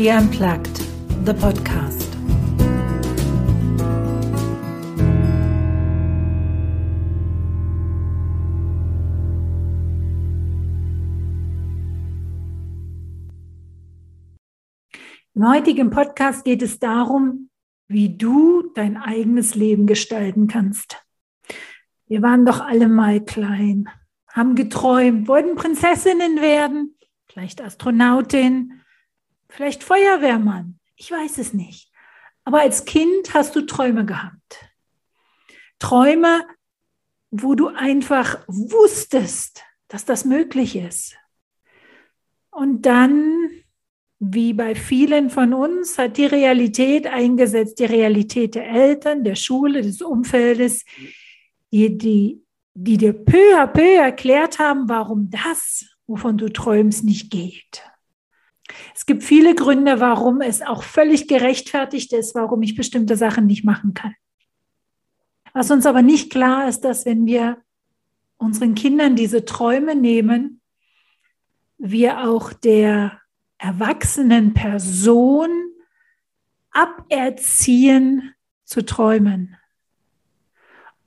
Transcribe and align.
IKEA 0.00 0.16
Unplugged, 0.16 0.78
the 1.26 1.34
podcast. 1.34 2.16
Im 15.34 15.46
heutigen 15.46 15.90
Podcast 15.90 16.46
geht 16.46 16.62
es 16.62 16.78
darum, 16.78 17.50
wie 17.88 18.16
du 18.16 18.72
dein 18.74 18.96
eigenes 18.96 19.54
Leben 19.54 19.86
gestalten 19.86 20.46
kannst. 20.46 20.96
Wir 22.06 22.22
waren 22.22 22.46
doch 22.46 22.62
alle 22.62 22.88
mal 22.88 23.20
klein, 23.22 23.90
haben 24.32 24.54
geträumt, 24.54 25.28
wollten 25.28 25.56
Prinzessinnen 25.56 26.40
werden, 26.40 26.96
vielleicht 27.26 27.60
Astronautin, 27.60 28.79
vielleicht 29.50 29.84
Feuerwehrmann. 29.84 30.78
Ich 30.96 31.10
weiß 31.10 31.38
es 31.38 31.52
nicht. 31.52 31.90
Aber 32.44 32.60
als 32.60 32.84
Kind 32.84 33.34
hast 33.34 33.54
du 33.54 33.62
Träume 33.62 34.04
gehabt. 34.04 34.70
Träume, 35.78 36.46
wo 37.30 37.54
du 37.54 37.68
einfach 37.68 38.44
wusstest, 38.46 39.62
dass 39.88 40.04
das 40.04 40.24
möglich 40.24 40.76
ist. 40.76 41.16
Und 42.50 42.82
dann, 42.86 43.50
wie 44.18 44.52
bei 44.52 44.74
vielen 44.74 45.30
von 45.30 45.54
uns, 45.54 45.96
hat 45.98 46.16
die 46.16 46.26
Realität 46.26 47.06
eingesetzt, 47.06 47.78
die 47.78 47.84
Realität 47.84 48.54
der 48.54 48.68
Eltern, 48.68 49.24
der 49.24 49.36
Schule, 49.36 49.82
des 49.82 50.02
Umfeldes, 50.02 50.84
die, 51.72 51.96
die, 51.96 52.42
die 52.74 52.96
dir 52.96 53.12
peu 53.12 53.56
à 53.56 53.66
peu 53.66 53.96
erklärt 53.96 54.58
haben, 54.58 54.88
warum 54.88 55.30
das, 55.30 55.86
wovon 56.06 56.36
du 56.36 56.52
träumst, 56.52 57.04
nicht 57.04 57.30
geht. 57.30 57.84
Es 58.94 59.06
gibt 59.06 59.22
viele 59.22 59.54
Gründe, 59.54 60.00
warum 60.00 60.40
es 60.40 60.62
auch 60.62 60.82
völlig 60.82 61.28
gerechtfertigt 61.28 62.12
ist, 62.12 62.34
warum 62.34 62.62
ich 62.62 62.76
bestimmte 62.76 63.16
Sachen 63.16 63.46
nicht 63.46 63.64
machen 63.64 63.94
kann. 63.94 64.14
Was 65.52 65.70
uns 65.70 65.86
aber 65.86 66.02
nicht 66.02 66.30
klar 66.30 66.68
ist, 66.68 66.82
dass 66.82 67.06
wenn 67.06 67.26
wir 67.26 67.58
unseren 68.38 68.74
Kindern 68.74 69.16
diese 69.16 69.44
Träume 69.44 69.94
nehmen, 69.94 70.60
wir 71.78 72.28
auch 72.28 72.52
der 72.52 73.20
erwachsenen 73.58 74.54
Person 74.54 75.50
aberziehen 76.70 78.34
zu 78.64 78.84
träumen 78.84 79.56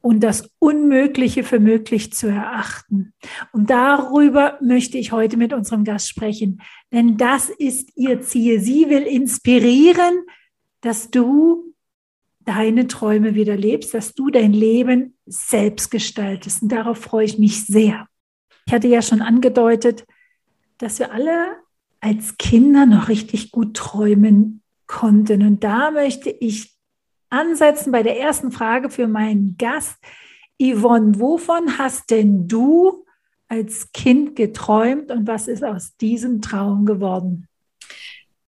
und 0.02 0.20
das 0.20 0.50
Unmögliche 0.60 1.44
für 1.44 1.60
möglich 1.60 2.12
zu 2.12 2.28
erachten. 2.28 3.14
Und 3.54 3.70
darüber 3.70 4.60
möchte 4.62 4.98
ich 4.98 5.14
heute 5.14 5.38
mit 5.38 5.54
unserem 5.54 5.86
Gast 5.86 6.10
sprechen, 6.10 6.62
denn 6.94 7.18
das 7.18 7.50
ist 7.50 7.90
ihr 7.98 8.22
Ziel. 8.22 8.62
Sie 8.62 8.88
will 8.88 9.04
inspirieren, 9.04 10.26
dass 10.82 11.10
du 11.10 11.74
deine 12.42 12.88
Träume 12.88 13.36
wieder 13.36 13.58
lebst, 13.58 13.94
dass 13.94 14.14
du 14.14 14.30
dein 14.30 14.54
Leben 14.54 15.18
selbst 15.26 15.90
gestaltest. 15.92 16.62
Und 16.62 16.72
darauf 16.72 17.00
freue 17.00 17.26
ich 17.26 17.40
mich 17.40 17.66
sehr. 17.66 18.08
Ich 18.66 18.74
hatte 18.74 18.88
ja 18.88 19.02
schon 19.02 19.22
angedeutet, 19.22 20.06
dass 20.78 21.00
wir 21.00 21.12
alle 21.12 21.58
als 22.00 22.38
Kinder 22.38 22.86
noch 22.86 23.08
richtig 23.10 23.52
gut 23.52 23.76
träumen 23.76 24.62
konnten. 24.86 25.42
Und 25.42 25.64
da 25.64 25.92
möchte 25.92 26.30
ich 26.30 26.76
ansetzen 27.30 27.92
bei 27.92 28.04
der 28.04 28.20
ersten 28.20 28.52
Frage 28.52 28.90
für 28.90 29.08
meinen 29.08 29.56
Gast. 29.58 29.98
Yvonne, 30.62 31.20
wovon 31.20 31.78
hast 31.78 32.12
denn 32.12 32.48
du 32.48 33.03
als 33.54 33.92
Kind 33.92 34.36
geträumt 34.36 35.12
und 35.12 35.28
was 35.28 35.48
ist 35.48 35.64
aus 35.64 35.96
diesem 35.98 36.42
Traum 36.42 36.88
geworden? 36.88 37.48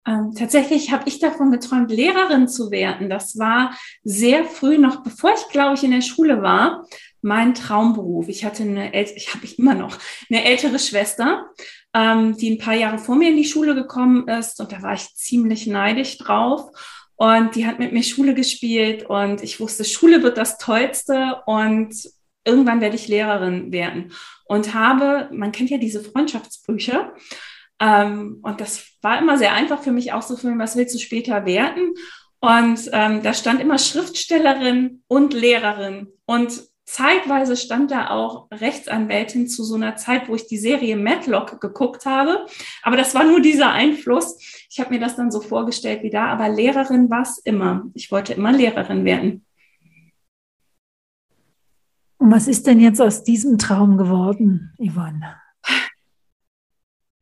Ähm, 0.07 0.33
tatsächlich 0.37 0.93
habe 0.93 1.09
ich 1.09 1.19
davon 1.19 1.51
geträumt, 1.51 1.91
Lehrerin 1.91 2.49
zu 2.49 2.71
werden. 2.71 3.11
Das 3.11 3.39
war 3.39 3.77
sehr 4.03 4.45
früh, 4.45 4.79
noch 4.79 5.03
bevor 5.03 5.33
ich, 5.35 5.49
glaube 5.51 5.75
ich, 5.75 5.85
in 5.85 5.91
der 5.91 6.01
Schule 6.01 6.43
war, 6.43 6.87
mein 7.21 7.55
Traumberuf. 7.55 8.29
Ich 8.29 8.47
hatte 8.47 8.63
eine, 8.63 8.99
ich 8.99 9.35
habe 9.35 9.47
immer 9.59 9.75
noch 9.75 9.99
eine 10.31 10.45
ältere 10.45 10.79
Schwester, 10.79 11.51
ähm, 11.95 12.37
die 12.39 12.53
ein 12.53 12.59
paar 12.59 12.75
Jahre 12.75 12.99
vor 12.99 13.17
mir 13.17 13.29
in 13.29 13.37
die 13.37 13.45
Schule 13.45 13.75
gekommen 13.75 14.27
ist 14.29 14.59
und 14.61 14.73
da 14.73 14.81
war 14.81 14.95
ich 14.95 15.15
ziemlich 15.15 15.67
neidisch 15.67 16.17
drauf. 16.17 16.71
Und 17.17 17.55
die 17.55 17.67
hat 17.67 17.79
mit 17.79 17.93
mir 17.93 18.03
Schule 18.03 18.35
gespielt 18.35 19.05
und 19.05 19.43
ich 19.43 19.61
wusste, 19.61 19.85
Schule 19.85 20.23
wird 20.23 20.37
das 20.37 20.59
Tollste 20.59 21.43
und 21.47 21.95
irgendwann 22.45 22.81
werde 22.81 22.97
ich 22.97 23.09
Lehrerin 23.09 23.71
werden. 23.73 24.13
Und 24.45 24.75
habe, 24.75 25.29
man 25.33 25.53
kennt 25.53 25.71
ja 25.71 25.79
diese 25.79 26.03
Freundschaftsbücher. 26.03 27.15
Ähm, 27.81 28.41
und 28.43 28.61
das 28.61 28.87
war 29.03 29.19
immer 29.19 29.39
sehr 29.39 29.53
einfach 29.53 29.83
für 29.83 29.93
mich 29.93 30.13
auszuführen, 30.13 30.59
was 30.59 30.77
willst 30.77 30.95
du 30.95 30.99
später 30.99 31.47
werden? 31.47 31.95
Und 32.41 32.91
ähm, 32.93 33.23
da 33.23 33.33
stand 33.33 33.61
immer 33.61 33.79
Schriftstellerin 33.79 35.03
und 35.09 35.33
Lehrerin. 35.33 36.09
Und 36.27 36.63
Zeitweise 36.85 37.57
stand 37.57 37.91
da 37.91 38.11
auch 38.11 38.49
Rechtsanwältin 38.51 39.49
zu 39.49 39.65
so 39.65 39.77
einer 39.77 39.97
Zeit, 39.97 40.29
wo 40.29 40.35
ich 40.35 40.47
die 40.47 40.59
Serie 40.59 40.97
Matlock 40.97 41.61
geguckt 41.61 42.05
habe. 42.05 42.45
Aber 42.83 42.97
das 42.97 43.15
war 43.15 43.25
nur 43.25 43.41
dieser 43.41 43.73
Einfluss. 43.73 44.39
Ich 44.71 44.79
habe 44.79 44.93
mir 44.93 45.01
das 45.01 45.17
dann 45.17 45.31
so 45.31 45.41
vorgestellt 45.41 46.03
wie 46.03 46.11
da. 46.11 46.27
Aber 46.27 46.51
Lehrerin 46.51 47.09
war 47.09 47.23
es 47.23 47.39
immer. 47.39 47.85
Ich 47.95 48.13
wollte 48.13 48.35
immer 48.35 48.53
Lehrerin 48.53 49.07
werden. 49.07 49.47
Und 52.19 52.31
was 52.31 52.49
ist 52.49 52.67
denn 52.67 52.81
jetzt 52.81 53.01
aus 53.01 53.25
diesem 53.25 53.59
Traum 53.59 53.97
geworden, 53.97 54.73
Yvonne? 54.79 55.37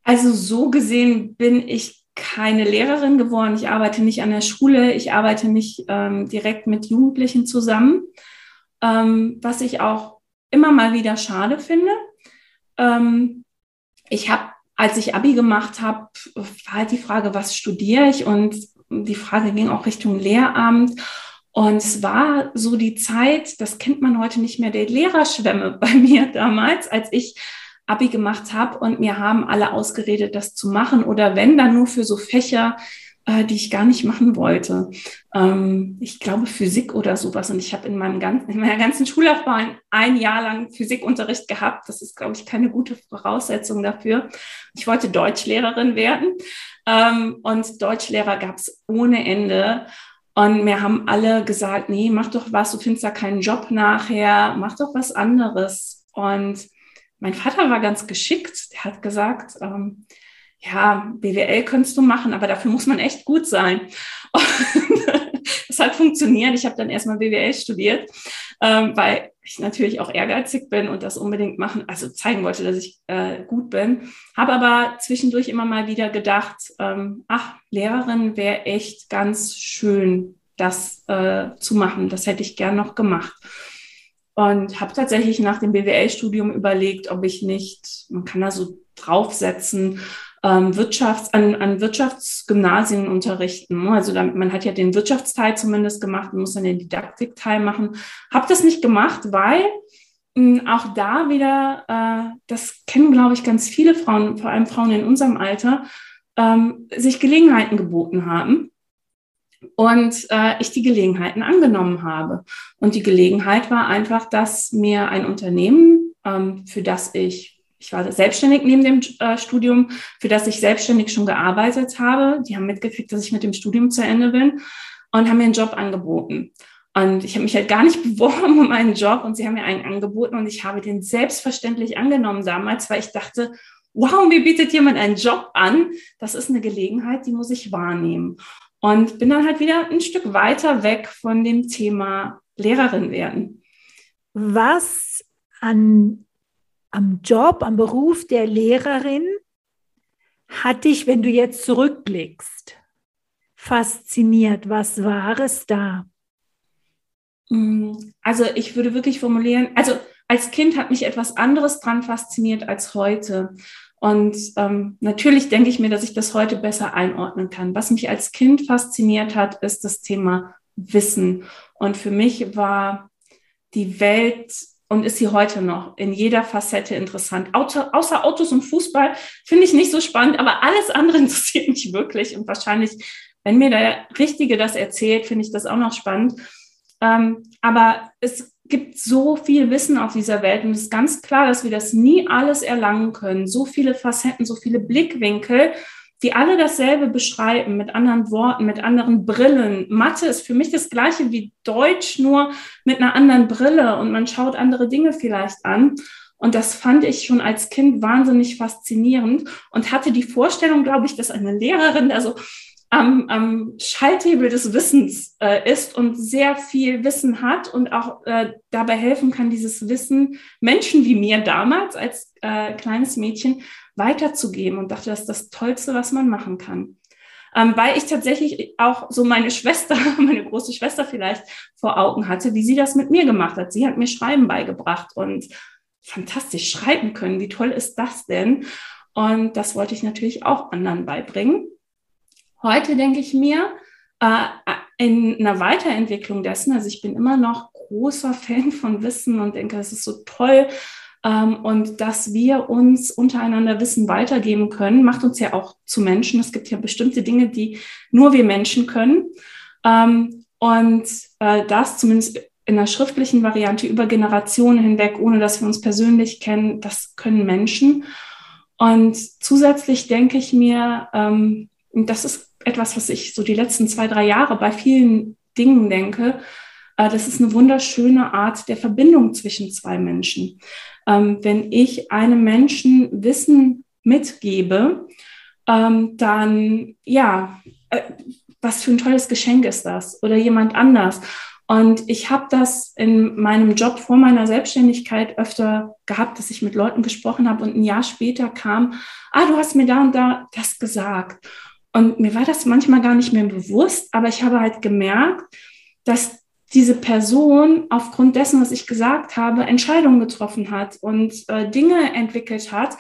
Also 0.05 0.33
so 0.33 0.71
gesehen 0.71 1.37
bin 1.37 1.67
ich 1.67 2.05
keine 2.15 2.65
Lehrerin 2.65 3.19
geworden. 3.19 3.55
Ich 3.55 3.69
arbeite 3.69 4.03
nicht 4.03 4.23
an 4.23 4.31
der 4.31 4.43
Schule. 4.43 4.93
Ich 4.93 5.13
arbeite 5.13 5.49
nicht 5.49 5.85
ähm, 5.89 6.29
direkt 6.29 6.67
mit 6.67 6.87
Jugendlichen 6.87 7.47
zusammen 7.47 8.03
ähm, 8.83 9.39
was 9.41 9.61
ich 9.61 9.81
auch 9.81 10.19
immer 10.51 10.73
mal 10.73 10.93
wieder 10.93 11.17
schade 11.17 11.59
finde. 11.59 11.93
Ähm, 12.77 13.45
ich 14.11 14.29
habe, 14.29 14.53
als 14.77 14.99
ich 14.99 15.15
Abi 15.15 15.33
gemacht 15.33 15.81
habe, 15.81 16.09
war 16.35 16.75
halt 16.75 16.91
die 16.91 16.99
Frage, 16.99 17.33
was 17.33 17.57
studiere 17.57 18.09
ich? 18.09 18.27
Und 18.27 18.57
die 18.91 19.15
Frage 19.15 19.53
ging 19.53 19.71
auch 19.71 19.87
Richtung 19.87 20.19
Lehramt. 20.19 21.01
Und 21.53 21.77
es 21.77 22.03
war 22.03 22.51
so 22.55 22.77
die 22.77 22.95
Zeit, 22.95 23.61
das 23.61 23.79
kennt 23.79 24.01
man 24.01 24.19
heute 24.19 24.41
nicht 24.41 24.59
mehr, 24.59 24.71
der 24.71 24.87
Lehrerschwämme 24.87 25.73
bei 25.81 25.95
mir 25.95 26.33
damals, 26.33 26.89
als 26.89 27.09
ich 27.13 27.37
Abi 27.87 28.09
gemacht 28.09 28.53
habe 28.53 28.79
und 28.79 29.01
mir 29.01 29.19
haben 29.19 29.45
alle 29.45 29.73
ausgeredet, 29.73 30.35
das 30.35 30.55
zu 30.55 30.71
machen 30.71 31.05
oder 31.05 31.37
wenn 31.37 31.59
dann 31.59 31.75
nur 31.75 31.87
für 31.87 32.05
so 32.05 32.17
Fächer, 32.17 32.77
äh, 33.27 33.45
die 33.45 33.55
ich 33.55 33.71
gar 33.71 33.85
nicht 33.85 34.05
machen 34.05 34.35
wollte. 34.35 34.91
Ähm, 35.35 35.97
ich 36.01 36.19
glaube 36.19 36.47
Physik 36.47 36.95
oder 36.95 37.17
sowas. 37.17 37.51
Und 37.51 37.59
ich 37.59 37.73
habe 37.73 37.87
in, 37.87 37.97
meinem 37.97 38.19
ganzen, 38.19 38.49
in 38.51 38.61
meiner 38.61 38.77
ganzen 38.77 39.07
Schullaufbahn 39.07 39.79
ein 39.91 40.17
Jahr 40.17 40.43
lang 40.43 40.73
Physikunterricht 40.73 41.49
gehabt. 41.49 41.89
Das 41.89 42.03
ist, 42.03 42.17
glaube 42.17 42.33
ich, 42.35 42.47
keine 42.47 42.71
gute 42.71 42.97
Voraussetzung 42.97 43.83
dafür. 43.83 44.29
Ich 44.75 44.87
wollte 44.87 45.09
Deutschlehrerin 45.09 45.95
werden. 45.95 46.35
Ähm, 46.87 47.39
und 47.43 47.81
Deutschlehrer 47.81 48.39
gab 48.39 48.57
es 48.57 48.83
ohne 48.89 49.25
Ende. 49.25 49.87
Und 50.35 50.65
mir 50.65 50.81
haben 50.81 51.09
alle 51.09 51.45
gesagt, 51.45 51.89
nee, 51.89 52.11
mach 52.11 52.29
doch 52.29 52.53
was, 52.53 52.73
du 52.73 52.79
findest 52.79 53.05
da 53.05 53.11
keinen 53.11 53.41
Job 53.41 53.71
nachher, 53.71 54.55
mach 54.57 54.77
doch 54.77 54.95
was 54.95 55.13
anderes. 55.13 56.07
Und 56.13 56.67
mein 57.19 57.35
Vater 57.35 57.71
war 57.71 57.81
ganz 57.81 58.07
geschickt. 58.07 58.73
Der 58.73 58.85
hat 58.85 59.03
gesagt, 59.03 59.57
ähm, 59.61 60.07
ja, 60.59 61.13
BWL 61.17 61.65
könntest 61.65 61.97
du 61.97 62.03
machen, 62.03 62.33
aber 62.33 62.47
dafür 62.47 62.71
muss 62.71 62.87
man 62.87 62.99
echt 62.99 63.25
gut 63.25 63.47
sein. 63.47 63.83
das 65.73 65.87
hat 65.87 65.95
funktioniert. 65.97 66.55
Ich 66.55 66.65
habe 66.65 66.77
dann 66.77 66.91
erstmal 66.91 67.19
BWL 67.19 67.55
studiert, 67.55 68.11
ähm, 68.61 68.97
weil 68.97 69.31
ich 69.43 69.59
natürlich 69.59 70.01
auch 70.01 70.13
ehrgeizig 70.13 70.71
bin 70.71 70.89
und 70.89 71.03
das 71.03 71.19
unbedingt 71.19 71.59
machen, 71.59 71.85
also 71.89 72.09
zeigen 72.09 72.45
wollte, 72.45 72.63
dass 72.63 72.77
ich 72.77 73.01
äh, 73.09 73.43
gut 73.45 73.71
bin. 73.71 74.13
Habe 74.37 74.53
aber 74.53 74.99
zwischendurch 74.99 75.49
immer 75.49 75.65
mal 75.65 75.89
wieder 75.89 76.11
gedacht, 76.11 76.57
ähm, 76.79 77.25
ach, 77.29 77.57
Lehrerin 77.71 78.37
wäre 78.37 78.67
echt 78.67 79.11
ganz 79.11 79.57
schön, 79.57 80.39
das 80.57 81.03
äh, 81.09 81.57
zu 81.59 81.75
machen. 81.75 82.09
Das 82.09 82.27
hätte 82.27 82.43
ich 82.43 82.57
gern 82.57 82.77
noch 82.77 82.95
gemacht. 82.95 83.35
Und 84.35 84.81
habe 84.81 84.95
tatsächlich 84.95 85.41
nach 85.41 85.59
dem 85.59 85.73
BWL-Studium 85.73 86.53
überlegt, 86.53 87.11
ob 87.11 87.25
ich 87.25 87.43
nicht, 87.43 88.07
man 88.11 88.25
kann 88.25 88.41
da 88.41 88.51
so 88.51 88.79
draufsetzen, 88.95 90.01
ähm, 90.43 90.73
Wirtschafts-, 90.73 91.33
an, 91.33 91.55
an 91.55 91.81
Wirtschaftsgymnasien 91.81 93.09
unterrichten. 93.09 93.89
Also 93.89 94.13
damit, 94.13 94.35
man 94.35 94.53
hat 94.53 94.65
ja 94.65 94.73
den 94.73 94.95
Wirtschaftsteil 94.95 95.57
zumindest 95.57 96.01
gemacht, 96.01 96.33
man 96.33 96.41
muss 96.41 96.55
dann 96.55 96.65
den 96.65 96.79
Didaktikteil 96.79 97.61
machen. 97.61 97.97
Habe 98.33 98.47
das 98.49 98.65
nicht 98.65 98.83
gemacht, 98.83 99.33
weil 99.33 99.63
mh, 100.35 100.61
hm, 100.61 100.67
auch 100.67 100.95
da 100.95 101.29
wieder, 101.29 101.85
äh, 101.89 102.37
das 102.47 102.83
kennen, 102.87 103.13
glaube 103.13 103.35
ich, 103.35 103.45
ganz 103.45 103.69
viele 103.69 103.95
Frauen, 103.95 104.39
vor 104.39 104.51
allem 104.51 104.67
Frauen 104.67 104.91
in 104.91 105.05
unserem 105.05 105.37
Alter, 105.37 105.85
ähm, 106.37 106.89
sich 106.97 107.21
Gelegenheiten 107.21 107.77
geboten 107.77 108.27
haben 108.27 108.71
und 109.77 110.27
äh, 110.31 110.61
ich 110.61 110.73
die 110.73 110.83
Gelegenheiten 110.83 111.43
angenommen 111.43 112.03
habe. 112.03 112.45
Und 112.79 112.95
die 112.95 113.03
Gelegenheit 113.03 113.71
war 113.71 113.87
einfach, 113.87 114.27
dass 114.29 114.73
mir 114.73 115.09
ein 115.09 115.27
Unternehmen, 115.27 116.15
ähm, 116.25 116.67
für 116.67 116.83
das 116.83 117.15
ich 117.15 117.52
ich 117.83 117.93
war 117.93 118.11
selbstständig 118.13 118.63
neben 118.63 118.85
dem 118.85 119.01
äh, 119.19 119.37
Studium, 119.37 119.91
für 120.21 120.29
das 120.29 120.47
ich 120.47 120.61
selbstständig 120.61 121.13
schon 121.13 121.27
gearbeitet 121.27 121.99
habe. 121.99 122.41
Die 122.47 122.55
haben 122.57 122.67
mitgekriegt, 122.67 123.11
dass 123.11 123.25
ich 123.25 123.33
mit 123.33 123.43
dem 123.43 123.53
Studium 123.53 123.91
zu 123.91 124.03
Ende 124.03 124.31
bin 124.31 124.61
und 125.11 125.29
haben 125.29 125.39
mir 125.39 125.45
einen 125.45 125.53
Job 125.53 125.75
angeboten. 125.75 126.53
Und 126.95 127.25
ich 127.25 127.35
habe 127.35 127.43
mich 127.43 127.57
halt 127.57 127.67
gar 127.67 127.83
nicht 127.83 128.01
beworben 128.05 128.61
um 128.61 128.71
einen 128.71 128.95
Job 128.95 129.25
und 129.25 129.37
sie 129.37 129.45
haben 129.47 129.55
mir 129.55 129.65
einen 129.65 129.85
angeboten 129.85 130.37
und 130.37 130.47
ich 130.47 130.63
habe 130.63 130.81
den 130.81 131.03
selbstverständlich 131.03 131.99
angenommen 131.99 132.45
damals, 132.45 132.89
weil 132.89 133.01
ich 133.01 133.11
dachte, 133.11 133.53
wow, 133.95 134.29
mir 134.29 134.45
bietet 134.45 134.73
jemand 134.73 134.97
einen 134.97 135.17
Job 135.17 135.51
an. 135.55 135.91
Das 136.19 136.37
ist 136.37 136.51
eine 136.51 136.61
Gelegenheit, 136.61 137.27
die 137.27 137.33
muss 137.33 137.51
ich 137.51 137.73
wahrnehmen. 137.73 138.37
Und 138.81 139.19
bin 139.19 139.31
dann 139.31 139.45
halt 139.45 139.59
wieder 139.59 139.91
ein 139.91 140.01
Stück 140.01 140.33
weiter 140.33 140.85
weg 140.85 141.09
von 141.09 141.43
dem 141.43 141.69
Thema 141.69 142.41
Lehrerin 142.57 143.11
werden. 143.11 143.63
Was 144.35 145.25
an, 145.61 146.27
am 146.93 147.21
Job, 147.25 147.63
am 147.63 147.77
Beruf 147.77 148.27
der 148.27 148.47
Lehrerin 148.47 149.27
hat 150.49 150.85
dich, 150.85 151.07
wenn 151.07 151.23
du 151.23 151.29
jetzt 151.29 151.65
zurückblickst, 151.65 152.77
fasziniert? 153.57 154.69
Was 154.69 155.03
war 155.03 155.41
es 155.41 155.67
da? 155.67 156.05
Mm, 157.49 157.97
also 158.23 158.45
ich 158.55 158.77
würde 158.77 158.95
wirklich 158.95 159.21
formulieren, 159.21 159.71
also 159.75 159.99
als 160.29 160.51
Kind 160.51 160.77
hat 160.77 160.91
mich 160.91 161.05
etwas 161.05 161.37
anderes 161.37 161.81
dran 161.81 162.03
fasziniert 162.03 162.69
als 162.69 162.95
heute. 162.95 163.55
Und 163.97 164.37
ähm, 164.57 164.97
natürlich 165.01 165.49
denke 165.49 165.69
ich 165.69 165.79
mir, 165.79 165.91
dass 165.91 166.03
ich 166.03 166.15
das 166.15 166.35
heute 166.35 166.57
besser 166.57 166.95
einordnen 166.95 167.51
kann. 167.51 167.75
Was 167.75 167.91
mich 167.91 168.09
als 168.09 168.33
Kind 168.33 168.67
fasziniert 168.67 169.37
hat, 169.37 169.63
ist 169.63 169.85
das 169.85 170.01
Thema 170.01 170.55
Wissen. 170.75 171.45
Und 171.75 171.97
für 171.97 172.11
mich 172.11 172.57
war 172.57 173.11
die 173.75 174.01
Welt 174.01 174.55
und 174.93 175.07
ist 175.07 175.17
sie 175.17 175.29
heute 175.29 175.63
noch 175.63 175.97
in 175.97 176.13
jeder 176.13 176.45
Facette 176.45 176.95
interessant. 176.95 177.55
Auto, 177.55 177.81
außer 177.81 178.27
Autos 178.27 178.53
und 178.53 178.61
Fußball 178.61 179.15
finde 179.47 179.65
ich 179.65 179.73
nicht 179.73 179.91
so 179.91 180.03
spannend, 180.03 180.39
aber 180.39 180.63
alles 180.63 180.91
andere 180.91 181.17
interessiert 181.25 181.67
mich 181.67 181.95
wirklich. 181.95 182.37
Und 182.37 182.47
wahrscheinlich, 182.47 182.91
wenn 183.43 183.57
mir 183.57 183.71
der 183.71 184.07
Richtige 184.19 184.59
das 184.59 184.77
erzählt, 184.77 185.25
finde 185.25 185.47
ich 185.47 185.51
das 185.51 185.65
auch 185.65 185.79
noch 185.79 185.95
spannend. 185.95 186.35
Ähm, 187.01 187.43
aber 187.63 188.11
es 188.21 188.53
gibt 188.67 188.99
so 188.99 189.37
viel 189.37 189.71
Wissen 189.71 189.97
auf 189.97 190.13
dieser 190.13 190.43
Welt 190.43 190.63
und 190.63 190.73
es 190.73 190.83
ist 190.83 190.91
ganz 190.91 191.23
klar, 191.23 191.47
dass 191.49 191.65
wir 191.65 191.71
das 191.71 191.95
nie 191.95 192.29
alles 192.29 192.61
erlangen 192.61 193.15
können. 193.15 193.47
So 193.47 193.65
viele 193.65 193.95
Facetten, 193.95 194.45
so 194.45 194.57
viele 194.57 194.79
Blickwinkel, 194.79 195.73
die 196.23 196.33
alle 196.35 196.57
dasselbe 196.57 197.09
beschreiben, 197.09 197.77
mit 197.77 197.95
anderen 197.95 198.31
Worten, 198.31 198.65
mit 198.65 198.83
anderen 198.83 199.27
Brillen. 199.27 199.87
Mathe 199.89 200.27
ist 200.27 200.47
für 200.47 200.55
mich 200.55 200.71
das 200.71 200.89
gleiche 200.89 201.33
wie 201.33 201.53
Deutsch, 201.65 202.19
nur 202.19 202.53
mit 202.85 202.99
einer 202.99 203.15
anderen 203.15 203.49
Brille 203.49 203.99
und 203.99 204.13
man 204.13 204.27
schaut 204.27 204.57
andere 204.57 204.89
Dinge 204.89 205.13
vielleicht 205.13 205.65
an. 205.65 205.97
Und 206.37 206.55
das 206.55 206.75
fand 206.75 207.05
ich 207.05 207.25
schon 207.25 207.41
als 207.41 207.71
Kind 207.71 208.03
wahnsinnig 208.03 208.57
faszinierend 208.57 209.49
und 209.71 209.93
hatte 209.93 210.11
die 210.11 210.25
Vorstellung, 210.25 210.83
glaube 210.83 211.07
ich, 211.07 211.17
dass 211.17 211.31
eine 211.31 211.57
Lehrerin, 211.57 212.11
also 212.11 212.35
am, 212.93 213.29
am 213.29 213.73
Schalthebel 213.79 214.51
des 214.51 214.75
Wissens 214.75 215.35
äh, 215.41 215.71
ist 215.71 215.97
und 215.97 216.15
sehr 216.15 216.57
viel 216.57 217.05
Wissen 217.05 217.41
hat 217.41 217.73
und 217.73 217.91
auch 217.91 218.27
äh, 218.27 218.53
dabei 218.71 218.97
helfen 218.97 219.31
kann, 219.31 219.49
dieses 219.49 219.89
Wissen 219.89 220.39
Menschen 220.61 221.05
wie 221.07 221.15
mir 221.15 221.39
damals 221.39 221.97
als 221.97 222.35
äh, 222.43 222.75
kleines 222.75 223.17
Mädchen 223.17 223.63
weiterzugeben 223.97 224.79
und 224.79 224.91
dachte, 224.91 225.11
das 225.11 225.21
ist 225.21 225.29
das 225.29 225.51
Tollste, 225.51 225.95
was 225.95 226.13
man 226.13 226.29
machen 226.29 226.59
kann. 226.59 226.97
Ähm, 227.55 227.75
weil 227.77 227.99
ich 227.99 228.07
tatsächlich 228.07 228.75
auch 228.79 229.11
so 229.11 229.25
meine 229.25 229.51
Schwester, 229.51 229.97
meine 230.19 230.45
große 230.45 230.73
Schwester 230.73 231.05
vielleicht 231.05 231.45
vor 231.77 231.99
Augen 231.99 232.29
hatte, 232.29 232.55
wie 232.55 232.63
sie 232.63 232.77
das 232.77 232.95
mit 232.95 233.11
mir 233.11 233.27
gemacht 233.27 233.57
hat. 233.57 233.73
Sie 233.73 233.87
hat 233.87 233.99
mir 233.99 234.07
Schreiben 234.07 234.49
beigebracht 234.49 235.11
und 235.15 235.47
fantastisch 236.03 236.71
schreiben 236.71 237.13
können. 237.13 237.41
Wie 237.41 237.49
toll 237.49 237.71
ist 237.71 237.97
das 237.97 238.27
denn? 238.27 238.67
Und 239.15 239.57
das 239.57 239.75
wollte 239.75 239.95
ich 239.95 240.03
natürlich 240.03 240.45
auch 240.47 240.73
anderen 240.73 241.05
beibringen. 241.05 241.69
Heute 242.63 242.97
denke 242.97 243.21
ich 243.21 243.35
mir, 243.35 243.73
äh, 244.21 244.47
in 244.97 245.37
einer 245.41 245.59
Weiterentwicklung 245.59 246.43
dessen, 246.43 246.73
also 246.73 246.87
ich 246.87 247.03
bin 247.03 247.17
immer 247.17 247.37
noch 247.37 247.73
großer 247.73 248.33
Fan 248.33 248.71
von 248.71 249.03
Wissen 249.03 249.41
und 249.41 249.55
denke, 249.57 249.79
es 249.79 249.93
ist 249.93 250.05
so 250.05 250.23
toll. 250.25 250.69
Ähm, 251.25 251.65
und 251.65 252.01
dass 252.01 252.33
wir 252.33 252.69
uns 252.69 253.11
untereinander 253.11 253.81
Wissen 253.81 254.09
weitergeben 254.09 254.71
können, 254.71 255.05
macht 255.05 255.23
uns 255.23 255.39
ja 255.39 255.53
auch 255.53 255.77
zu 255.85 256.01
Menschen. 256.01 256.41
Es 256.41 256.53
gibt 256.53 256.69
ja 256.71 256.79
bestimmte 256.79 257.23
Dinge, 257.23 257.49
die 257.49 257.79
nur 258.11 258.33
wir 258.33 258.45
Menschen 258.45 258.87
können. 258.87 259.27
Ähm, 259.85 260.45
und 260.59 261.09
äh, 261.39 261.65
das 261.67 261.99
zumindest 261.99 262.41
in 262.65 262.77
der 262.77 262.87
schriftlichen 262.87 263.43
Variante 263.43 263.87
über 263.87 264.07
Generationen 264.07 264.79
hinweg, 264.79 265.19
ohne 265.19 265.39
dass 265.39 265.61
wir 265.61 265.67
uns 265.67 265.81
persönlich 265.81 266.41
kennen, 266.41 266.81
das 266.81 267.15
können 267.17 267.45
Menschen. 267.45 268.05
Und 268.79 269.17
zusätzlich 269.17 270.09
denke 270.09 270.39
ich 270.39 270.53
mir, 270.53 271.09
ähm, 271.13 271.69
das 271.93 272.25
ist 272.25 272.51
etwas, 272.65 272.97
was 272.97 273.09
ich 273.09 273.35
so 273.35 273.43
die 273.43 273.55
letzten 273.55 273.89
zwei, 273.89 274.09
drei 274.09 274.27
Jahre 274.27 274.57
bei 274.57 274.73
vielen 274.73 275.37
Dingen 275.59 275.91
denke. 275.91 276.41
Äh, 276.97 277.09
das 277.09 277.29
ist 277.29 277.41
eine 277.41 277.53
wunderschöne 277.53 278.33
Art 278.33 278.69
der 278.69 278.77
Verbindung 278.77 279.35
zwischen 279.35 279.71
zwei 279.71 279.99
Menschen. 279.99 280.61
Ähm, 281.07 281.39
wenn 281.43 281.73
ich 281.73 282.11
einem 282.13 282.45
Menschen 282.45 283.09
Wissen 283.23 283.85
mitgebe, 284.03 285.09
ähm, 285.69 286.17
dann 286.17 286.97
ja, 287.05 287.61
äh, 287.91 288.03
was 288.61 288.83
für 288.83 288.93
ein 288.93 288.99
tolles 288.99 289.29
Geschenk 289.29 289.65
ist 289.65 289.85
das? 289.85 290.23
Oder 290.23 290.37
jemand 290.37 290.75
anders. 290.75 291.21
Und 291.67 292.09
ich 292.09 292.31
habe 292.31 292.47
das 292.51 292.93
in 292.97 293.41
meinem 293.41 293.75
Job 293.75 293.99
vor 293.99 294.17
meiner 294.17 294.47
Selbstständigkeit 294.47 295.39
öfter 295.39 295.97
gehabt, 296.07 296.39
dass 296.39 296.51
ich 296.51 296.63
mit 296.63 296.75
Leuten 296.75 297.03
gesprochen 297.03 297.49
habe 297.49 297.65
und 297.65 297.75
ein 297.75 297.85
Jahr 297.85 298.03
später 298.03 298.49
kam, 298.49 298.95
ah, 299.31 299.47
du 299.47 299.57
hast 299.57 299.75
mir 299.75 299.87
da 299.87 300.03
und 300.03 300.15
da 300.15 300.49
das 300.53 300.79
gesagt. 300.79 301.49
Und 301.93 302.21
mir 302.21 302.35
war 302.35 302.45
das 302.45 302.67
manchmal 302.67 303.01
gar 303.01 303.15
nicht 303.15 303.33
mehr 303.33 303.45
bewusst, 303.45 304.09
aber 304.13 304.29
ich 304.29 304.43
habe 304.43 304.61
halt 304.61 304.83
gemerkt, 304.83 305.45
dass 306.05 306.42
diese 306.75 306.95
Person 306.95 307.87
aufgrund 307.91 308.37
dessen, 308.37 308.61
was 308.61 308.73
ich 308.73 308.87
gesagt 308.87 309.37
habe, 309.37 309.65
Entscheidungen 309.65 310.21
getroffen 310.21 310.71
hat 310.71 310.97
und 311.01 311.35
äh, 311.49 311.71
Dinge 311.71 312.15
entwickelt 312.15 312.73
hat. 312.73 312.97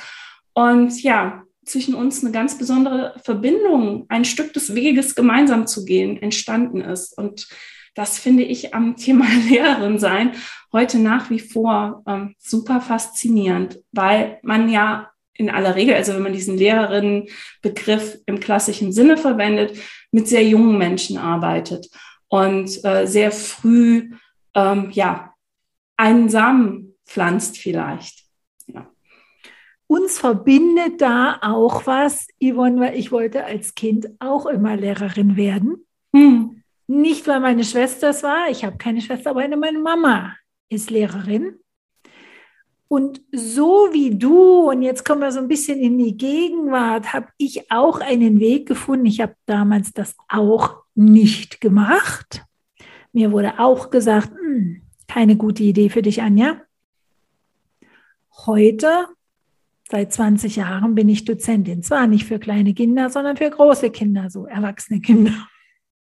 Und 0.53 1.03
ja, 1.03 1.45
zwischen 1.65 1.95
uns 1.95 2.23
eine 2.23 2.33
ganz 2.33 2.59
besondere 2.59 3.15
Verbindung, 3.23 4.07
ein 4.09 4.25
Stück 4.25 4.53
des 4.53 4.75
Weges 4.75 5.15
gemeinsam 5.15 5.67
zu 5.67 5.85
gehen, 5.85 6.21
entstanden 6.21 6.81
ist. 6.81 7.17
Und 7.17 7.49
das 7.95 8.19
finde 8.19 8.43
ich 8.43 8.75
am 8.75 8.97
Thema 8.97 9.27
Lehrerin 9.49 9.99
sein 9.99 10.33
heute 10.73 10.99
nach 10.99 11.31
wie 11.31 11.41
vor 11.41 12.03
ähm, 12.07 12.35
super 12.39 12.81
faszinierend, 12.81 13.79
weil 13.93 14.39
man 14.43 14.71
ja 14.71 15.11
in 15.35 15.49
aller 15.49 15.77
Regel, 15.77 15.95
also 15.95 16.15
wenn 16.15 16.23
man 16.23 16.35
diesen 16.35 16.59
Lehrerinnenbegriff 16.59 18.19
im 18.27 18.39
klassischen 18.39 18.93
Sinne 18.93 19.17
verwendet, 19.17 19.79
mit 20.11 20.29
sehr 20.29 20.45
jungen 20.45 20.77
Menschen 20.77 21.17
arbeitet 21.17 21.89
und 22.33 22.83
äh, 22.83 23.07
sehr 23.07 23.31
früh 23.31 24.11
ähm, 24.55 24.91
ja 24.93 25.35
einen 25.99 26.31
Samen 26.31 26.95
pflanzt 27.05 27.59
vielleicht. 27.59 28.25
Ja. 28.67 28.91
Uns 29.87 30.19
verbindet 30.19 31.03
da 31.03 31.39
auch 31.43 31.87
was, 31.87 32.27
Yvonne, 32.43 32.81
weil 32.81 32.99
ich 32.99 33.13
wollte 33.13 33.45
als 33.45 33.75
Kind 33.75 34.09
auch 34.19 34.47
immer 34.47 34.77
Lehrerin 34.77 35.37
werden. 35.37 35.87
Hm. 36.17 36.63
Nicht, 36.87 37.29
weil 37.29 37.41
meine 37.41 37.65
Schwester 37.65 38.09
es 38.09 38.23
war, 38.23 38.49
ich 38.49 38.65
habe 38.65 38.79
keine 38.79 39.03
Schwester, 39.03 39.31
aber 39.31 39.47
meine 39.49 39.79
Mama 39.79 40.35
ist 40.71 40.91
Lehrerin. 40.91 41.59
Und 42.89 43.21
so 43.31 43.89
wie 43.93 44.17
du, 44.17 44.71
und 44.71 44.81
jetzt 44.81 45.05
kommen 45.05 45.21
wir 45.21 45.33
so 45.33 45.41
ein 45.41 45.49
bisschen 45.49 45.79
in 45.79 45.99
die 45.99 46.17
Gegenwart, 46.17 47.13
habe 47.13 47.29
ich 47.37 47.71
auch 47.71 48.01
einen 48.01 48.41
Weg 48.41 48.69
gefunden. 48.69 49.05
Ich 49.05 49.21
habe 49.21 49.35
damals 49.45 49.93
das 49.93 50.17
auch 50.29 50.82
nicht 50.95 51.61
gemacht. 51.61 52.45
Mir 53.13 53.33
wurde 53.33 53.59
auch 53.59 53.91
gesagt, 53.91 54.31
hm, 54.31 54.83
keine 55.09 55.37
gute 55.37 55.63
Idee 55.63 55.89
für 55.89 56.03
dich, 56.03 56.23
Anja. 56.23 56.63
Heute, 58.47 59.07
seit 59.91 60.13
20 60.13 60.57
Jahren, 60.57 60.95
bin 60.95 61.09
ich 61.09 61.25
Dozentin. 61.25 61.83
Zwar 61.83 62.07
nicht 62.07 62.25
für 62.25 62.39
kleine 62.39 62.73
Kinder, 62.75 63.11
sondern 63.11 63.37
für 63.37 63.51
große 63.51 63.91
Kinder, 63.91 64.31
so 64.31 64.47
erwachsene 64.47 65.01
Kinder. 65.01 65.49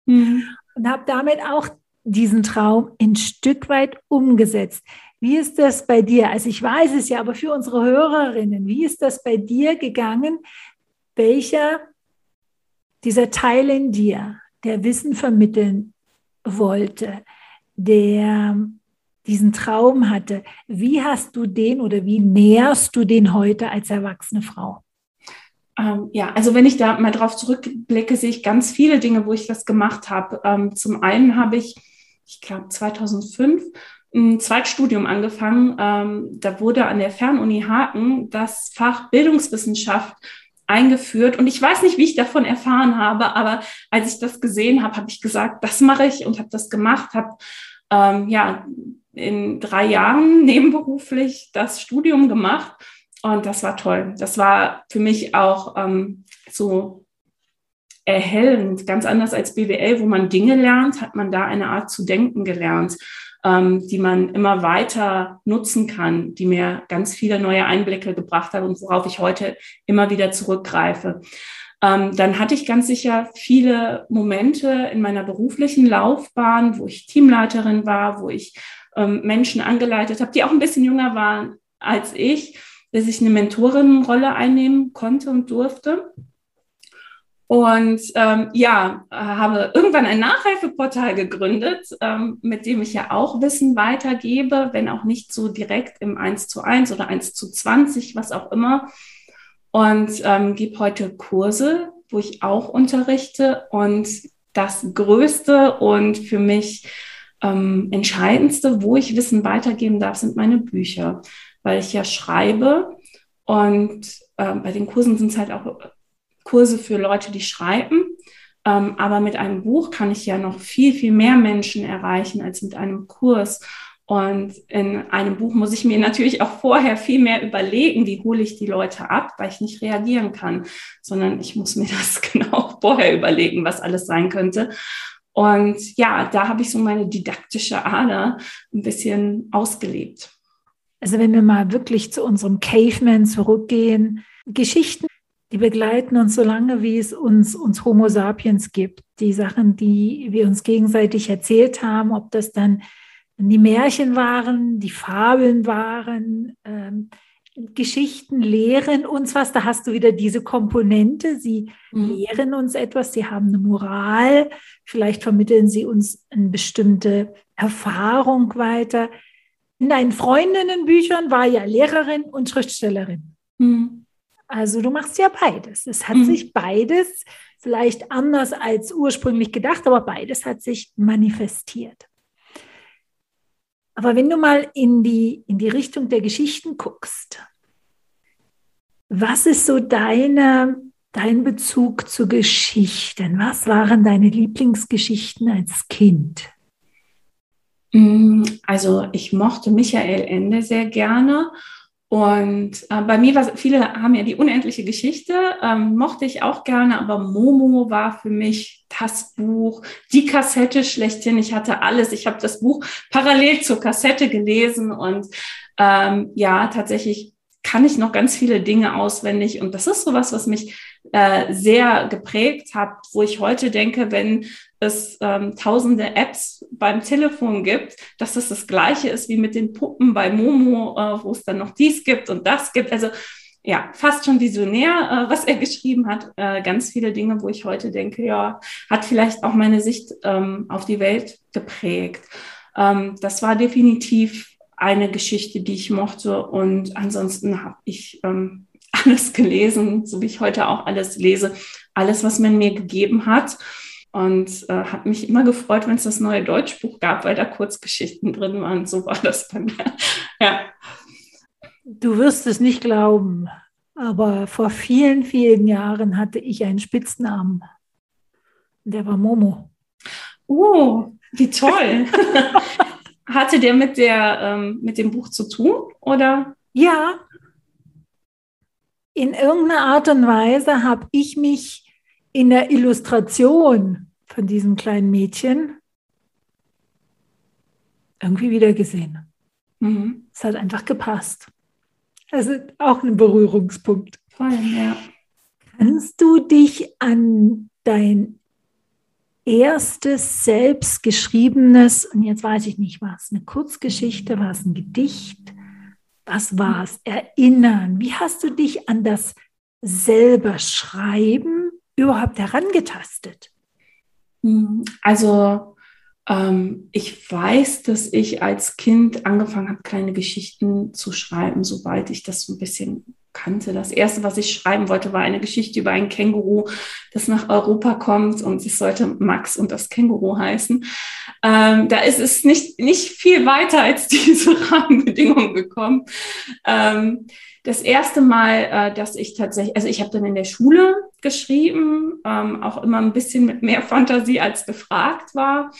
Mhm. 0.06 0.44
Und 0.74 0.88
habe 0.88 1.04
damit 1.06 1.38
auch 1.42 1.68
diesen 2.04 2.42
Traum 2.42 2.92
ein 3.00 3.16
Stück 3.16 3.68
weit 3.68 3.98
umgesetzt. 4.08 4.84
Wie 5.20 5.36
ist 5.36 5.58
das 5.58 5.86
bei 5.86 6.02
dir? 6.02 6.30
Also 6.30 6.48
ich 6.48 6.62
weiß 6.62 6.94
es 6.94 7.08
ja, 7.08 7.20
aber 7.20 7.34
für 7.34 7.52
unsere 7.52 7.82
Hörerinnen, 7.84 8.66
wie 8.66 8.84
ist 8.84 9.02
das 9.02 9.22
bei 9.22 9.36
dir 9.36 9.76
gegangen? 9.76 10.38
Welcher 11.16 11.80
dieser 13.04 13.30
Teil 13.30 13.70
in 13.70 13.92
dir, 13.92 14.40
der 14.64 14.84
Wissen 14.84 15.14
vermitteln 15.14 15.94
wollte, 16.44 17.22
der 17.76 18.56
diesen 19.26 19.52
Traum 19.52 20.10
hatte, 20.10 20.42
wie 20.66 21.02
hast 21.02 21.36
du 21.36 21.46
den 21.46 21.80
oder 21.80 22.04
wie 22.04 22.18
näherst 22.18 22.96
du 22.96 23.04
den 23.04 23.34
heute 23.34 23.70
als 23.70 23.90
erwachsene 23.90 24.42
Frau? 24.42 24.82
Ähm, 25.78 26.08
ja, 26.12 26.32
also 26.32 26.54
wenn 26.54 26.66
ich 26.66 26.76
da 26.76 26.98
mal 26.98 27.12
drauf 27.12 27.36
zurückblicke, 27.36 28.16
sehe 28.16 28.30
ich 28.30 28.42
ganz 28.42 28.72
viele 28.72 28.98
Dinge, 28.98 29.26
wo 29.26 29.32
ich 29.32 29.46
das 29.46 29.64
gemacht 29.64 30.10
habe. 30.10 30.40
Ähm, 30.44 30.74
zum 30.74 31.02
einen 31.02 31.36
habe 31.36 31.56
ich, 31.56 31.76
ich 32.26 32.40
glaube 32.40 32.68
2005, 32.68 33.62
ein 34.14 34.40
Zweitstudium 34.40 35.06
angefangen. 35.06 35.76
Ähm, 35.78 36.28
da 36.40 36.58
wurde 36.58 36.86
an 36.86 36.98
der 36.98 37.10
Fernuni 37.10 37.62
Haken 37.62 38.30
das 38.30 38.72
Fach 38.74 39.10
Bildungswissenschaft 39.10 40.16
eingeführt. 40.68 41.38
Und 41.38 41.46
ich 41.46 41.60
weiß 41.60 41.82
nicht, 41.82 41.98
wie 41.98 42.04
ich 42.04 42.14
davon 42.14 42.44
erfahren 42.44 42.96
habe, 42.96 43.34
aber 43.34 43.60
als 43.90 44.14
ich 44.14 44.20
das 44.20 44.40
gesehen 44.40 44.82
habe, 44.82 44.96
habe 44.96 45.10
ich 45.10 45.20
gesagt, 45.20 45.64
das 45.64 45.80
mache 45.80 46.06
ich 46.06 46.24
und 46.24 46.38
habe 46.38 46.50
das 46.50 46.70
gemacht, 46.70 47.14
habe 47.14 47.36
ähm, 47.90 48.28
ja 48.28 48.66
in 49.12 49.58
drei 49.58 49.86
Jahren 49.86 50.44
nebenberuflich 50.44 51.50
das 51.52 51.80
Studium 51.80 52.28
gemacht. 52.28 52.72
Und 53.22 53.46
das 53.46 53.64
war 53.64 53.76
toll. 53.76 54.14
Das 54.18 54.38
war 54.38 54.84
für 54.92 55.00
mich 55.00 55.34
auch 55.34 55.74
ähm, 55.76 56.24
so 56.48 57.04
erhellend, 58.04 58.86
ganz 58.86 59.04
anders 59.04 59.34
als 59.34 59.54
BWL, 59.54 60.00
wo 60.00 60.06
man 60.06 60.28
Dinge 60.28 60.54
lernt, 60.54 61.00
hat 61.00 61.14
man 61.14 61.32
da 61.32 61.44
eine 61.44 61.68
Art 61.68 61.90
zu 61.90 62.04
denken 62.06 62.44
gelernt, 62.44 62.96
ähm, 63.44 63.86
die 63.86 63.98
man 63.98 64.34
immer 64.34 64.62
weiter 64.62 65.40
nutzen 65.44 65.86
kann, 65.86 66.34
die 66.34 66.46
mir 66.46 66.82
ganz 66.88 67.14
viele 67.14 67.38
neue 67.38 67.64
Einblicke 67.64 68.14
gebracht 68.14 68.52
hat 68.52 68.62
und 68.62 68.80
worauf 68.80 69.06
ich 69.06 69.18
heute 69.18 69.56
immer 69.86 70.10
wieder 70.10 70.30
zurückgreife. 70.30 71.20
Ähm, 71.80 72.16
dann 72.16 72.38
hatte 72.38 72.54
ich 72.54 72.66
ganz 72.66 72.88
sicher 72.88 73.30
viele 73.36 74.06
Momente 74.08 74.90
in 74.92 75.00
meiner 75.00 75.22
beruflichen 75.22 75.86
Laufbahn, 75.86 76.78
wo 76.78 76.86
ich 76.86 77.06
Teamleiterin 77.06 77.86
war, 77.86 78.20
wo 78.20 78.28
ich 78.28 78.54
ähm, 78.96 79.20
Menschen 79.22 79.60
angeleitet 79.60 80.20
habe, 80.20 80.32
die 80.32 80.42
auch 80.42 80.50
ein 80.50 80.58
bisschen 80.58 80.84
jünger 80.84 81.14
waren 81.14 81.56
als 81.78 82.12
ich, 82.14 82.58
dass 82.90 83.06
ich 83.06 83.20
eine 83.20 83.30
Mentorinnenrolle 83.30 84.34
einnehmen 84.34 84.92
konnte 84.92 85.30
und 85.30 85.50
durfte. 85.50 86.12
Und 87.48 88.02
ähm, 88.14 88.50
ja, 88.52 89.06
habe 89.10 89.72
irgendwann 89.74 90.04
ein 90.04 90.20
Nachhilfeportal 90.20 91.14
gegründet, 91.14 91.88
ähm, 92.02 92.38
mit 92.42 92.66
dem 92.66 92.82
ich 92.82 92.92
ja 92.92 93.10
auch 93.10 93.40
Wissen 93.40 93.74
weitergebe, 93.74 94.68
wenn 94.72 94.90
auch 94.90 95.04
nicht 95.04 95.32
so 95.32 95.48
direkt 95.48 95.96
im 96.00 96.18
1 96.18 96.48
zu 96.48 96.60
1 96.60 96.92
oder 96.92 97.08
1 97.08 97.32
zu 97.32 97.50
20, 97.50 98.14
was 98.14 98.32
auch 98.32 98.52
immer. 98.52 98.88
Und 99.70 100.10
ähm, 100.24 100.56
gebe 100.56 100.78
heute 100.78 101.16
Kurse, 101.16 101.88
wo 102.10 102.18
ich 102.18 102.42
auch 102.42 102.68
unterrichte. 102.68 103.64
Und 103.70 104.08
das 104.52 104.86
Größte 104.92 105.78
und 105.78 106.18
für 106.18 106.38
mich 106.38 106.86
ähm, 107.42 107.88
Entscheidendste, 107.92 108.82
wo 108.82 108.96
ich 108.96 109.16
Wissen 109.16 109.42
weitergeben 109.42 110.00
darf, 110.00 110.16
sind 110.16 110.36
meine 110.36 110.58
Bücher, 110.58 111.22
weil 111.62 111.78
ich 111.78 111.94
ja 111.94 112.04
schreibe. 112.04 112.94
Und 113.44 114.18
äh, 114.36 114.54
bei 114.54 114.72
den 114.72 114.86
Kursen 114.86 115.16
sind 115.16 115.30
es 115.30 115.38
halt 115.38 115.50
auch 115.50 115.78
Kurse 116.48 116.78
für 116.78 116.96
Leute, 116.96 117.30
die 117.30 117.40
schreiben. 117.40 118.16
Ähm, 118.64 118.98
aber 118.98 119.20
mit 119.20 119.36
einem 119.36 119.62
Buch 119.64 119.90
kann 119.90 120.10
ich 120.10 120.24
ja 120.24 120.38
noch 120.38 120.58
viel, 120.58 120.94
viel 120.94 121.12
mehr 121.12 121.36
Menschen 121.36 121.84
erreichen 121.84 122.40
als 122.40 122.62
mit 122.62 122.74
einem 122.74 123.06
Kurs. 123.06 123.60
Und 124.06 124.54
in 124.68 125.10
einem 125.10 125.36
Buch 125.36 125.52
muss 125.52 125.74
ich 125.74 125.84
mir 125.84 125.98
natürlich 126.06 126.40
auch 126.40 126.60
vorher 126.60 126.96
viel 126.96 127.20
mehr 127.20 127.42
überlegen, 127.42 128.06
wie 128.06 128.22
hole 128.22 128.40
ich 128.40 128.58
die 128.58 128.66
Leute 128.66 129.10
ab, 129.10 129.32
weil 129.36 129.50
ich 129.50 129.60
nicht 129.60 129.82
reagieren 129.82 130.32
kann, 130.32 130.64
sondern 131.02 131.38
ich 131.38 131.54
muss 131.54 131.76
mir 131.76 131.86
das 131.90 132.22
genau 132.22 132.78
vorher 132.80 133.14
überlegen, 133.14 133.64
was 133.64 133.82
alles 133.82 134.06
sein 134.06 134.30
könnte. 134.30 134.70
Und 135.32 135.96
ja, 135.98 136.28
da 136.32 136.48
habe 136.48 136.62
ich 136.62 136.70
so 136.70 136.78
meine 136.78 137.06
didaktische 137.06 137.84
Ader 137.84 138.38
ein 138.72 138.82
bisschen 138.82 139.48
ausgelebt. 139.52 140.30
Also 141.00 141.18
wenn 141.18 141.32
wir 141.32 141.42
mal 141.42 141.70
wirklich 141.70 142.10
zu 142.12 142.24
unserem 142.24 142.58
Caveman 142.58 143.24
zurückgehen, 143.26 144.24
Geschichten 144.46 145.07
die 145.52 145.58
begleiten 145.58 146.16
uns 146.16 146.34
so 146.34 146.42
lange, 146.42 146.82
wie 146.82 146.98
es 146.98 147.12
uns, 147.12 147.54
uns 147.54 147.84
Homo 147.84 148.08
sapiens 148.08 148.72
gibt. 148.72 149.02
Die 149.18 149.32
Sachen, 149.32 149.76
die 149.76 150.28
wir 150.30 150.46
uns 150.46 150.62
gegenseitig 150.62 151.30
erzählt 151.30 151.82
haben, 151.82 152.12
ob 152.12 152.30
das 152.30 152.52
dann 152.52 152.82
die 153.38 153.58
Märchen 153.58 154.16
waren, 154.16 154.80
die 154.80 154.90
Fabeln 154.90 155.64
waren, 155.64 156.56
ähm, 156.64 157.10
Geschichten 157.74 158.40
lehren 158.40 159.04
uns 159.04 159.34
was. 159.34 159.52
Da 159.52 159.64
hast 159.64 159.86
du 159.86 159.92
wieder 159.92 160.12
diese 160.12 160.42
Komponente. 160.42 161.38
Sie 161.38 161.70
mhm. 161.92 162.10
lehren 162.10 162.54
uns 162.54 162.74
etwas. 162.74 163.12
Sie 163.12 163.26
haben 163.26 163.48
eine 163.48 163.58
Moral. 163.58 164.50
Vielleicht 164.84 165.22
vermitteln 165.22 165.68
sie 165.68 165.84
uns 165.84 166.24
eine 166.30 166.50
bestimmte 166.50 167.34
Erfahrung 167.56 168.54
weiter. 168.54 169.10
In 169.80 169.88
deinen 169.88 170.12
Freundinnenbüchern 170.12 171.30
war 171.30 171.46
ja 171.46 171.64
Lehrerin 171.64 172.22
und 172.22 172.48
Schriftstellerin. 172.48 173.34
Mhm. 173.58 174.04
Also 174.48 174.80
du 174.80 174.90
machst 174.90 175.18
ja 175.18 175.28
beides. 175.28 175.86
Es 175.86 176.08
hat 176.08 176.16
mhm. 176.16 176.24
sich 176.24 176.52
beides 176.52 177.24
vielleicht 177.58 178.10
anders 178.10 178.52
als 178.52 178.92
ursprünglich 178.92 179.52
gedacht, 179.52 179.86
aber 179.86 180.00
beides 180.00 180.46
hat 180.46 180.62
sich 180.62 180.90
manifestiert. 180.96 182.08
Aber 183.94 184.16
wenn 184.16 184.30
du 184.30 184.36
mal 184.36 184.70
in 184.74 185.02
die, 185.02 185.44
in 185.46 185.58
die 185.58 185.68
Richtung 185.68 186.08
der 186.08 186.20
Geschichten 186.20 186.76
guckst, 186.76 187.40
was 189.08 189.46
ist 189.46 189.66
so 189.66 189.80
deine, 189.80 190.80
dein 191.12 191.44
Bezug 191.44 192.08
zu 192.08 192.28
Geschichten? 192.28 193.38
Was 193.38 193.66
waren 193.66 194.04
deine 194.04 194.28
Lieblingsgeschichten 194.28 195.50
als 195.50 195.88
Kind? 195.88 196.48
Mm, 197.92 198.44
also 198.66 199.08
ich 199.12 199.32
mochte 199.32 199.70
Michael 199.70 200.26
Ende 200.28 200.62
sehr 200.62 200.86
gerne 200.86 201.50
und 202.08 202.86
äh, 202.88 203.02
bei 203.02 203.18
mir 203.18 203.34
war 203.34 203.56
viele 203.56 203.92
haben 203.92 204.14
ja 204.14 204.22
die 204.22 204.34
unendliche 204.34 204.82
Geschichte, 204.82 205.34
ähm, 205.62 205.94
mochte 205.96 206.24
ich 206.24 206.42
auch 206.42 206.64
gerne, 206.64 206.98
aber 206.98 207.18
Momo 207.18 207.90
war 207.90 208.18
für 208.18 208.30
mich 208.30 208.86
das 208.98 209.34
Buch, 209.34 209.82
die 210.12 210.24
Kassette 210.24 210.84
schlechthin. 210.84 211.36
Ich 211.36 211.52
hatte 211.52 211.82
alles. 211.82 212.12
Ich 212.12 212.26
habe 212.26 212.38
das 212.40 212.60
Buch 212.60 212.82
parallel 213.10 213.60
zur 213.60 213.78
Kassette 213.78 214.30
gelesen 214.30 214.90
und 214.90 215.26
ähm, 215.78 216.30
ja, 216.34 216.68
tatsächlich 216.68 217.34
kann 217.62 217.84
ich 217.84 217.98
noch 217.98 218.12
ganz 218.12 218.34
viele 218.34 218.62
Dinge 218.62 218.96
auswendig. 218.96 219.60
Und 219.60 219.74
das 219.74 219.86
ist 219.86 220.04
sowas, 220.04 220.32
was 220.32 220.46
mich 220.46 220.80
äh, 221.12 221.52
sehr 221.52 222.08
geprägt 222.08 222.74
hat, 222.74 222.96
wo 223.12 223.22
ich 223.22 223.40
heute 223.40 223.70
denke, 223.70 224.10
wenn 224.10 224.46
es 224.80 225.16
ähm, 225.20 225.56
tausende 225.56 226.14
Apps 226.14 226.64
beim 226.70 227.02
Telefon 227.02 227.64
gibt, 227.64 227.96
dass 228.18 228.36
es 228.36 228.48
das 228.48 228.66
gleiche 228.66 229.08
ist 229.08 229.28
wie 229.28 229.36
mit 229.36 229.54
den 229.54 229.72
Puppen 229.72 230.14
bei 230.14 230.30
Momo, 230.30 230.96
äh, 230.98 231.22
wo 231.22 231.32
es 231.32 231.44
dann 231.44 231.58
noch 231.58 231.70
dies 231.70 232.04
gibt 232.04 232.30
und 232.30 232.46
das 232.46 232.72
gibt. 232.72 232.92
Also 232.92 233.08
ja, 233.64 233.90
fast 233.92 234.24
schon 234.24 234.40
visionär, 234.40 235.26
äh, 235.26 235.30
was 235.30 235.44
er 235.44 235.54
geschrieben 235.58 236.06
hat. 236.06 236.30
Äh, 236.36 236.62
ganz 236.62 236.90
viele 236.90 237.12
Dinge, 237.12 237.42
wo 237.42 237.48
ich 237.48 237.64
heute 237.64 237.90
denke, 237.90 238.24
ja, 238.24 238.60
hat 238.88 239.04
vielleicht 239.04 239.42
auch 239.44 239.54
meine 239.54 239.80
Sicht 239.80 240.12
ähm, 240.24 240.66
auf 240.68 240.84
die 240.84 241.00
Welt 241.00 241.38
geprägt. 241.52 242.22
Ähm, 242.76 243.16
das 243.20 243.42
war 243.42 243.56
definitiv 243.56 244.48
eine 244.76 245.10
Geschichte, 245.10 245.60
die 245.60 245.74
ich 245.74 245.90
mochte. 245.90 246.46
Und 246.46 246.96
ansonsten 246.96 247.64
habe 247.64 247.76
ich 247.84 248.20
ähm, 248.22 248.68
alles 248.92 249.32
gelesen, 249.32 250.06
so 250.06 250.22
wie 250.22 250.26
ich 250.26 250.40
heute 250.40 250.68
auch 250.68 250.86
alles 250.86 251.16
lese, 251.16 251.54
alles, 251.94 252.22
was 252.24 252.38
man 252.38 252.56
mir 252.56 252.74
gegeben 252.74 253.26
hat. 253.26 253.58
Und 254.10 254.64
äh, 254.68 254.84
habe 254.84 255.08
mich 255.08 255.28
immer 255.28 255.44
gefreut, 255.44 255.86
wenn 255.86 255.96
es 255.96 256.04
das 256.04 256.20
neue 256.20 256.42
Deutschbuch 256.42 256.98
gab, 256.98 257.24
weil 257.24 257.34
da 257.34 257.44
Kurzgeschichten 257.44 258.32
drin 258.32 258.60
waren. 258.60 258.86
So 258.86 259.04
war 259.04 259.18
das 259.22 259.48
bei 259.48 259.60
mir. 259.60 259.74
ja. 260.40 260.60
Du 261.84 262.18
wirst 262.18 262.46
es 262.46 262.60
nicht 262.60 262.80
glauben, 262.80 263.48
aber 263.94 264.46
vor 264.46 264.70
vielen, 264.70 265.24
vielen 265.24 265.66
Jahren 265.66 266.16
hatte 266.16 266.38
ich 266.38 266.64
einen 266.64 266.78
Spitznamen. 266.78 267.62
Der 268.84 269.04
war 269.06 269.16
Momo. 269.16 269.70
Oh, 270.46 271.12
wie 271.32 271.50
toll. 271.50 272.06
Hatte 273.26 273.60
der 273.60 273.74
mit, 273.74 273.98
der, 273.98 274.38
ähm, 274.40 274.78
mit 274.82 274.96
dem 274.96 275.10
Buch 275.10 275.28
zu 275.28 275.48
tun? 275.48 275.92
Oder? 276.00 276.56
Ja. 276.72 277.20
In 279.12 279.34
irgendeiner 279.34 279.82
Art 279.82 280.08
und 280.08 280.26
Weise 280.26 280.82
habe 280.82 281.06
ich 281.10 281.36
mich 281.36 281.87
in 282.32 282.50
der 282.50 282.70
Illustration 282.70 284.06
von 284.26 284.46
diesem 284.46 284.76
kleinen 284.76 285.10
Mädchen 285.10 285.78
irgendwie 288.22 288.50
wieder 288.50 288.72
gesehen. 288.72 289.26
Mhm. 289.80 290.26
Es 290.34 290.44
hat 290.44 290.56
einfach 290.56 290.84
gepasst. 290.84 291.46
Also 292.30 292.58
auch 292.78 293.02
ein 293.02 293.16
Berührungspunkt. 293.16 294.18
Voll, 294.28 294.52
ja. 294.76 294.96
Kannst 295.78 296.20
du 296.20 296.40
dich 296.40 296.94
an 296.98 297.70
dein 297.84 298.38
erstes 299.44 300.44
selbstgeschriebenes, 300.44 302.04
und 302.04 302.22
jetzt 302.22 302.42
weiß 302.42 302.66
ich 302.66 302.78
nicht, 302.78 303.00
war 303.00 303.16
es 303.16 303.30
eine 303.30 303.40
Kurzgeschichte, 303.42 304.38
war 304.38 304.50
es 304.50 304.66
ein 304.66 304.74
Gedicht, 304.74 305.54
was 306.26 306.58
war 306.58 306.84
es, 306.84 307.00
erinnern? 307.04 308.00
Wie 308.00 308.12
hast 308.12 308.42
du 308.42 308.50
dich 308.50 308.88
an 308.88 309.04
das 309.04 309.34
selber 309.80 310.58
Schreiben 310.58 311.67
überhaupt 311.98 312.38
herangetastet? 312.38 313.50
Hm, 314.42 314.84
also 315.02 315.76
ähm, 316.28 316.88
ich 316.92 317.30
weiß, 317.30 317.82
dass 317.82 318.12
ich 318.12 318.42
als 318.42 318.76
Kind 318.76 319.26
angefangen 319.26 319.68
habe, 319.68 319.82
kleine 319.82 320.12
Geschichten 320.12 320.94
zu 320.94 321.12
schreiben, 321.12 321.64
sobald 321.64 322.10
ich 322.10 322.22
das 322.22 322.42
so 322.42 322.54
ein 322.54 322.58
bisschen 322.58 323.16
kannte. 323.32 323.72
Das 323.72 323.92
erste, 323.92 324.22
was 324.22 324.38
ich 324.38 324.52
schreiben 324.52 324.88
wollte, 324.88 325.12
war 325.12 325.20
eine 325.20 325.40
Geschichte 325.40 325.80
über 325.80 325.90
ein 325.90 326.08
Känguru, 326.08 326.68
das 327.12 327.28
nach 327.28 327.48
Europa 327.48 327.94
kommt 327.94 328.42
und 328.42 328.64
es 328.64 328.78
sollte 328.78 329.06
Max 329.06 329.56
und 329.56 329.72
das 329.72 329.88
Känguru 329.88 330.38
heißen. 330.38 330.84
Ähm, 331.42 331.88
da 331.88 332.00
ist 332.00 332.18
es 332.18 332.44
nicht, 332.44 332.78
nicht 332.78 333.10
viel 333.10 333.46
weiter 333.46 333.82
als 333.82 334.08
diese 334.08 334.56
Rahmenbedingungen 334.70 335.54
gekommen. 335.54 336.04
Ähm, 336.66 337.26
das 337.64 337.82
erste 337.82 338.20
Mal, 338.20 338.68
äh, 338.70 338.94
dass 338.94 339.14
ich 339.14 339.36
tatsächlich, 339.36 339.76
also 339.76 339.88
ich 339.88 340.00
habe 340.00 340.10
dann 340.10 340.24
in 340.24 340.34
der 340.34 340.44
Schule 340.44 340.96
geschrieben, 341.20 342.20
ähm, 342.24 342.62
auch 342.62 342.82
immer 342.82 342.98
ein 342.98 343.12
bisschen 343.12 343.44
mit 343.44 343.62
mehr 343.62 343.82
Fantasie 343.82 344.40
als 344.40 344.64
gefragt 344.64 345.34
war 345.34 345.70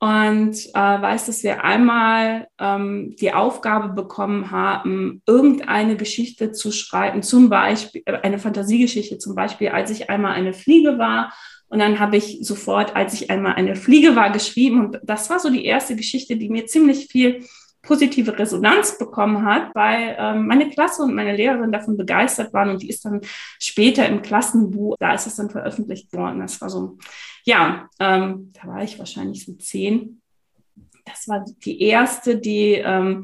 und 0.00 0.54
äh, 0.74 1.02
weiß, 1.02 1.26
dass 1.26 1.42
wir 1.42 1.64
einmal 1.64 2.46
ähm, 2.60 3.16
die 3.18 3.32
Aufgabe 3.32 3.88
bekommen 3.88 4.52
haben, 4.52 5.22
irgendeine 5.26 5.96
Geschichte 5.96 6.52
zu 6.52 6.70
schreiben, 6.70 7.22
zum 7.22 7.48
Beispiel 7.48 8.02
äh, 8.06 8.12
eine 8.22 8.38
Fantasiegeschichte, 8.38 9.18
zum 9.18 9.34
Beispiel, 9.34 9.70
als 9.70 9.90
ich 9.90 10.08
einmal 10.08 10.34
eine 10.34 10.52
Fliege 10.52 10.98
war. 10.98 11.32
Und 11.68 11.80
dann 11.80 11.98
habe 11.98 12.16
ich 12.16 12.38
sofort, 12.42 12.94
als 12.94 13.12
ich 13.12 13.30
einmal 13.30 13.54
eine 13.54 13.74
Fliege 13.74 14.14
war, 14.14 14.30
geschrieben. 14.30 14.86
Und 14.86 15.00
das 15.02 15.28
war 15.30 15.40
so 15.40 15.50
die 15.50 15.64
erste 15.64 15.96
Geschichte, 15.96 16.36
die 16.36 16.48
mir 16.48 16.66
ziemlich 16.66 17.08
viel 17.10 17.44
positive 17.88 18.38
Resonanz 18.38 18.98
bekommen 18.98 19.46
hat, 19.46 19.74
weil 19.74 20.14
ähm, 20.18 20.46
meine 20.46 20.68
Klasse 20.68 21.02
und 21.02 21.14
meine 21.14 21.34
Lehrerin 21.34 21.72
davon 21.72 21.96
begeistert 21.96 22.52
waren 22.52 22.68
und 22.68 22.82
die 22.82 22.90
ist 22.90 23.02
dann 23.06 23.22
später 23.58 24.06
im 24.06 24.20
Klassenbuch, 24.20 24.94
da 25.00 25.14
ist 25.14 25.26
es 25.26 25.36
dann 25.36 25.48
veröffentlicht 25.48 26.12
worden. 26.12 26.40
Das 26.40 26.60
war 26.60 26.68
so, 26.68 26.98
ja, 27.44 27.88
ähm, 27.98 28.52
da 28.52 28.68
war 28.68 28.82
ich 28.82 28.98
wahrscheinlich 28.98 29.46
so 29.46 29.54
zehn. 29.54 30.20
Das 31.06 31.26
war 31.28 31.46
die 31.64 31.80
erste, 31.80 32.36
die 32.36 32.74
ähm, 32.74 33.22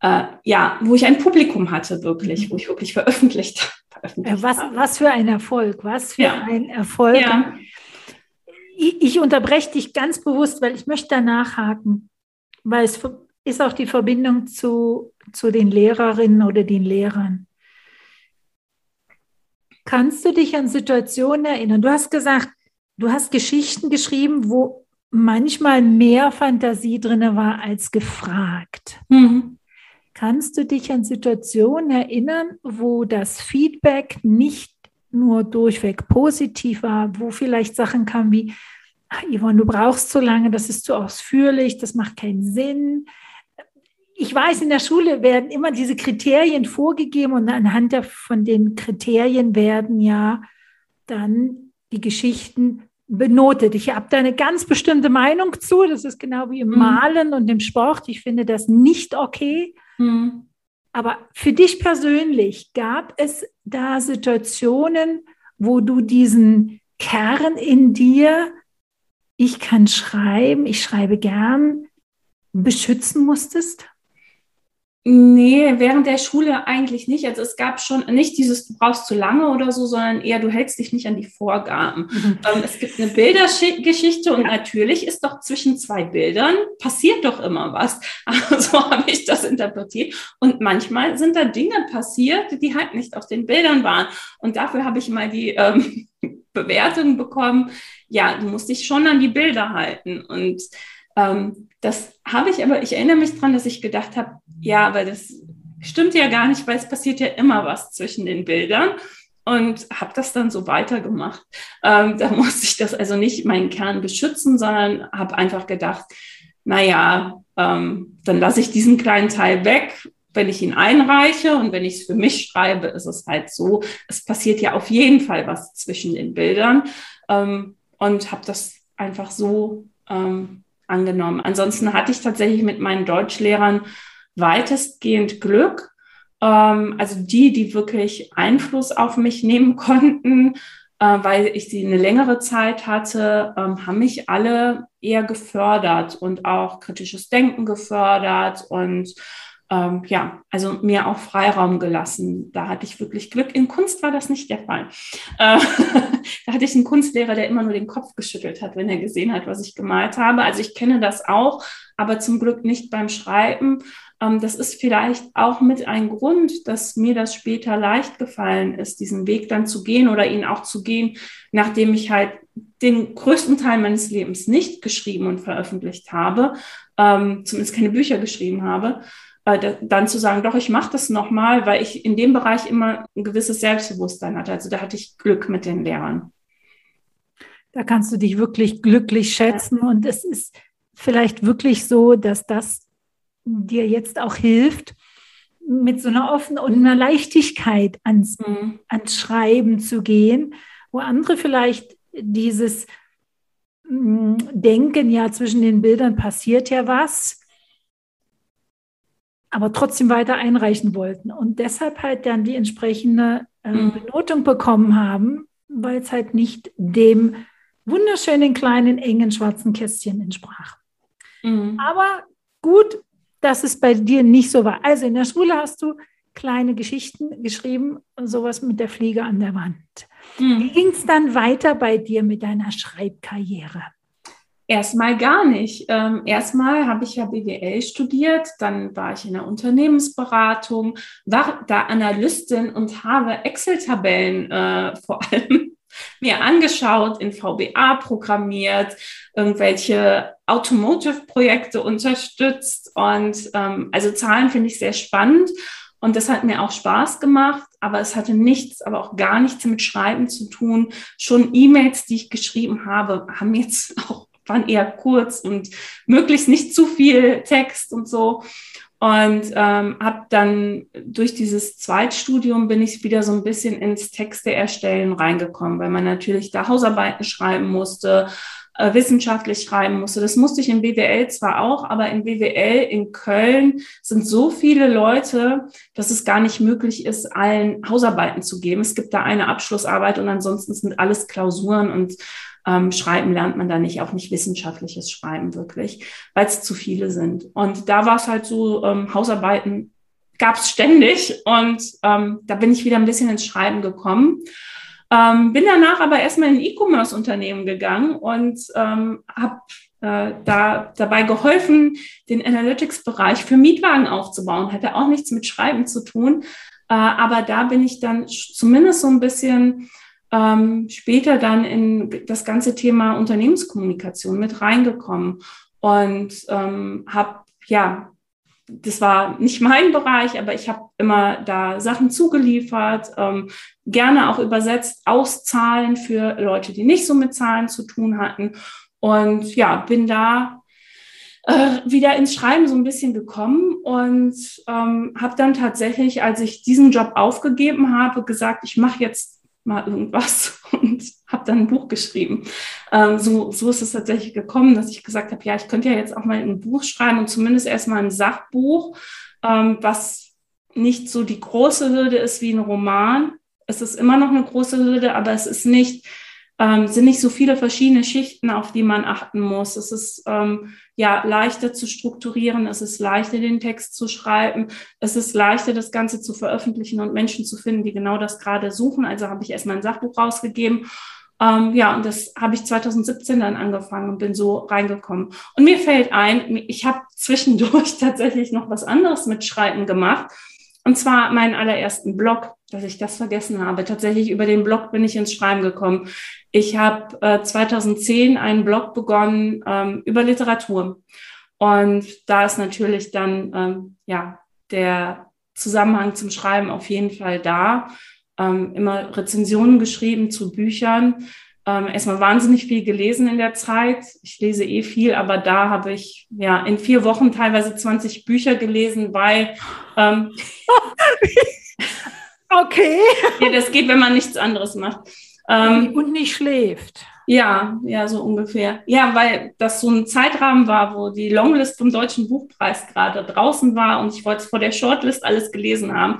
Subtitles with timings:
[0.00, 3.58] äh, ja, wo ich ein Publikum hatte, wirklich, wo ich wirklich veröffentlicht,
[3.90, 4.74] veröffentlicht was, habe.
[4.74, 6.46] Was für ein Erfolg, was für ja.
[6.48, 7.20] ein Erfolg.
[7.20, 7.52] Ja.
[8.78, 12.08] Ich, ich unterbreche dich ganz bewusst, weil ich möchte da nachhaken,
[12.64, 12.96] weil es
[13.46, 17.46] ist auch die Verbindung zu, zu den Lehrerinnen oder den Lehrern.
[19.84, 21.80] Kannst du dich an Situationen erinnern?
[21.80, 22.48] Du hast gesagt,
[22.96, 29.00] du hast Geschichten geschrieben, wo manchmal mehr Fantasie drin war als gefragt.
[29.08, 29.58] Mhm.
[30.12, 34.74] Kannst du dich an Situationen erinnern, wo das Feedback nicht
[35.12, 38.54] nur durchweg positiv war, wo vielleicht Sachen kamen wie,
[39.32, 43.06] Yvonne, du brauchst zu lange, das ist zu ausführlich, das macht keinen Sinn,
[44.18, 49.54] ich weiß, in der Schule werden immer diese Kriterien vorgegeben und anhand von den Kriterien
[49.54, 50.42] werden ja
[51.06, 53.74] dann die Geschichten benotet.
[53.74, 55.86] Ich habe da eine ganz bestimmte Meinung zu.
[55.86, 56.78] Das ist genau wie im mhm.
[56.78, 58.08] Malen und im Sport.
[58.08, 59.74] Ich finde das nicht okay.
[59.98, 60.48] Mhm.
[60.92, 65.26] Aber für dich persönlich gab es da Situationen,
[65.58, 68.50] wo du diesen Kern in dir,
[69.36, 71.86] ich kann schreiben, ich schreibe gern,
[72.52, 73.86] beschützen musstest?
[75.08, 77.24] Nee, während der Schule eigentlich nicht.
[77.26, 80.48] Also es gab schon nicht dieses, du brauchst zu lange oder so, sondern eher, du
[80.48, 82.08] hältst dich nicht an die Vorgaben.
[82.10, 82.38] Mhm.
[82.44, 87.72] Ähm, es gibt eine Bildergeschichte und natürlich ist doch zwischen zwei Bildern passiert doch immer
[87.72, 88.00] was.
[88.26, 90.12] Also so habe ich das interpretiert.
[90.40, 94.08] Und manchmal sind da Dinge passiert, die halt nicht auf den Bildern waren.
[94.40, 96.08] Und dafür habe ich mal die ähm,
[96.52, 97.70] Bewertung bekommen.
[98.08, 100.22] Ja, du musst dich schon an die Bilder halten.
[100.22, 100.60] Und
[101.16, 105.06] ähm, das habe ich aber, ich erinnere mich dran, dass ich gedacht habe, ja, weil
[105.06, 105.32] das
[105.80, 108.90] stimmt ja gar nicht, weil es passiert ja immer was zwischen den Bildern
[109.44, 111.42] und habe das dann so weitergemacht.
[111.82, 116.04] Ähm, da musste ich das also nicht meinen Kern beschützen, sondern habe einfach gedacht,
[116.64, 121.84] naja, ähm, dann lasse ich diesen kleinen Teil weg, wenn ich ihn einreiche und wenn
[121.84, 125.46] ich es für mich schreibe, ist es halt so, es passiert ja auf jeden Fall
[125.46, 126.82] was zwischen den Bildern.
[127.28, 131.40] Ähm, und habe das einfach so ähm, angenommen.
[131.40, 133.82] Ansonsten hatte ich tatsächlich mit meinen Deutschlehrern
[134.36, 135.90] weitestgehend Glück.
[136.40, 140.54] Ähm, also die, die wirklich Einfluss auf mich nehmen konnten,
[140.98, 146.44] äh, weil ich sie eine längere Zeit hatte, ähm, haben mich alle eher gefördert und
[146.44, 149.14] auch kritisches Denken gefördert und
[149.68, 152.52] ähm, ja, also mir auch Freiraum gelassen.
[152.52, 153.54] Da hatte ich wirklich Glück.
[153.54, 154.88] In Kunst war das nicht der Fall.
[155.38, 155.58] Äh,
[156.46, 159.32] da hatte ich einen Kunstlehrer, der immer nur den Kopf geschüttelt hat, wenn er gesehen
[159.32, 160.42] hat, was ich gemalt habe.
[160.42, 161.64] Also ich kenne das auch,
[161.96, 163.82] aber zum Glück nicht beim Schreiben.
[164.20, 169.00] Ähm, das ist vielleicht auch mit ein Grund, dass mir das später leicht gefallen ist,
[169.00, 171.16] diesen Weg dann zu gehen oder ihn auch zu gehen,
[171.50, 172.32] nachdem ich halt
[172.82, 176.54] den größten Teil meines Lebens nicht geschrieben und veröffentlicht habe,
[176.96, 179.02] ähm, zumindest keine Bücher geschrieben habe
[179.46, 183.22] dann zu sagen, doch, ich mache das nochmal, weil ich in dem Bereich immer ein
[183.22, 184.52] gewisses Selbstbewusstsein hatte.
[184.52, 186.32] Also da hatte ich Glück mit den Lehrern.
[187.70, 190.58] Da kannst du dich wirklich glücklich schätzen und es ist
[190.94, 192.88] vielleicht wirklich so, dass das
[193.44, 194.96] dir jetzt auch hilft,
[195.68, 198.80] mit so einer offenen und einer Leichtigkeit ans, mhm.
[198.88, 200.54] ans Schreiben zu gehen,
[200.90, 202.86] wo andere vielleicht dieses
[203.88, 207.40] mm, Denken, ja, zwischen den Bildern passiert ja was,
[209.56, 213.92] aber trotzdem weiter einreichen wollten und deshalb halt dann die entsprechende äh, mhm.
[213.92, 217.36] Benotung bekommen haben, weil es halt nicht dem
[217.86, 220.76] wunderschönen kleinen engen schwarzen Kästchen entsprach.
[221.42, 221.80] Mhm.
[221.80, 222.24] Aber
[222.60, 222.98] gut,
[223.40, 224.84] dass es bei dir nicht so war.
[224.84, 225.94] Also in der Schule hast du
[226.34, 229.78] kleine Geschichten geschrieben, sowas mit der Fliege an der Wand.
[230.38, 230.60] Mhm.
[230.60, 233.84] Wie ging es dann weiter bei dir mit deiner Schreibkarriere?
[234.68, 235.86] Erstmal gar nicht.
[235.88, 241.82] Ähm, erstmal habe ich ja BWL studiert, dann war ich in der Unternehmensberatung, war da
[241.82, 245.76] Analystin und habe Excel-Tabellen äh, vor allem
[246.20, 248.96] mir angeschaut, in VBA programmiert,
[249.34, 255.48] irgendwelche Automotive-Projekte unterstützt und ähm, also Zahlen finde ich sehr spannend
[256.00, 259.64] und das hat mir auch Spaß gemacht, aber es hatte nichts, aber auch gar nichts
[259.64, 260.92] mit Schreiben zu tun.
[261.18, 265.70] Schon E-Mails, die ich geschrieben habe, haben jetzt auch waren eher kurz und
[266.06, 268.42] möglichst nicht zu viel Text und so.
[268.98, 274.54] Und ähm, habe dann durch dieses Zweitstudium bin ich wieder so ein bisschen ins Texte
[274.54, 278.28] erstellen reingekommen, weil man natürlich da Hausarbeiten schreiben musste,
[278.78, 280.20] äh, wissenschaftlich schreiben musste.
[280.20, 284.88] Das musste ich in BWL zwar auch, aber in BWL in Köln sind so viele
[284.88, 288.80] Leute, dass es gar nicht möglich ist, allen Hausarbeiten zu geben.
[288.80, 292.14] Es gibt da eine Abschlussarbeit und ansonsten sind alles Klausuren und
[292.66, 297.10] ähm, Schreiben lernt man da nicht, auch nicht wissenschaftliches Schreiben wirklich, weil es zu viele
[297.10, 297.46] sind.
[297.54, 299.92] Und da war es halt so, ähm, Hausarbeiten
[300.38, 304.42] gab es ständig und ähm, da bin ich wieder ein bisschen ins Schreiben gekommen.
[305.10, 309.60] Ähm, bin danach aber erstmal in ein E-Commerce-Unternehmen gegangen und ähm, habe
[310.00, 311.96] äh, da dabei geholfen,
[312.28, 314.72] den Analytics-Bereich für Mietwagen aufzubauen.
[314.72, 316.42] Hatte auch nichts mit Schreiben zu tun,
[316.88, 319.90] äh, aber da bin ich dann zumindest so ein bisschen
[320.32, 325.42] ähm, später dann in das ganze Thema Unternehmenskommunikation mit reingekommen
[325.80, 328.10] und ähm, habe ja
[328.68, 333.48] das war nicht mein Bereich, aber ich habe immer da Sachen zugeliefert, ähm,
[333.86, 338.52] gerne auch übersetzt aus Zahlen für Leute, die nicht so mit Zahlen zu tun hatten.
[338.98, 340.62] Und ja, bin da
[341.44, 346.64] äh, wieder ins Schreiben so ein bisschen gekommen und ähm, habe dann tatsächlich, als ich
[346.64, 349.35] diesen Job aufgegeben habe, gesagt, ich mache jetzt
[349.66, 352.44] mal irgendwas und habe dann ein Buch geschrieben.
[352.92, 355.96] Ähm, so, so ist es tatsächlich gekommen, dass ich gesagt habe, ja, ich könnte ja
[355.96, 358.96] jetzt auch mal ein Buch schreiben und zumindest erstmal ein Sachbuch,
[359.42, 360.34] ähm, was
[360.74, 363.32] nicht so die große Hürde ist wie ein Roman.
[363.66, 366.06] Es ist immer noch eine große Hürde, aber es ist nicht
[366.58, 369.76] ähm, sind nicht so viele verschiedene Schichten, auf die man achten muss.
[369.76, 375.16] Es ist ähm, ja leichter zu strukturieren, es ist leichter, den Text zu schreiben, es
[375.16, 379.04] ist leichter, das Ganze zu veröffentlichen und Menschen zu finden, die genau das gerade suchen.
[379.04, 380.86] Also habe ich erstmal ein Sachbuch rausgegeben.
[381.38, 385.34] Ähm, ja, und das habe ich 2017 dann angefangen und bin so reingekommen.
[385.54, 390.30] Und mir fällt ein, ich habe zwischendurch tatsächlich noch was anderes mit Schreiben gemacht.
[390.84, 393.84] Und zwar meinen allerersten Blog, dass ich das vergessen habe.
[393.84, 396.08] Tatsächlich über den Blog bin ich ins Schreiben gekommen.
[396.50, 401.00] Ich habe äh, 2010 einen Blog begonnen ähm, über Literatur.
[401.58, 407.88] Und da ist natürlich dann ähm, ja der Zusammenhang zum Schreiben auf jeden Fall da.
[408.38, 411.28] Ähm, immer Rezensionen geschrieben zu Büchern.
[411.68, 414.04] Ähm, erstmal wahnsinnig viel gelesen in der Zeit.
[414.22, 418.54] Ich lese eh viel, aber da habe ich ja in vier Wochen teilweise 20 Bücher
[418.56, 419.56] gelesen, weil
[419.96, 420.32] ähm,
[422.62, 423.00] okay.
[423.40, 425.00] ja, das geht, wenn man nichts anderes macht.
[425.48, 427.06] Ähm, und nicht schläft.
[427.26, 428.80] Ja, ja, so ungefähr.
[428.86, 433.74] Ja, weil das so ein Zeitrahmen war, wo die Longlist vom Deutschen Buchpreis gerade draußen
[433.74, 436.18] war und ich wollte vor der Shortlist alles gelesen haben.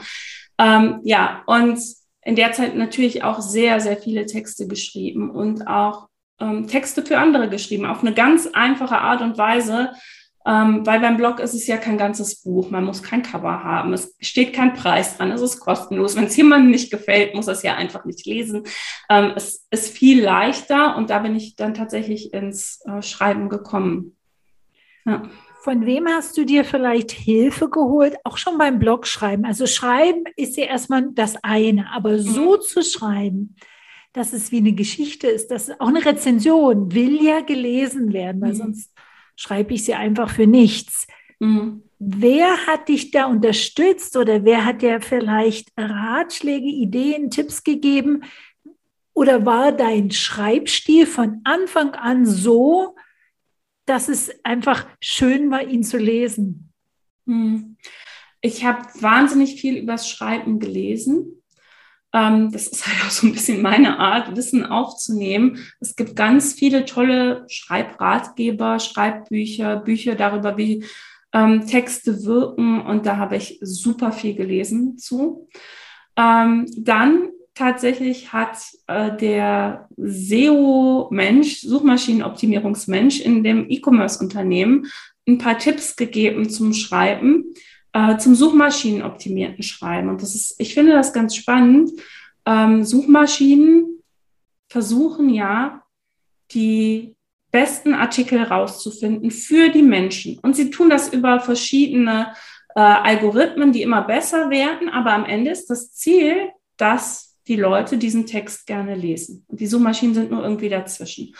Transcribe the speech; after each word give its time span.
Ähm, 0.58 1.00
ja, 1.04 1.42
und 1.46 1.78
in 2.22 2.34
der 2.34 2.52
Zeit 2.52 2.74
natürlich 2.74 3.22
auch 3.22 3.40
sehr, 3.40 3.80
sehr 3.80 3.96
viele 3.96 4.26
Texte 4.26 4.66
geschrieben 4.66 5.30
und 5.30 5.68
auch 5.68 6.08
ähm, 6.40 6.66
Texte 6.66 7.04
für 7.04 7.18
andere 7.18 7.48
geschrieben, 7.48 7.86
auf 7.86 8.00
eine 8.00 8.12
ganz 8.12 8.48
einfache 8.52 8.98
Art 8.98 9.22
und 9.22 9.38
Weise, 9.38 9.92
ähm, 10.46 10.86
weil 10.86 11.00
beim 11.00 11.16
Blog 11.16 11.40
ist 11.40 11.54
es 11.54 11.66
ja 11.66 11.76
kein 11.76 11.98
ganzes 11.98 12.42
Buch, 12.42 12.70
man 12.70 12.84
muss 12.84 13.02
kein 13.02 13.22
Cover 13.22 13.64
haben, 13.64 13.92
es 13.92 14.14
steht 14.20 14.52
kein 14.52 14.74
Preis 14.74 15.16
dran, 15.16 15.32
es 15.32 15.40
ist 15.40 15.58
kostenlos. 15.58 16.14
Wenn 16.14 16.26
es 16.26 16.36
jemandem 16.36 16.70
nicht 16.70 16.92
gefällt, 16.92 17.34
muss 17.34 17.48
es 17.48 17.64
ja 17.64 17.74
einfach 17.74 18.04
nicht 18.04 18.24
lesen. 18.26 18.62
Ähm, 19.10 19.32
es 19.34 19.66
ist 19.70 19.96
viel 19.96 20.22
leichter 20.22 20.96
und 20.96 21.10
da 21.10 21.18
bin 21.18 21.34
ich 21.34 21.56
dann 21.56 21.74
tatsächlich 21.74 22.32
ins 22.32 22.80
äh, 22.86 23.02
Schreiben 23.02 23.48
gekommen. 23.48 24.16
Ja. 25.04 25.22
Von 25.62 25.84
wem 25.84 26.06
hast 26.06 26.36
du 26.38 26.44
dir 26.44 26.64
vielleicht 26.64 27.10
Hilfe 27.10 27.68
geholt, 27.68 28.14
auch 28.22 28.36
schon 28.36 28.56
beim 28.56 28.78
Blog 28.78 29.08
schreiben? 29.08 29.44
Also 29.44 29.66
schreiben 29.66 30.22
ist 30.36 30.56
ja 30.56 30.66
erstmal 30.66 31.08
das 31.12 31.34
eine, 31.42 31.90
aber 31.92 32.20
so 32.20 32.52
mhm. 32.52 32.60
zu 32.60 32.82
schreiben, 32.84 33.56
dass 34.12 34.32
es 34.32 34.52
wie 34.52 34.58
eine 34.58 34.74
Geschichte 34.74 35.26
ist, 35.26 35.50
dass 35.50 35.68
auch 35.80 35.88
eine 35.88 36.04
Rezension 36.04 36.94
will 36.94 37.20
ja 37.20 37.40
gelesen 37.40 38.12
werden, 38.12 38.40
weil 38.40 38.52
mhm. 38.52 38.58
sonst 38.58 38.95
schreibe 39.36 39.74
ich 39.74 39.84
sie 39.84 39.94
einfach 39.94 40.30
für 40.30 40.46
nichts. 40.46 41.06
Mhm. 41.38 41.82
Wer 41.98 42.66
hat 42.66 42.88
dich 42.88 43.10
da 43.10 43.26
unterstützt 43.26 44.16
oder 44.16 44.44
wer 44.44 44.64
hat 44.64 44.82
dir 44.82 45.00
vielleicht 45.00 45.72
Ratschläge, 45.76 46.66
Ideen, 46.66 47.30
Tipps 47.30 47.64
gegeben? 47.64 48.24
Oder 49.14 49.46
war 49.46 49.72
dein 49.72 50.10
Schreibstil 50.10 51.06
von 51.06 51.40
Anfang 51.44 51.94
an 51.94 52.26
so, 52.26 52.96
dass 53.86 54.10
es 54.10 54.30
einfach 54.44 54.86
schön 55.00 55.50
war, 55.50 55.62
ihn 55.66 55.82
zu 55.82 55.96
lesen? 55.96 56.70
Hm. 57.26 57.78
Ich 58.42 58.64
habe 58.64 58.86
wahnsinnig 59.00 59.58
viel 59.58 59.78
übers 59.78 60.08
Schreiben 60.08 60.58
gelesen. 60.60 61.42
Ähm, 62.16 62.50
das 62.50 62.66
ist 62.66 62.86
halt 62.86 63.04
auch 63.04 63.10
so 63.10 63.26
ein 63.26 63.34
bisschen 63.34 63.60
meine 63.60 63.98
Art, 63.98 64.34
Wissen 64.36 64.64
aufzunehmen. 64.64 65.58
Es 65.80 65.96
gibt 65.96 66.16
ganz 66.16 66.54
viele 66.54 66.86
tolle 66.86 67.44
Schreibratgeber, 67.48 68.80
Schreibbücher, 68.80 69.76
Bücher 69.76 70.14
darüber, 70.14 70.56
wie 70.56 70.84
ähm, 71.34 71.66
Texte 71.66 72.24
wirken. 72.24 72.80
Und 72.80 73.04
da 73.04 73.18
habe 73.18 73.36
ich 73.36 73.58
super 73.60 74.12
viel 74.12 74.34
gelesen 74.34 74.96
zu. 74.96 75.46
Ähm, 76.16 76.66
dann 76.78 77.28
tatsächlich 77.52 78.32
hat 78.32 78.56
äh, 78.86 79.14
der 79.14 79.86
SEO-Mensch, 79.98 81.60
Suchmaschinenoptimierungsmensch 81.60 83.20
in 83.20 83.44
dem 83.44 83.68
E-Commerce-Unternehmen 83.68 84.86
ein 85.28 85.36
paar 85.36 85.58
Tipps 85.58 85.96
gegeben 85.96 86.48
zum 86.48 86.72
Schreiben, 86.72 87.52
äh, 87.96 88.18
zum 88.18 88.34
Suchmaschinenoptimierten 88.34 89.62
Schreiben. 89.62 90.10
Und 90.10 90.20
das 90.20 90.34
ist, 90.34 90.54
ich 90.58 90.74
finde 90.74 90.92
das 90.92 91.14
ganz 91.14 91.34
spannend. 91.34 91.90
Ähm, 92.44 92.84
Suchmaschinen 92.84 94.02
versuchen 94.68 95.30
ja, 95.30 95.82
die 96.52 97.16
besten 97.50 97.94
Artikel 97.94 98.42
rauszufinden 98.42 99.30
für 99.30 99.70
die 99.70 99.82
Menschen. 99.82 100.38
Und 100.40 100.56
sie 100.56 100.70
tun 100.70 100.90
das 100.90 101.10
über 101.10 101.40
verschiedene 101.40 102.34
äh, 102.74 102.80
Algorithmen, 102.80 103.72
die 103.72 103.80
immer 103.80 104.02
besser 104.02 104.50
werden. 104.50 104.90
Aber 104.90 105.14
am 105.14 105.24
Ende 105.24 105.50
ist 105.50 105.70
das 105.70 105.92
Ziel, 105.92 106.50
dass 106.76 107.38
die 107.48 107.56
Leute 107.56 107.96
diesen 107.96 108.26
Text 108.26 108.66
gerne 108.66 108.94
lesen. 108.94 109.46
Und 109.48 109.60
die 109.60 109.66
Suchmaschinen 109.66 110.14
sind 110.14 110.30
nur 110.30 110.42
irgendwie 110.42 110.68
dazwischen. 110.68 111.34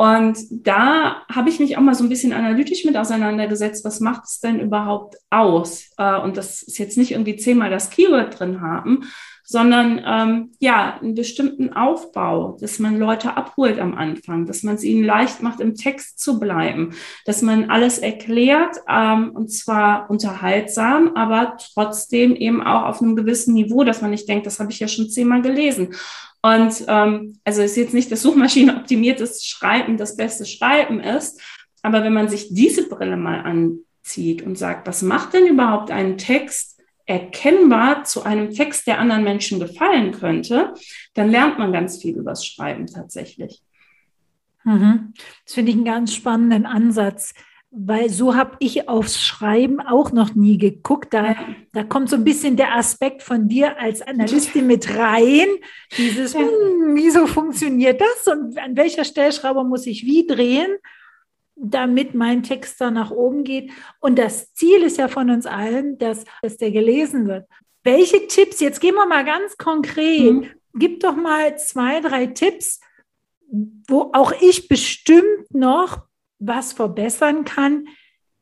Und 0.00 0.38
da 0.50 1.26
habe 1.30 1.50
ich 1.50 1.60
mich 1.60 1.76
auch 1.76 1.82
mal 1.82 1.94
so 1.94 2.02
ein 2.04 2.08
bisschen 2.08 2.32
analytisch 2.32 2.86
mit 2.86 2.96
auseinandergesetzt, 2.96 3.84
was 3.84 4.00
macht 4.00 4.24
es 4.24 4.40
denn 4.40 4.58
überhaupt 4.58 5.16
aus? 5.28 5.90
Äh, 5.98 6.18
und 6.18 6.38
das 6.38 6.62
ist 6.62 6.78
jetzt 6.78 6.96
nicht 6.96 7.10
irgendwie 7.10 7.36
zehnmal 7.36 7.68
das 7.68 7.90
Keyword 7.90 8.40
drin 8.40 8.62
haben, 8.62 9.02
sondern 9.44 10.00
ähm, 10.06 10.52
ja, 10.58 10.98
einen 11.02 11.14
bestimmten 11.14 11.74
Aufbau, 11.74 12.56
dass 12.58 12.78
man 12.78 12.98
Leute 12.98 13.36
abholt 13.36 13.78
am 13.78 13.94
Anfang, 13.94 14.46
dass 14.46 14.62
man 14.62 14.76
es 14.76 14.84
ihnen 14.84 15.04
leicht 15.04 15.42
macht, 15.42 15.60
im 15.60 15.74
Text 15.74 16.18
zu 16.18 16.40
bleiben, 16.40 16.94
dass 17.26 17.42
man 17.42 17.68
alles 17.68 17.98
erklärt, 17.98 18.76
ähm, 18.88 19.32
und 19.34 19.48
zwar 19.48 20.08
unterhaltsam, 20.08 21.14
aber 21.14 21.58
trotzdem 21.74 22.36
eben 22.36 22.62
auch 22.62 22.84
auf 22.84 23.02
einem 23.02 23.16
gewissen 23.16 23.52
Niveau, 23.52 23.84
dass 23.84 24.00
man 24.00 24.12
nicht 24.12 24.28
denkt, 24.30 24.46
das 24.46 24.60
habe 24.60 24.72
ich 24.72 24.80
ja 24.80 24.88
schon 24.88 25.10
zehnmal 25.10 25.42
gelesen. 25.42 25.94
Und 26.42 26.84
ähm, 26.88 27.38
also 27.44 27.62
ist 27.62 27.76
jetzt 27.76 27.94
nicht 27.94 28.10
das 28.10 28.22
suchmaschinenoptimiertes 28.22 29.44
Schreiben 29.44 29.96
das 29.96 30.16
beste 30.16 30.46
Schreiben 30.46 31.00
ist, 31.00 31.40
aber 31.82 32.02
wenn 32.02 32.12
man 32.12 32.28
sich 32.28 32.48
diese 32.54 32.88
Brille 32.88 33.16
mal 33.16 33.40
anzieht 33.40 34.42
und 34.42 34.56
sagt, 34.56 34.86
was 34.86 35.02
macht 35.02 35.34
denn 35.34 35.46
überhaupt 35.46 35.90
einen 35.90 36.18
Text 36.18 36.80
erkennbar 37.06 38.04
zu 38.04 38.22
einem 38.22 38.50
Text, 38.50 38.86
der 38.86 38.98
anderen 39.00 39.24
Menschen 39.24 39.58
gefallen 39.58 40.12
könnte, 40.12 40.74
dann 41.14 41.30
lernt 41.30 41.58
man 41.58 41.72
ganz 41.72 42.00
viel 42.00 42.16
übers 42.16 42.46
Schreiben 42.46 42.86
tatsächlich. 42.86 43.62
Mhm. 44.64 45.12
Das 45.44 45.54
finde 45.54 45.70
ich 45.70 45.76
einen 45.76 45.84
ganz 45.84 46.14
spannenden 46.14 46.66
Ansatz 46.66 47.32
weil 47.72 48.10
so 48.10 48.34
habe 48.34 48.56
ich 48.58 48.88
aufs 48.88 49.22
Schreiben 49.22 49.80
auch 49.80 50.10
noch 50.10 50.34
nie 50.34 50.58
geguckt. 50.58 51.14
Da, 51.14 51.36
da 51.72 51.84
kommt 51.84 52.10
so 52.10 52.16
ein 52.16 52.24
bisschen 52.24 52.56
der 52.56 52.74
Aspekt 52.74 53.22
von 53.22 53.48
dir 53.48 53.78
als 53.78 54.02
Analystin 54.02 54.66
mit 54.66 54.96
rein. 54.96 55.46
Dieses, 55.96 56.34
hm, 56.34 56.94
wieso 56.94 57.28
funktioniert 57.28 58.00
das 58.00 58.26
und 58.26 58.58
an 58.58 58.76
welcher 58.76 59.04
Stellschraube 59.04 59.62
muss 59.62 59.86
ich 59.86 60.04
wie 60.04 60.26
drehen, 60.26 60.78
damit 61.54 62.14
mein 62.14 62.42
Text 62.42 62.80
da 62.80 62.90
nach 62.90 63.12
oben 63.12 63.44
geht. 63.44 63.70
Und 64.00 64.18
das 64.18 64.52
Ziel 64.52 64.82
ist 64.82 64.98
ja 64.98 65.06
von 65.06 65.30
uns 65.30 65.46
allen, 65.46 65.96
dass, 65.98 66.24
dass 66.42 66.56
der 66.56 66.72
gelesen 66.72 67.28
wird. 67.28 67.46
Welche 67.84 68.26
Tipps, 68.26 68.58
jetzt 68.58 68.80
gehen 68.80 68.96
wir 68.96 69.06
mal 69.06 69.24
ganz 69.24 69.56
konkret, 69.56 70.32
mhm. 70.32 70.46
gib 70.74 71.00
doch 71.00 71.14
mal 71.14 71.56
zwei, 71.56 72.00
drei 72.00 72.26
Tipps, 72.26 72.80
wo 73.86 74.10
auch 74.12 74.32
ich 74.40 74.68
bestimmt 74.68 75.54
noch 75.54 76.09
was 76.40 76.72
verbessern 76.72 77.44
kann, 77.44 77.86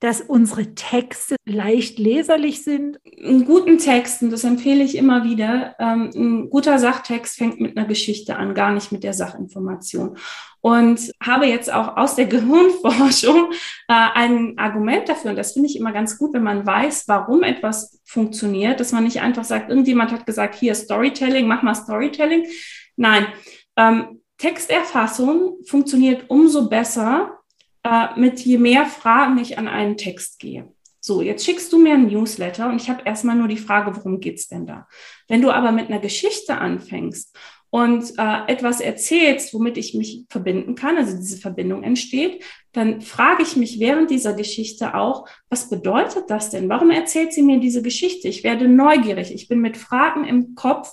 dass 0.01 0.21
unsere 0.21 0.75
Texte 0.75 1.37
leicht 1.45 1.99
leserlich 1.99 2.63
sind? 2.63 2.99
In 3.03 3.45
guten 3.45 3.79
Texten, 3.79 4.31
das 4.31 4.45
empfehle 4.45 4.85
ich 4.85 4.97
immer 4.97 5.25
wieder, 5.25 5.75
ähm, 5.81 6.11
ein 6.15 6.51
guter 6.51 6.79
Sachtext 6.79 7.37
fängt 7.37 7.61
mit 7.61 7.77
einer 7.77 7.87
Geschichte 7.87 8.37
an, 8.37 8.55
gar 8.55 8.71
nicht 8.71 8.93
mit 8.93 9.03
der 9.03 9.13
Sachinformation. 9.13 10.17
Und 10.61 11.13
habe 11.21 11.47
jetzt 11.47 11.73
auch 11.73 11.97
aus 11.97 12.15
der 12.15 12.27
Gehirnforschung 12.27 13.51
äh, 13.89 14.07
ein 14.15 14.57
Argument 14.57 15.09
dafür, 15.09 15.31
und 15.31 15.37
das 15.37 15.53
finde 15.53 15.69
ich 15.69 15.77
immer 15.77 15.93
ganz 15.93 16.17
gut, 16.17 16.33
wenn 16.33 16.45
man 16.45 16.65
weiß, 16.65 17.09
warum 17.09 17.43
etwas 17.43 18.01
funktioniert, 18.05 18.79
dass 18.79 18.93
man 18.93 19.05
nicht 19.05 19.21
einfach 19.21 19.45
sagt, 19.45 19.69
irgendjemand 19.69 20.13
hat 20.13 20.27
gesagt, 20.27 20.55
hier 20.55 20.77
Storytelling, 20.77 21.49
mach 21.49 21.63
mal 21.63 21.75
Storytelling. 21.75 22.47
Nein, 22.97 23.27
ähm, 23.77 24.21
Texterfassung 24.39 25.59
funktioniert 25.67 26.27
umso 26.29 26.69
besser, 26.69 27.38
äh, 27.89 28.19
mit 28.19 28.41
je 28.41 28.59
mehr 28.59 28.87
Fragen 28.87 29.39
ich 29.39 29.59
an 29.59 29.69
einen 29.69 29.97
Text 29.97 30.39
gehe. 30.39 30.69
So, 31.01 31.23
jetzt 31.23 31.45
schickst 31.45 31.73
du 31.73 31.79
mir 31.79 31.95
ein 31.95 32.09
Newsletter 32.09 32.69
und 32.69 32.83
ich 32.83 32.91
habe 32.91 33.03
erstmal 33.05 33.37
nur 33.37 33.49
die 33.49 33.57
Frage, 33.57 33.97
worum 33.97 34.21
geht's 34.21 34.49
denn 34.49 34.67
da? 34.67 34.87
Wenn 35.27 35.41
du 35.41 35.51
aber 35.51 35.73
mit 35.73 35.89
einer 35.89 36.01
Geschichte 36.01 36.59
anfängst 36.59 37.35
und 37.71 38.13
äh, 38.19 38.47
etwas 38.47 38.81
erzählst, 38.81 39.55
womit 39.55 39.79
ich 39.79 39.95
mich 39.95 40.25
verbinden 40.29 40.75
kann, 40.75 40.99
also 40.99 41.17
diese 41.17 41.39
Verbindung 41.39 41.83
entsteht, 41.83 42.45
dann 42.73 43.01
frage 43.01 43.43
ich 43.43 43.57
mich 43.57 43.81
während 43.81 44.11
dieser 44.11 44.35
Geschichte 44.35 44.95
auch, 44.95 45.27
was 45.49 45.71
bedeutet 45.71 46.25
das 46.29 46.51
denn? 46.51 46.69
Warum 46.69 46.91
erzählt 46.91 47.33
sie 47.33 47.43
mir 47.43 47.59
diese 47.59 47.81
Geschichte? 47.81 48.29
Ich 48.29 48.45
werde 48.45 48.69
neugierig. 48.69 49.33
Ich 49.33 49.49
bin 49.49 49.61
mit 49.61 49.79
Fragen 49.79 50.25
im 50.25 50.55
Kopf 50.55 50.91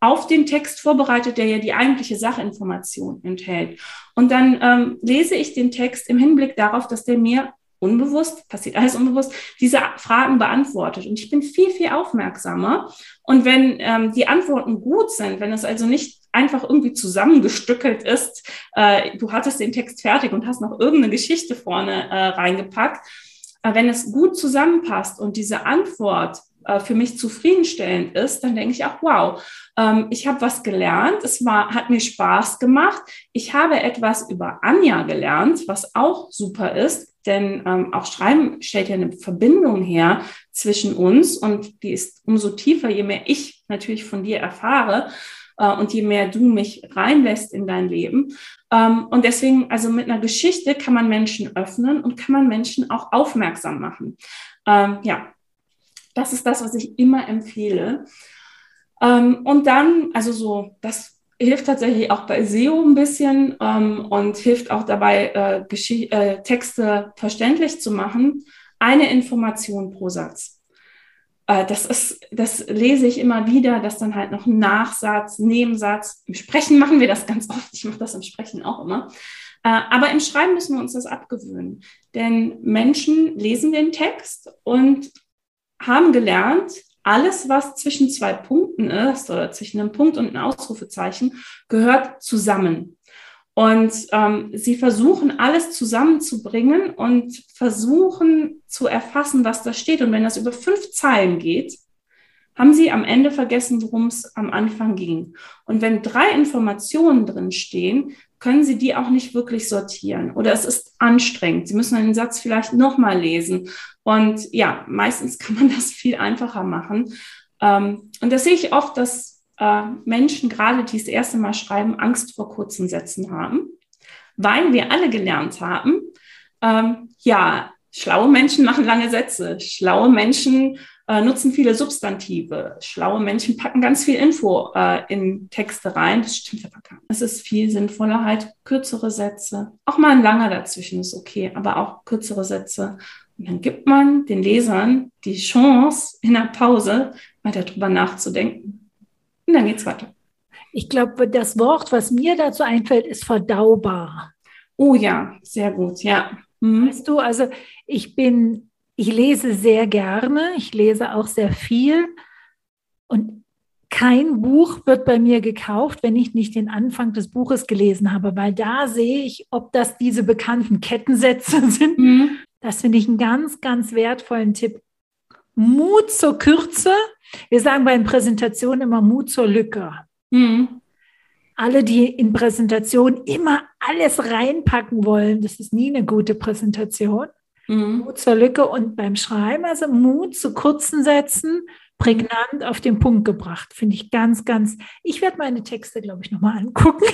auf 0.00 0.26
den 0.26 0.46
Text 0.46 0.80
vorbereitet, 0.80 1.36
der 1.38 1.46
ja 1.46 1.58
die 1.58 1.74
eigentliche 1.74 2.16
Sachinformation 2.16 3.20
enthält. 3.22 3.80
Und 4.14 4.30
dann 4.30 4.58
ähm, 4.62 4.98
lese 5.02 5.34
ich 5.34 5.52
den 5.52 5.70
Text 5.70 6.08
im 6.08 6.18
Hinblick 6.18 6.56
darauf, 6.56 6.88
dass 6.88 7.04
der 7.04 7.18
mir 7.18 7.52
unbewusst, 7.80 8.48
passiert 8.48 8.76
alles 8.76 8.94
unbewusst, 8.94 9.32
diese 9.58 9.80
Fragen 9.96 10.38
beantwortet. 10.38 11.06
Und 11.06 11.18
ich 11.18 11.30
bin 11.30 11.42
viel, 11.42 11.70
viel 11.70 11.88
aufmerksamer. 11.88 12.92
Und 13.22 13.44
wenn 13.44 13.76
ähm, 13.78 14.12
die 14.12 14.28
Antworten 14.28 14.80
gut 14.80 15.10
sind, 15.10 15.40
wenn 15.40 15.52
es 15.52 15.64
also 15.64 15.86
nicht 15.86 16.20
einfach 16.32 16.62
irgendwie 16.62 16.92
zusammengestückelt 16.92 18.02
ist, 18.02 18.48
äh, 18.74 19.16
du 19.18 19.32
hattest 19.32 19.60
den 19.60 19.72
Text 19.72 20.02
fertig 20.02 20.32
und 20.32 20.46
hast 20.46 20.60
noch 20.60 20.78
irgendeine 20.78 21.10
Geschichte 21.10 21.54
vorne 21.54 22.08
äh, 22.10 22.26
reingepackt, 22.28 23.06
äh, 23.62 23.74
wenn 23.74 23.88
es 23.88 24.12
gut 24.12 24.36
zusammenpasst 24.36 25.18
und 25.18 25.36
diese 25.36 25.66
Antwort 25.66 26.40
äh, 26.64 26.80
für 26.80 26.94
mich 26.94 27.18
zufriedenstellend 27.18 28.14
ist, 28.14 28.40
dann 28.40 28.54
denke 28.54 28.72
ich 28.72 28.84
auch, 28.84 29.02
wow, 29.02 29.42
ähm, 29.78 30.06
ich 30.10 30.26
habe 30.26 30.40
was 30.40 30.62
gelernt, 30.62 31.24
es 31.24 31.44
war, 31.44 31.74
hat 31.74 31.90
mir 31.90 32.00
Spaß 32.00 32.58
gemacht, 32.58 33.02
ich 33.32 33.54
habe 33.54 33.80
etwas 33.80 34.30
über 34.30 34.58
Anja 34.62 35.02
gelernt, 35.02 35.62
was 35.66 35.94
auch 35.94 36.30
super 36.30 36.74
ist, 36.74 37.14
denn 37.26 37.62
ähm, 37.66 37.92
auch 37.92 38.06
Schreiben 38.06 38.62
stellt 38.62 38.88
ja 38.88 38.94
eine 38.94 39.12
Verbindung 39.12 39.82
her 39.82 40.22
zwischen 40.52 40.94
uns 40.94 41.36
und 41.36 41.82
die 41.82 41.92
ist 41.92 42.22
umso 42.26 42.50
tiefer, 42.50 42.88
je 42.88 43.02
mehr 43.02 43.22
ich 43.26 43.62
natürlich 43.68 44.04
von 44.04 44.24
dir 44.24 44.38
erfahre 44.38 45.10
äh, 45.58 45.72
und 45.72 45.92
je 45.92 46.02
mehr 46.02 46.28
du 46.28 46.40
mich 46.40 46.82
reinlässt 46.90 47.52
in 47.52 47.66
dein 47.66 47.88
Leben. 47.88 48.36
Ähm, 48.72 49.06
und 49.08 49.24
deswegen, 49.24 49.70
also 49.70 49.90
mit 49.90 50.10
einer 50.10 50.20
Geschichte 50.20 50.74
kann 50.74 50.94
man 50.94 51.08
Menschen 51.08 51.54
öffnen 51.56 52.02
und 52.02 52.16
kann 52.16 52.32
man 52.32 52.48
Menschen 52.48 52.90
auch 52.90 53.12
aufmerksam 53.12 53.80
machen. 53.80 54.16
Ähm, 54.66 54.98
ja, 55.02 55.32
das 56.14 56.32
ist 56.32 56.46
das, 56.46 56.62
was 56.62 56.74
ich 56.74 56.98
immer 56.98 57.28
empfehle. 57.28 58.04
Ähm, 59.00 59.40
und 59.44 59.66
dann, 59.66 60.10
also 60.12 60.32
so, 60.32 60.76
das 60.80 61.20
hilft 61.40 61.66
tatsächlich 61.66 62.10
auch 62.10 62.26
bei 62.26 62.44
SEO 62.44 62.82
ein 62.82 62.94
bisschen 62.94 63.56
ähm, 63.60 64.06
und 64.10 64.36
hilft 64.36 64.70
auch 64.70 64.84
dabei, 64.84 65.32
äh, 65.34 66.04
äh, 66.04 66.42
Texte 66.42 67.12
verständlich 67.16 67.80
zu 67.80 67.90
machen. 67.90 68.44
Eine 68.78 69.10
Information 69.10 69.90
pro 69.90 70.10
Satz. 70.10 70.60
Äh, 71.46 71.64
das 71.66 71.86
ist, 71.86 72.20
das 72.30 72.66
lese 72.68 73.06
ich 73.06 73.18
immer 73.18 73.46
wieder, 73.46 73.80
dass 73.80 73.98
dann 73.98 74.14
halt 74.14 74.30
noch 74.30 74.46
Nachsatz, 74.46 75.38
Nebensatz. 75.38 76.22
Im 76.26 76.34
Sprechen 76.34 76.78
machen 76.78 77.00
wir 77.00 77.08
das 77.08 77.26
ganz 77.26 77.48
oft. 77.48 77.70
Ich 77.72 77.84
mache 77.84 77.98
das 77.98 78.14
im 78.14 78.22
Sprechen 78.22 78.62
auch 78.62 78.84
immer. 78.84 79.08
Äh, 79.62 79.80
aber 79.90 80.10
im 80.10 80.20
Schreiben 80.20 80.54
müssen 80.54 80.76
wir 80.76 80.80
uns 80.80 80.92
das 80.92 81.06
abgewöhnen. 81.06 81.82
Denn 82.14 82.58
Menschen 82.62 83.38
lesen 83.38 83.72
den 83.72 83.92
Text 83.92 84.50
und 84.62 85.10
haben 85.80 86.12
gelernt, 86.12 86.72
alles, 87.02 87.48
was 87.48 87.74
zwischen 87.76 88.10
zwei 88.10 88.34
Punkten 88.34 88.90
ist 88.90 89.30
oder 89.30 89.50
zwischen 89.50 89.80
einem 89.80 89.92
Punkt 89.92 90.18
und 90.18 90.28
einem 90.28 90.44
Ausrufezeichen, 90.44 91.42
gehört 91.68 92.22
zusammen. 92.22 92.98
Und 93.54 93.92
ähm, 94.12 94.50
sie 94.54 94.76
versuchen 94.76 95.38
alles 95.38 95.72
zusammenzubringen 95.72 96.90
und 96.90 97.42
versuchen 97.54 98.62
zu 98.66 98.86
erfassen, 98.86 99.44
was 99.44 99.62
da 99.62 99.72
steht. 99.72 100.02
Und 100.02 100.12
wenn 100.12 100.22
das 100.22 100.36
über 100.36 100.52
fünf 100.52 100.92
Zeilen 100.92 101.38
geht, 101.38 101.76
haben 102.54 102.74
sie 102.74 102.90
am 102.90 103.04
Ende 103.04 103.30
vergessen, 103.30 103.82
worum 103.82 104.06
es 104.06 104.36
am 104.36 104.50
Anfang 104.50 104.94
ging. 104.94 105.34
Und 105.64 105.80
wenn 105.80 106.02
drei 106.02 106.30
Informationen 106.32 107.26
drin 107.26 107.52
stehen, 107.52 108.14
können 108.38 108.64
Sie 108.64 108.78
die 108.78 108.94
auch 108.94 109.10
nicht 109.10 109.34
wirklich 109.34 109.68
sortieren 109.68 110.32
oder 110.32 110.52
es 110.52 110.64
ist 110.64 110.94
anstrengend. 110.98 111.68
Sie 111.68 111.74
müssen 111.74 111.96
einen 111.96 112.14
Satz 112.14 112.40
vielleicht 112.40 112.72
nochmal 112.72 113.20
lesen. 113.20 113.68
Und 114.10 114.52
ja, 114.52 114.84
meistens 114.88 115.38
kann 115.38 115.54
man 115.54 115.68
das 115.68 115.92
viel 115.92 116.16
einfacher 116.16 116.64
machen. 116.64 117.14
Ähm, 117.60 118.10
und 118.20 118.32
das 118.32 118.42
sehe 118.42 118.54
ich 118.54 118.72
oft, 118.72 118.96
dass 118.96 119.44
äh, 119.58 119.82
Menschen, 120.04 120.48
gerade 120.48 120.82
die 120.82 120.98
das 120.98 121.06
erste 121.06 121.38
Mal 121.38 121.54
schreiben, 121.54 122.00
Angst 122.00 122.34
vor 122.34 122.50
kurzen 122.50 122.88
Sätzen 122.88 123.30
haben, 123.30 123.68
weil 124.36 124.72
wir 124.72 124.90
alle 124.90 125.10
gelernt 125.10 125.60
haben, 125.60 126.00
ähm, 126.60 127.14
ja, 127.20 127.70
schlaue 127.92 128.28
Menschen 128.28 128.64
machen 128.64 128.84
lange 128.84 129.10
Sätze, 129.10 129.60
schlaue 129.60 130.08
Menschen 130.08 130.78
äh, 131.06 131.22
nutzen 131.22 131.52
viele 131.52 131.74
Substantive. 131.74 132.78
Schlaue 132.80 133.20
Menschen 133.20 133.56
packen 133.56 133.80
ganz 133.80 134.04
viel 134.04 134.14
Info 134.16 134.72
äh, 134.74 135.02
in 135.12 135.50
Texte 135.50 135.94
rein. 135.94 136.22
Das 136.22 136.36
stimmt 136.36 136.64
aber 136.64 136.80
gar 136.88 136.96
nicht. 136.96 137.06
Es 137.08 137.20
ist 137.20 137.46
viel 137.46 137.70
sinnvoller, 137.70 138.24
halt 138.24 138.48
kürzere 138.64 139.10
Sätze. 139.10 139.72
Auch 139.84 139.98
mal 139.98 140.12
ein 140.12 140.22
langer 140.22 140.50
dazwischen 140.50 141.00
ist 141.00 141.14
okay, 141.14 141.52
aber 141.54 141.78
auch 141.78 142.04
kürzere 142.04 142.44
Sätze. 142.44 142.98
Und 143.40 143.48
dann 143.48 143.60
gibt 143.62 143.86
man 143.86 144.26
den 144.26 144.42
Lesern 144.42 145.12
die 145.24 145.36
Chance, 145.36 146.18
in 146.20 146.34
der 146.34 146.50
Pause 146.52 147.14
weiter 147.42 147.62
drüber 147.62 147.88
nachzudenken. 147.88 148.90
Und 149.46 149.54
dann 149.54 149.64
geht's 149.64 149.86
weiter. 149.86 150.14
Ich 150.72 150.90
glaube, 150.90 151.26
das 151.26 151.58
Wort, 151.58 151.90
was 151.90 152.10
mir 152.10 152.36
dazu 152.36 152.62
einfällt, 152.62 153.06
ist 153.06 153.24
verdaubar. 153.24 154.34
Oh 154.76 154.94
ja, 154.94 155.38
sehr 155.42 155.72
gut, 155.72 156.02
ja. 156.02 156.36
Mhm. 156.60 156.88
Weißt 156.88 157.08
du, 157.08 157.18
also 157.18 157.48
ich 157.86 158.14
bin, 158.14 158.68
ich 158.94 159.10
lese 159.10 159.54
sehr 159.54 159.86
gerne, 159.86 160.50
ich 160.58 160.74
lese 160.74 161.14
auch 161.14 161.26
sehr 161.26 161.50
viel 161.50 162.08
und 163.08 163.44
kein 163.88 164.42
Buch 164.42 164.86
wird 164.86 165.06
bei 165.06 165.18
mir 165.18 165.40
gekauft, 165.40 166.02
wenn 166.02 166.14
ich 166.14 166.34
nicht 166.34 166.54
den 166.54 166.68
Anfang 166.68 167.14
des 167.14 167.30
Buches 167.30 167.66
gelesen 167.66 168.12
habe, 168.12 168.36
weil 168.36 168.52
da 168.52 168.86
sehe 168.86 169.24
ich, 169.24 169.46
ob 169.50 169.72
das 169.72 169.96
diese 169.96 170.24
bekannten 170.24 170.82
Kettensätze 170.82 171.70
sind. 171.70 171.98
Mhm. 171.98 172.38
Das 172.60 172.82
finde 172.82 172.98
ich 172.98 173.08
einen 173.08 173.18
ganz, 173.18 173.60
ganz 173.60 173.92
wertvollen 173.92 174.54
Tipp. 174.54 174.80
Mut 175.54 176.10
zur 176.10 176.38
Kürze. 176.38 176.92
Wir 177.48 177.60
sagen 177.60 177.84
bei 177.84 177.96
den 177.96 178.04
Präsentationen 178.04 178.82
immer 178.82 179.00
Mut 179.00 179.30
zur 179.30 179.46
Lücke. 179.46 179.92
Mhm. 180.30 180.80
Alle, 181.56 181.84
die 181.84 182.06
in 182.06 182.32
Präsentationen 182.32 183.24
immer 183.24 183.64
alles 183.78 184.18
reinpacken 184.18 185.04
wollen, 185.04 185.42
das 185.42 185.60
ist 185.60 185.72
nie 185.72 185.94
eine 185.94 186.04
gute 186.04 186.34
Präsentation. 186.34 187.28
Mhm. 187.68 187.98
Mut 187.98 188.18
zur 188.18 188.34
Lücke 188.34 188.66
und 188.66 188.96
beim 188.96 189.16
Schreiben, 189.16 189.64
also 189.64 189.88
Mut 189.88 190.36
zu 190.36 190.54
kurzen 190.54 191.04
Sätzen, 191.04 191.62
prägnant 191.98 192.64
auf 192.64 192.80
den 192.80 192.98
Punkt 192.98 193.24
gebracht. 193.24 193.74
Finde 193.74 193.94
ich 193.94 194.10
ganz, 194.10 194.44
ganz. 194.44 194.76
Ich 195.02 195.20
werde 195.20 195.36
meine 195.36 195.62
Texte, 195.62 196.00
glaube 196.00 196.22
ich, 196.24 196.30
nochmal 196.30 196.58
angucken. 196.58 197.04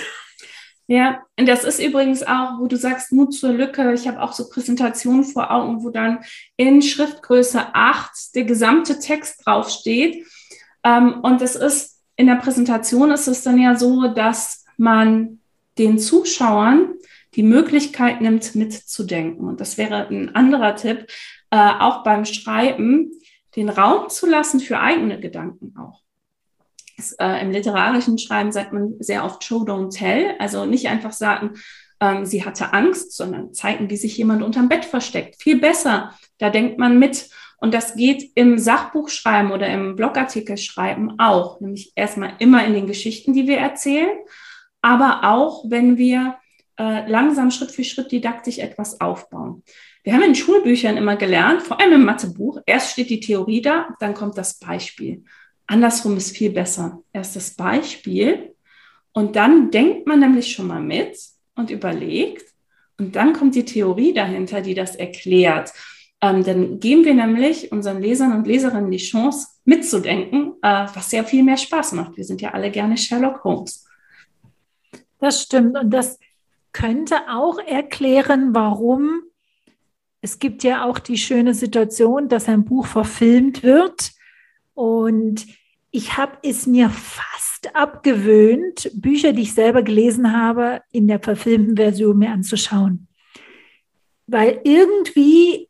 Ja, 0.89 1.25
und 1.37 1.49
das 1.49 1.65
ist 1.65 1.81
übrigens 1.81 2.23
auch, 2.23 2.61
wo 2.61 2.69
du 2.69 2.77
sagst, 2.77 3.11
Mut 3.11 3.35
zur 3.35 3.53
Lücke. 3.53 3.93
Ich 3.93 4.07
habe 4.07 4.23
auch 4.23 4.33
so 4.33 4.49
Präsentationen 4.49 5.25
vor 5.25 5.51
Augen, 5.51 5.83
wo 5.83 5.91
dann 5.91 6.21
in 6.57 6.81
Schriftgröße 6.81 7.75
8 7.75 8.35
der 8.37 8.45
gesamte 8.45 9.01
Text 9.01 9.45
draufsteht. 9.45 10.25
Ähm, 10.85 11.21
und 11.23 11.41
das 11.41 11.57
ist, 11.57 12.03
in 12.15 12.29
der 12.29 12.37
Präsentation 12.37 13.11
ist 13.11 13.27
es 13.27 13.43
dann 13.43 13.59
ja 13.59 13.77
so, 13.77 14.07
dass 14.09 14.65
man 14.77 15.41
den 15.77 15.99
Zuschauern 15.99 16.95
die 17.35 17.43
Möglichkeit 17.43 18.21
nimmt, 18.21 18.55
mitzudenken. 18.55 19.47
Und 19.49 19.61
das 19.61 19.79
wäre 19.79 20.07
ein 20.07 20.35
anderer 20.37 20.77
Tipp, 20.77 21.07
äh, 21.51 21.57
auch 21.57 22.05
beim 22.05 22.25
Schreiben, 22.25 23.11
den 23.57 23.69
Raum 23.69 24.09
zu 24.09 24.27
lassen 24.27 24.61
für 24.61 24.79
eigene 24.79 25.19
Gedanken 25.19 25.75
auch. 25.77 26.06
Äh, 27.19 27.43
Im 27.43 27.51
literarischen 27.51 28.19
Schreiben 28.19 28.53
sagt 28.53 28.73
man 28.73 28.95
sehr 29.01 29.25
oft 29.25 29.45
Show, 29.45 29.63
don't 29.63 29.97
tell. 29.97 30.35
Also 30.39 30.65
nicht 30.67 30.89
einfach 30.89 31.13
sagen, 31.13 31.55
ähm, 32.01 32.25
sie 32.25 32.45
hatte 32.45 32.73
Angst, 32.73 33.17
sondern 33.17 33.55
zeigen, 33.55 33.91
wie 33.91 33.97
sich 33.97 34.17
jemand 34.17 34.43
unterm 34.43 34.69
Bett 34.69 34.85
versteckt. 34.85 35.41
Viel 35.41 35.61
besser. 35.61 36.15
Da 36.39 36.51
denkt 36.51 36.79
man 36.79 36.99
mit. 36.99 37.29
Und 37.59 37.73
das 37.73 37.95
geht 37.95 38.33
im 38.35 38.59
Sachbuchschreiben 38.59 39.51
oder 39.51 39.69
im 39.69 39.97
Blogartikelschreiben 39.97 41.19
auch. 41.19 41.61
Nämlich 41.61 41.93
erstmal 41.95 42.35
immer 42.39 42.65
in 42.67 42.75
den 42.75 42.87
Geschichten, 42.87 43.33
die 43.33 43.47
wir 43.47 43.59
erzählen, 43.59 44.19
aber 44.83 45.21
auch, 45.25 45.65
wenn 45.69 45.97
wir 45.97 46.37
äh, 46.79 47.09
langsam 47.11 47.51
Schritt 47.51 47.71
für 47.71 47.85
Schritt 47.85 48.13
didaktisch 48.13 48.59
etwas 48.59 49.01
aufbauen. 49.01 49.63
Wir 50.05 50.13
haben 50.13 50.23
in 50.23 50.35
Schulbüchern 50.35 50.97
immer 50.97 51.17
gelernt, 51.17 51.63
vor 51.63 51.81
allem 51.81 51.95
im 51.95 52.05
Mathebuch, 52.05 52.61
erst 52.67 52.93
steht 52.93 53.11
die 53.11 53.21
Theorie 53.21 53.63
da, 53.63 53.89
dann 53.99 54.15
kommt 54.15 54.37
das 54.39 54.59
Beispiel. 54.59 55.25
Andersrum 55.67 56.17
ist 56.17 56.37
viel 56.37 56.51
besser. 56.51 57.03
Erst 57.13 57.37
das 57.37 57.51
Beispiel 57.51 58.55
und 59.13 59.37
dann 59.37 59.71
denkt 59.71 60.07
man 60.07 60.21
nämlich 60.21 60.53
schon 60.53 60.67
mal 60.67 60.83
mit 60.83 61.19
und 61.55 61.71
überlegt 61.71 62.45
und 62.99 63.17
dann 63.17 63.33
kommt 63.33 63.55
die 63.55 63.65
Theorie 63.65 64.13
dahinter, 64.13 64.61
die 64.61 64.75
das 64.75 64.97
erklärt. 64.97 65.73
Ähm, 66.21 66.45
dann 66.45 66.81
geben 66.81 67.05
wir 67.05 67.15
nämlich 67.15 67.73
unseren 67.73 68.01
Lesern 68.01 68.33
und 68.33 68.47
Leserinnen 68.47 68.91
die 68.91 68.97
Chance, 68.97 69.49
mitzudenken, 69.65 70.55
äh, 70.63 70.87
was 70.95 71.11
sehr 71.11 71.25
viel 71.25 71.43
mehr 71.43 71.57
Spaß 71.57 71.93
macht. 71.93 72.17
Wir 72.17 72.25
sind 72.25 72.41
ja 72.41 72.53
alle 72.53 72.71
gerne 72.71 72.97
Sherlock 72.97 73.45
Holmes. 73.45 73.85
Das 75.19 75.43
stimmt. 75.43 75.77
Und 75.77 75.91
das 75.91 76.19
könnte 76.73 77.17
auch 77.29 77.59
erklären, 77.59 78.55
warum 78.55 79.23
es 80.21 80.39
gibt 80.39 80.65
ja 80.65 80.85
auch 80.85 80.99
die 80.99 81.19
schöne 81.19 81.55
Situation, 81.55 82.29
dass 82.29 82.49
ein 82.49 82.65
Buch 82.65 82.87
verfilmt 82.87 83.63
wird. 83.63 84.13
Und 84.77 85.47
ich 85.91 86.17
habe 86.17 86.39
es 86.43 86.67
mir 86.67 86.91
fast 86.91 87.75
abgewöhnt, 87.75 88.91
Bücher, 88.95 89.33
die 89.33 89.43
ich 89.43 89.55
selber 89.55 89.83
gelesen 89.83 90.33
habe, 90.33 90.83
in 90.93 91.09
der 91.09 91.19
verfilmten 91.19 91.77
Version 91.77 92.19
mir 92.19 92.31
anzuschauen. 92.31 93.09
Weil 94.29 94.61
irgendwie, 94.63 95.69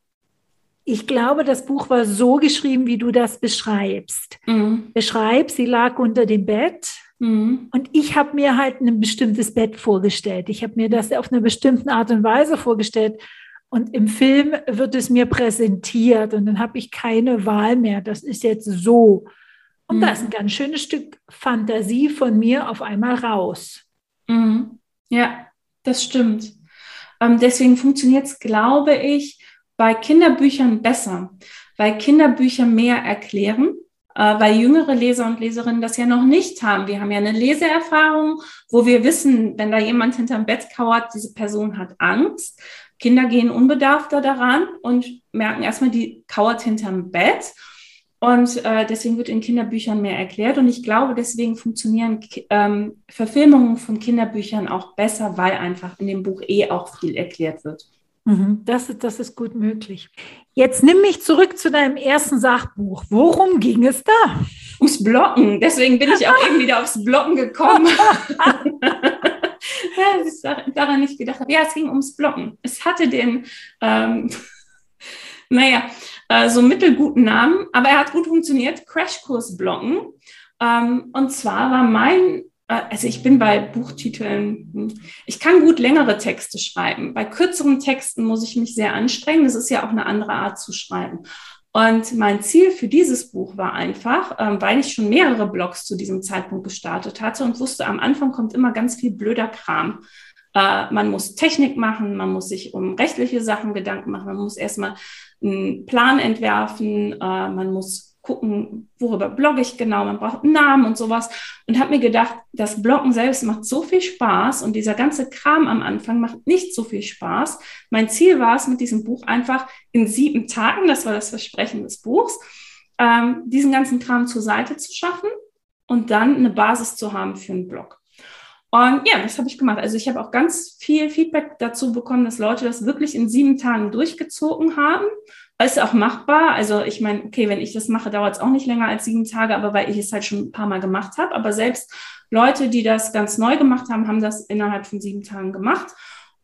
ich 0.85 1.07
glaube, 1.07 1.45
das 1.45 1.65
Buch 1.65 1.89
war 1.89 2.05
so 2.05 2.37
geschrieben, 2.37 2.87
wie 2.87 2.99
du 2.99 3.13
das 3.13 3.39
beschreibst. 3.39 4.39
Mhm. 4.47 4.93
Beschreib, 4.93 5.51
sie 5.51 5.67
lag 5.67 5.99
unter 5.99 6.27
dem 6.27 6.45
Bett 6.45 6.95
Mhm. 7.19 7.69
Und 7.73 7.89
ich 7.93 8.17
habe 8.17 8.35
mir 8.35 8.57
halt 8.57 8.81
ein 8.81 9.01
bestimmtes 9.01 9.55
Bett 9.55 9.77
vorgestellt. 9.77 10.49
Ich 10.49 10.63
habe 10.63 10.75
mir 10.77 10.89
das 10.89 11.13
auf 11.13 11.33
eine 11.33 11.41
bestimmte 11.41 11.91
Art 11.91 12.11
und 12.11 12.23
Weise 12.23 12.57
vorgestellt. 12.57 13.21
Und 13.69 13.95
im 13.95 14.09
Film 14.09 14.53
wird 14.67 14.95
es 14.95 15.11
mir 15.11 15.27
präsentiert 15.27 16.35
und 16.35 16.47
dann 16.47 16.59
habe 16.59 16.79
ich 16.79 16.91
keine 16.91 17.45
Wahl 17.47 17.77
mehr. 17.77 18.01
Das 18.01 18.23
ist 18.23 18.43
jetzt 18.43 18.65
so. 18.65 19.25
Und 19.87 19.97
mhm. 19.97 20.01
da 20.01 20.11
ist 20.11 20.23
ein 20.23 20.31
ganz 20.31 20.53
schönes 20.53 20.83
Stück 20.83 21.19
Fantasie 21.29 22.09
von 22.09 22.39
mir 22.39 22.71
auf 22.71 22.81
einmal 22.81 23.17
raus. 23.17 23.83
Mhm. 24.29 24.79
Ja, 25.09 25.47
das 25.83 26.03
stimmt. 26.03 26.53
Ähm, 27.21 27.39
deswegen 27.39 27.77
funktioniert 27.77 28.27
es, 28.27 28.39
glaube 28.39 28.95
ich, 28.95 29.45
bei 29.77 29.95
Kinderbüchern 29.95 30.81
besser, 30.83 31.31
weil 31.77 31.99
Kinderbücher 31.99 32.67
mehr 32.67 32.97
erklären 32.97 33.75
äh, 34.17 34.41
weil 34.41 34.57
jüngere 34.57 34.95
Leser 34.95 35.27
und 35.27 35.41
Leserinnen 35.41 35.83
das 35.83 35.99
ja 35.99 36.07
noch 36.07 36.25
nicht 36.25 36.63
haben. 36.63 36.87
Wir 36.87 37.01
haben 37.01 37.11
ja 37.11 37.19
eine 37.19 37.33
Leseerfahrung, 37.33 38.41
wo 38.71 38.87
wir 38.87 39.05
wissen, 39.05 39.59
wenn 39.59 39.71
da 39.71 39.79
jemand 39.79 40.17
hinterm 40.17 40.47
Bett 40.47 40.69
kauert, 40.75 41.13
diese 41.15 41.35
Person 41.35 41.77
hat 41.77 41.95
Angst. 41.99 42.61
Kinder 42.99 43.27
gehen 43.27 43.51
unbedarfter 43.51 44.21
daran 44.21 44.69
und 44.83 45.07
merken 45.33 45.63
erstmal, 45.63 45.91
die 45.91 46.25
kauert 46.27 46.63
hinterm 46.63 47.11
Bett. 47.11 47.53
Und 48.19 48.65
äh, 48.65 48.87
deswegen 48.87 49.19
wird 49.19 49.29
in 49.29 49.43
Kinderbüchern 49.43 50.01
mehr 50.01 50.19
erklärt. 50.19 50.57
Und 50.57 50.69
ich 50.69 50.83
glaube, 50.83 51.15
deswegen 51.15 51.57
funktionieren 51.57 52.21
ähm, 52.49 53.03
Verfilmungen 53.09 53.77
von 53.77 53.99
Kinderbüchern 53.99 54.69
auch 54.69 54.97
besser, 54.97 55.37
weil 55.37 55.53
einfach 55.53 55.99
in 56.01 56.07
dem 56.07 56.23
Buch 56.23 56.41
eh 56.47 56.71
auch 56.71 56.99
viel 56.99 57.15
erklärt 57.15 57.65
wird. 57.65 57.87
Mhm, 58.25 58.63
das 58.65 58.89
ist, 58.89 59.05
das 59.05 59.21
ist 59.21 59.37
gut 59.37 59.55
möglich. 59.55 60.09
Jetzt 60.55 60.83
nimm 60.83 61.01
mich 61.03 61.23
zurück 61.23 61.59
zu 61.59 61.71
deinem 61.71 61.97
ersten 61.97 62.41
Sachbuch. 62.41 63.05
Worum 63.11 63.61
ging 63.61 63.87
es 63.87 64.03
da? 64.03 64.41
Ums 64.81 65.05
Blocken. 65.05 65.61
Deswegen 65.61 65.99
bin 65.99 66.11
ich 66.11 66.27
auch 66.27 66.49
eben 66.49 66.59
wieder 66.59 66.83
aufs 66.83 67.03
Blocken 67.05 67.37
gekommen. 67.37 67.87
ja, 69.97 70.19
dass 70.19 70.43
ich 70.67 70.75
daran 70.75 71.01
nicht 71.01 71.19
gedacht 71.19 71.41
habe. 71.41 71.53
Ja, 71.53 71.61
es 71.67 71.75
ging 71.75 71.89
ums 71.89 72.17
Blocken. 72.17 72.59
Es 72.63 72.85
hatte 72.85 73.09
den, 73.09 73.47
ähm, 73.81 74.31
naja, 75.51 75.89
äh, 76.29 76.49
so 76.49 76.63
mittelguten 76.63 77.25
Namen, 77.25 77.67
aber 77.73 77.89
er 77.89 78.01
hat 78.01 78.13
gut 78.13 78.27
funktioniert. 78.27 78.87
Crashkurs 78.87 79.57
Blocken. 79.57 80.13
Ähm, 80.61 81.11
und 81.13 81.31
zwar 81.31 81.71
war 81.71 81.85
mein 81.85 82.43
äh, 82.69 82.83
also 82.91 83.07
ich 83.07 83.23
bin 83.23 83.39
bei 83.39 83.59
Buchtiteln, 83.59 84.71
hm, 84.73 85.01
ich 85.27 85.41
kann 85.41 85.61
gut 85.61 85.79
längere 85.79 86.19
Texte 86.19 86.59
schreiben. 86.59 87.15
Bei 87.15 87.25
kürzeren 87.25 87.81
Texten 87.81 88.25
muss 88.25 88.45
ich 88.45 88.57
mich 88.57 88.75
sehr 88.75 88.95
anstrengen. 88.95 89.45
Das 89.45 89.55
ist 89.55 89.71
ja 89.71 89.85
auch 89.85 89.91
eine 89.91 90.07
andere 90.07 90.33
Art 90.33 90.59
zu 90.59 90.73
schreiben. 90.73 91.21
Und 91.77 92.17
mein 92.17 92.41
Ziel 92.41 92.71
für 92.71 92.89
dieses 92.89 93.33
Buch 93.33 93.59
war 93.59 93.75
einfach, 93.75 94.37
ähm, 94.39 94.63
weil 94.63 94.81
ich 94.81 94.95
schon 94.95 95.11
mehrere 95.11 95.47
Blogs 95.47 95.85
zu 95.85 95.95
diesem 95.95 96.23
Zeitpunkt 96.23 96.65
gestartet 96.65 97.21
hatte 97.21 97.45
und 97.45 97.61
wusste, 97.61 97.87
am 97.87 98.01
Anfang 98.01 98.33
kommt 98.33 98.55
immer 98.55 98.73
ganz 98.73 98.97
viel 98.97 99.11
blöder 99.11 99.47
Kram. 99.49 100.01
Äh, 100.55 100.91
man 100.91 101.11
muss 101.11 101.35
Technik 101.35 101.77
machen, 101.77 102.17
man 102.17 102.33
muss 102.33 102.49
sich 102.49 102.73
um 102.73 102.95
rechtliche 102.95 103.43
Sachen 103.43 103.75
Gedanken 103.75 104.11
machen, 104.11 104.25
man 104.25 104.37
muss 104.37 104.57
erstmal 104.57 104.95
einen 105.43 105.85
Plan 105.85 106.19
entwerfen, 106.19 107.13
äh, 107.13 107.19
man 107.19 107.71
muss 107.75 108.06
gucken, 108.27 108.91
worüber 108.99 109.29
blogge 109.29 109.61
ich 109.61 109.79
genau, 109.79 110.05
man 110.05 110.19
braucht 110.19 110.43
einen 110.43 110.53
Namen 110.53 110.85
und 110.85 110.99
sowas. 110.99 111.31
Und 111.67 111.79
habe 111.79 111.91
mir 111.91 112.01
gedacht, 112.01 112.35
das 112.53 112.83
Bloggen 112.83 113.13
selbst 113.13 113.45
macht 113.45 113.65
so 113.65 113.83
viel 113.83 114.03
Spaß 114.03 114.63
und 114.63 114.75
dieser 114.75 114.95
ganze 114.95 115.31
Kram 115.31 115.69
am 115.69 115.83
Anfang 115.83 116.21
macht 116.21 116.47
nicht 116.47 116.75
so 116.75 116.83
viel 116.83 117.03
Spaß. 117.03 117.59
Mein 117.91 118.09
Ziel 118.09 118.41
war 118.41 118.57
es 118.57 118.67
mit 118.67 118.81
diesem 118.81 119.05
Buch 119.05 119.23
einfach 119.23 119.69
in 119.93 120.07
sieben 120.09 120.49
Tagen, 120.49 120.89
das 120.89 121.07
war 121.07 121.13
das 121.13 121.31
Versprechen 121.31 121.85
des 121.85 122.03
Buchs, 122.03 122.39
ähm, 122.99 123.43
diesen 123.47 123.71
ganzen 123.71 124.01
Kram 124.01 124.27
zur 124.27 124.43
Seite 124.43 124.77
zu 124.77 124.93
schaffen 124.93 125.31
und 125.87 126.11
dann 126.11 126.37
eine 126.37 126.51
Basis 126.51 126.97
zu 126.97 127.13
haben 127.13 127.37
für 127.37 127.53
einen 127.53 127.69
Blog. 127.69 128.01
Und 128.71 129.03
ja, 129.09 129.23
das 129.23 129.39
habe 129.39 129.49
ich 129.49 129.57
gemacht. 129.57 129.79
Also 129.79 129.97
ich 129.97 130.09
habe 130.09 130.21
auch 130.21 130.33
ganz 130.33 130.77
viel 130.81 131.09
Feedback 131.09 131.59
dazu 131.61 131.93
bekommen, 131.93 132.25
dass 132.25 132.39
Leute 132.39 132.65
das 132.65 132.85
wirklich 132.85 133.15
in 133.15 133.29
sieben 133.29 133.57
Tagen 133.57 133.93
durchgezogen 133.93 134.77
haben 134.77 135.07
ist 135.65 135.81
auch 135.81 135.93
machbar. 135.93 136.53
Also 136.53 136.83
ich 136.83 137.01
meine, 137.01 137.25
okay, 137.25 137.49
wenn 137.49 137.61
ich 137.61 137.73
das 137.73 137.89
mache, 137.89 138.11
dauert 138.11 138.35
es 138.35 138.41
auch 138.41 138.51
nicht 138.51 138.67
länger 138.67 138.89
als 138.89 139.05
sieben 139.05 139.25
Tage, 139.25 139.57
aber 139.57 139.73
weil 139.73 139.91
ich 139.91 139.97
es 139.97 140.13
halt 140.13 140.25
schon 140.25 140.41
ein 140.41 140.53
paar 140.53 140.67
Mal 140.67 140.81
gemacht 140.81 141.17
habe. 141.19 141.35
Aber 141.35 141.53
selbst 141.53 141.93
Leute, 142.31 142.69
die 142.69 142.83
das 142.83 143.13
ganz 143.13 143.39
neu 143.39 143.57
gemacht 143.57 143.89
haben, 143.91 144.09
haben 144.09 144.21
das 144.21 144.45
innerhalb 144.47 144.87
von 144.87 145.01
sieben 145.01 145.23
Tagen 145.23 145.53
gemacht 145.53 145.95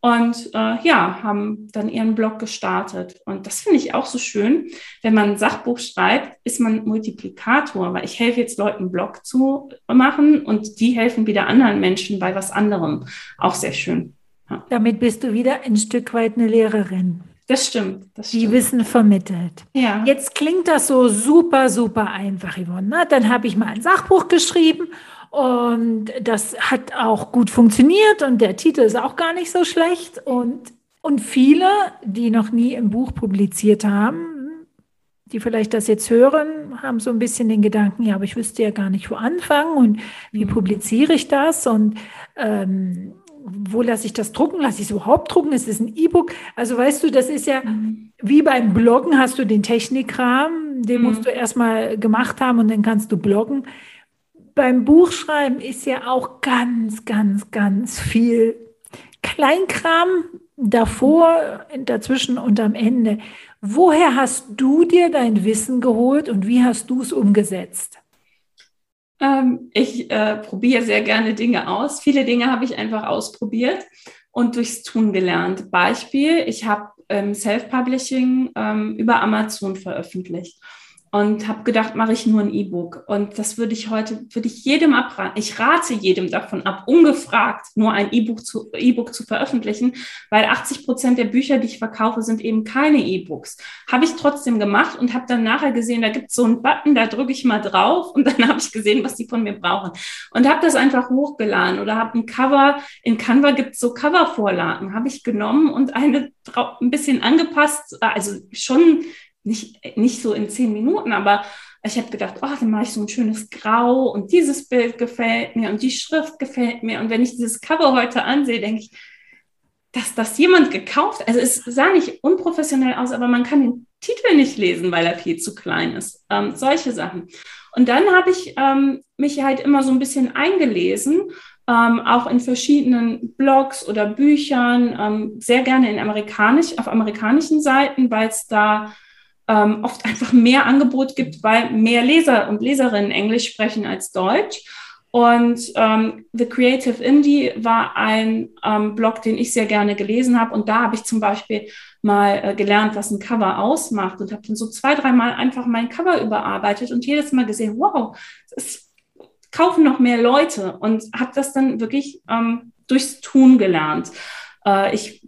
und 0.01 0.51
äh, 0.53 0.83
ja, 0.83 1.23
haben 1.23 1.69
dann 1.73 1.89
ihren 1.89 2.17
Blog 2.17 2.41
gestartet. 2.41 3.21
Und 3.25 3.47
das 3.47 3.61
finde 3.61 3.79
ich 3.79 3.95
auch 3.95 4.07
so 4.07 4.19
schön. 4.19 4.69
Wenn 5.03 5.15
man 5.15 5.31
ein 5.31 5.39
Sachbuch 5.39 5.79
schreibt, 5.79 6.39
ist 6.43 6.59
man 6.59 6.85
Multiplikator, 6.85 7.95
weil 7.95 8.05
ich 8.05 8.19
helfe 8.19 8.41
jetzt 8.41 8.59
Leuten, 8.59 8.91
Blog 8.91 9.25
zu 9.25 9.69
machen 9.87 10.45
und 10.45 10.81
die 10.81 10.91
helfen 10.91 11.29
wieder 11.29 11.47
anderen 11.47 11.79
Menschen 11.79 12.19
bei 12.19 12.35
was 12.35 12.51
anderem. 12.51 13.05
Auch 13.39 13.55
sehr 13.55 13.73
schön. 13.73 14.17
Ja. 14.51 14.67
Damit 14.71 14.99
bist 14.99 15.23
du 15.23 15.33
wieder 15.33 15.63
ein 15.63 15.77
Stück 15.77 16.13
weit 16.15 16.37
eine 16.37 16.49
Lehrerin. 16.49 17.21
Das 17.47 17.67
stimmt. 17.67 18.07
Das 18.15 18.29
stimmt. 18.29 18.43
Die 18.43 18.51
Wissen 18.51 18.85
vermittelt. 18.85 19.65
Ja. 19.75 20.05
Jetzt 20.07 20.35
klingt 20.35 20.69
das 20.69 20.87
so 20.87 21.09
super, 21.09 21.69
super 21.69 22.11
einfach, 22.11 22.57
Yvonne. 22.57 22.87
Na, 22.89 23.05
dann 23.05 23.29
habe 23.29 23.47
ich 23.47 23.57
mal 23.57 23.67
ein 23.67 23.83
Sachbuch 23.83 24.29
geschrieben 24.29 24.89
und 25.31 26.13
das 26.21 26.55
hat 26.59 26.95
auch 26.95 27.33
gut 27.33 27.51
funktioniert 27.51 28.23
und 28.23 28.41
der 28.41 28.57
Titel 28.57 28.83
ist 28.83 28.97
auch 28.97 29.17
gar 29.17 29.33
nicht 29.33 29.51
so 29.51 29.65
schlecht. 29.65 30.19
Und, 30.25 30.73
und 31.01 31.21
viele, 31.21 31.67
die 32.05 32.31
noch 32.31 32.53
nie 32.53 32.75
im 32.75 32.91
Buch 32.91 33.15
publiziert 33.15 33.85
haben, 33.85 34.33
die 35.27 35.41
vielleicht 35.41 35.73
das 35.75 35.87
jetzt 35.87 36.11
hören, 36.11 36.83
haben 36.83 37.01
so 37.01 37.11
ein 37.11 37.19
bisschen 37.19 37.49
den 37.49 37.63
Gedanken, 37.63 38.03
ja, 38.03 38.15
aber 38.15 38.25
ich 38.25 38.37
wüsste 38.37 38.63
ja 38.63 38.71
gar 38.71 38.91
nicht, 38.91 39.11
wo 39.11 39.15
anfangen 39.15 39.77
und 39.77 40.01
wie 40.31 40.45
mhm. 40.45 40.51
publiziere 40.51 41.15
ich 41.15 41.29
das 41.29 41.67
und 41.67 41.99
ähm, 42.37 43.15
wo 43.45 43.83
lasse 43.83 44.07
ich 44.07 44.13
das 44.13 44.33
drucken? 44.33 44.61
Lasse 44.61 44.81
ich 44.81 44.87
es 44.87 44.91
überhaupt 44.91 45.35
drucken? 45.35 45.53
Ist 45.53 45.69
es 45.69 45.81
ein 45.81 45.97
E-Book? 45.97 46.33
Also 46.57 46.77
weißt 46.77 47.03
du, 47.03 47.11
das 47.11 47.29
ist 47.29 47.47
ja 47.47 47.63
mhm. 47.63 48.13
wie 48.23 48.43
beim 48.43 48.75
Bloggen 48.75 49.19
hast 49.19 49.39
du 49.39 49.47
den 49.47 49.63
Technikrahmen, 49.63 50.83
den 50.83 51.03
mhm. 51.03 51.09
musst 51.09 51.27
du 51.27 51.31
erstmal 51.31 51.99
gemacht 51.99 52.41
haben 52.41 52.59
und 52.59 52.71
dann 52.71 52.83
kannst 52.83 53.11
du 53.13 53.17
bloggen. 53.17 53.67
Beim 54.55 54.85
Buchschreiben 54.85 55.61
ist 55.61 55.87
ja 55.87 56.07
auch 56.07 56.41
ganz, 56.41 57.05
ganz, 57.05 57.51
ganz 57.51 57.99
viel 57.99 58.55
Kleinkram 59.23 60.09
davor, 60.57 61.67
dazwischen 61.85 62.39
und 62.39 62.61
am 62.61 62.75
Ende. 62.75 63.19
Woher 63.61 64.15
hast 64.17 64.47
du 64.57 64.85
dir 64.85 65.11
dein 65.11 65.45
Wissen 65.45 65.81
geholt 65.81 66.29
und 66.29 66.47
wie 66.47 66.63
hast 66.63 66.91
du 66.91 67.03
es 67.03 67.13
umgesetzt? 67.13 68.02
Ähm, 69.23 69.71
ich 69.73 70.11
äh, 70.11 70.37
probiere 70.39 70.83
sehr 70.83 71.01
gerne 71.01 71.35
Dinge 71.35 71.69
aus. 71.69 72.01
Viele 72.01 72.25
Dinge 72.25 72.51
habe 72.51 72.65
ich 72.65 72.77
einfach 72.77 73.07
ausprobiert 73.07 73.79
und 74.33 74.57
durchs 74.57 74.83
Tun 74.83 75.13
gelernt. 75.13 75.71
Beispiel, 75.71 76.45
ich 76.47 76.65
habe 76.67 76.89
ähm, 77.09 77.33
Self-Publishing 77.33 78.51
ähm, 78.57 78.97
über 78.97 79.23
Amazon 79.23 79.77
veröffentlicht 79.77 80.59
und 81.15 81.47
habe 81.47 81.63
gedacht, 81.63 81.95
mache 81.95 82.15
ich 82.15 82.27
nur 82.27 82.41
ein 82.41 82.55
E-Book. 82.55 83.05
Und 83.07 83.39
das 83.39 83.59
würde 83.59 83.75
ich 83.75 83.91
heute, 83.91 84.25
würde 84.31 84.49
ich 84.49 84.65
jedem 84.65 84.95
abraten. 84.95 85.39
Ich 85.39 85.59
rate 85.59 85.93
jedem 85.93 86.31
davon 86.31 86.63
ab, 86.63 86.85
ungefragt 86.87 87.67
nur 87.75 87.93
ein 87.93 88.09
E-Book 88.13 88.43
zu, 88.47 88.73
E-Book 88.73 89.13
zu 89.13 89.25
veröffentlichen, 89.25 89.95
weil 90.31 90.47
80 90.47 90.87
Prozent 90.87 91.19
der 91.19 91.27
Bücher, 91.27 91.59
die 91.59 91.67
ich 91.67 91.79
verkaufe, 91.79 92.23
sind 92.23 92.41
eben 92.41 92.65
keine 92.65 92.97
E-Books. 92.97 93.59
Habe 93.91 94.07
ich 94.07 94.13
trotzdem 94.17 94.59
gemacht 94.59 94.99
und 94.99 95.13
habe 95.13 95.27
dann 95.29 95.43
nachher 95.43 95.73
gesehen, 95.73 96.01
da 96.01 96.09
gibt 96.09 96.31
es 96.31 96.35
so 96.35 96.45
einen 96.45 96.63
Button, 96.63 96.95
da 96.95 97.07
drücke 97.07 97.33
ich 97.33 97.45
mal 97.45 97.61
drauf 97.61 98.13
und 98.15 98.27
dann 98.27 98.49
habe 98.49 98.59
ich 98.59 98.73
gesehen, 98.73 99.05
was 99.05 99.15
die 99.15 99.29
von 99.29 99.43
mir 99.43 99.61
brauchen. 99.61 99.91
Und 100.31 100.49
habe 100.49 100.65
das 100.65 100.75
einfach 100.77 101.11
hochgeladen 101.11 101.79
oder 101.79 101.97
habe 101.97 102.21
ein 102.21 102.25
Cover, 102.25 102.79
in 103.03 103.19
Canva 103.19 103.51
gibt 103.51 103.75
es 103.75 103.81
so 103.81 103.93
Covervorlagen, 103.93 104.95
habe 104.95 105.09
ich 105.09 105.23
genommen 105.23 105.71
und 105.75 105.95
eine 105.95 106.33
ein 106.81 106.91
bisschen 106.91 107.23
angepasst, 107.23 107.99
also 108.01 108.41
schon 108.51 109.05
nicht, 109.45 109.97
nicht 109.97 110.23
so 110.23 110.33
in 110.33 110.49
zehn 110.49 110.73
Minuten, 110.73 111.13
aber 111.13 111.45
ich 111.83 111.99
habe 111.99 112.11
gedacht, 112.11 112.37
oh, 112.43 112.49
dann 112.59 112.71
mache 112.71 112.85
ich 112.85 112.93
so 112.93 113.01
ein 113.01 113.09
schönes 113.09 113.51
Grau 113.51 114.09
und 114.09 114.33
dieses 114.33 114.69
Bild 114.69 114.99
gefällt 114.99 115.57
mir 115.57 115.71
und 115.71 115.83
die 115.83 115.91
Schrift 115.91 116.39
gefällt 116.39 116.83
mir. 116.83 117.01
Und 117.01 117.11
wenn 117.11 117.23
ich 117.23 117.33
dieses 117.33 117.61
Cover 117.61 117.93
heute 117.93 118.23
ansehe, 118.23 118.61
denke 118.61 118.83
ich, 118.83 118.93
dass 119.91 120.15
das 120.15 120.39
jemand 120.39 120.71
gekauft, 120.71 121.27
also 121.27 121.39
es 121.39 121.57
sah 121.57 121.93
nicht 121.93 122.23
unprofessionell 122.23 122.95
aus, 122.95 123.13
aber 123.13 123.29
man 123.29 123.43
kann 123.43 123.61
den 123.61 123.87
Titel 124.01 124.35
nicht 124.37 124.57
lesen, 124.57 124.91
weil 124.91 125.07
er 125.07 125.19
viel 125.19 125.39
zu 125.39 125.55
klein 125.55 125.95
ist. 125.95 126.25
Ähm, 126.31 126.57
solche 126.57 126.93
Sachen. 126.93 127.29
Und 127.75 127.89
dann 127.89 128.05
habe 128.11 128.31
ich 128.31 128.55
ähm, 128.57 129.03
mich 129.17 129.43
halt 129.43 129.61
immer 129.61 129.83
so 129.83 129.91
ein 129.91 129.99
bisschen 129.99 130.35
eingelesen, 130.35 131.31
ähm, 131.69 132.01
auch 132.01 132.27
in 132.27 132.41
verschiedenen 132.41 133.35
Blogs 133.37 133.87
oder 133.87 134.07
Büchern, 134.07 134.97
ähm, 134.99 135.41
sehr 135.41 135.63
gerne 135.63 135.91
in 135.91 135.99
amerikanisch, 135.99 136.79
auf 136.79 136.89
amerikanischen 136.89 137.61
Seiten, 137.61 138.11
weil 138.11 138.29
es 138.29 138.47
da 138.47 138.95
ähm, 139.53 139.85
oft 139.85 140.05
einfach 140.07 140.33
mehr 140.33 140.65
Angebot 140.67 141.15
gibt, 141.15 141.43
weil 141.43 141.71
mehr 141.71 142.03
Leser 142.03 142.49
und 142.49 142.63
Leserinnen 142.63 143.11
Englisch 143.11 143.51
sprechen 143.51 143.87
als 143.87 144.11
Deutsch. 144.11 144.65
Und 145.11 145.61
ähm, 145.75 146.25
The 146.33 146.47
Creative 146.47 147.05
Indie 147.05 147.53
war 147.57 147.95
ein 147.97 148.49
ähm, 148.65 148.95
Blog, 148.95 149.21
den 149.21 149.37
ich 149.37 149.53
sehr 149.53 149.67
gerne 149.67 149.95
gelesen 149.95 150.41
habe. 150.41 150.55
Und 150.55 150.71
da 150.71 150.85
habe 150.85 150.95
ich 150.95 151.05
zum 151.05 151.21
Beispiel 151.21 151.69
mal 152.01 152.41
äh, 152.43 152.55
gelernt, 152.55 152.97
was 152.97 153.11
ein 153.11 153.19
Cover 153.19 153.59
ausmacht 153.59 154.23
und 154.23 154.33
habe 154.33 154.41
dann 154.47 154.57
so 154.57 154.71
zwei, 154.71 154.95
dreimal 154.95 155.35
einfach 155.35 155.67
mein 155.67 155.91
Cover 155.91 156.23
überarbeitet 156.23 156.93
und 156.93 157.05
jedes 157.05 157.31
Mal 157.33 157.45
gesehen, 157.45 157.75
wow, 157.77 158.17
es 158.57 158.91
kaufen 159.51 159.85
noch 159.85 159.99
mehr 159.99 160.17
Leute 160.17 160.79
und 160.79 161.05
habe 161.15 161.33
das 161.35 161.53
dann 161.53 161.79
wirklich 161.79 162.23
ähm, 162.31 162.73
durchs 162.87 163.21
Tun 163.21 163.59
gelernt. 163.59 164.11
Äh, 164.65 164.95
ich 164.95 165.23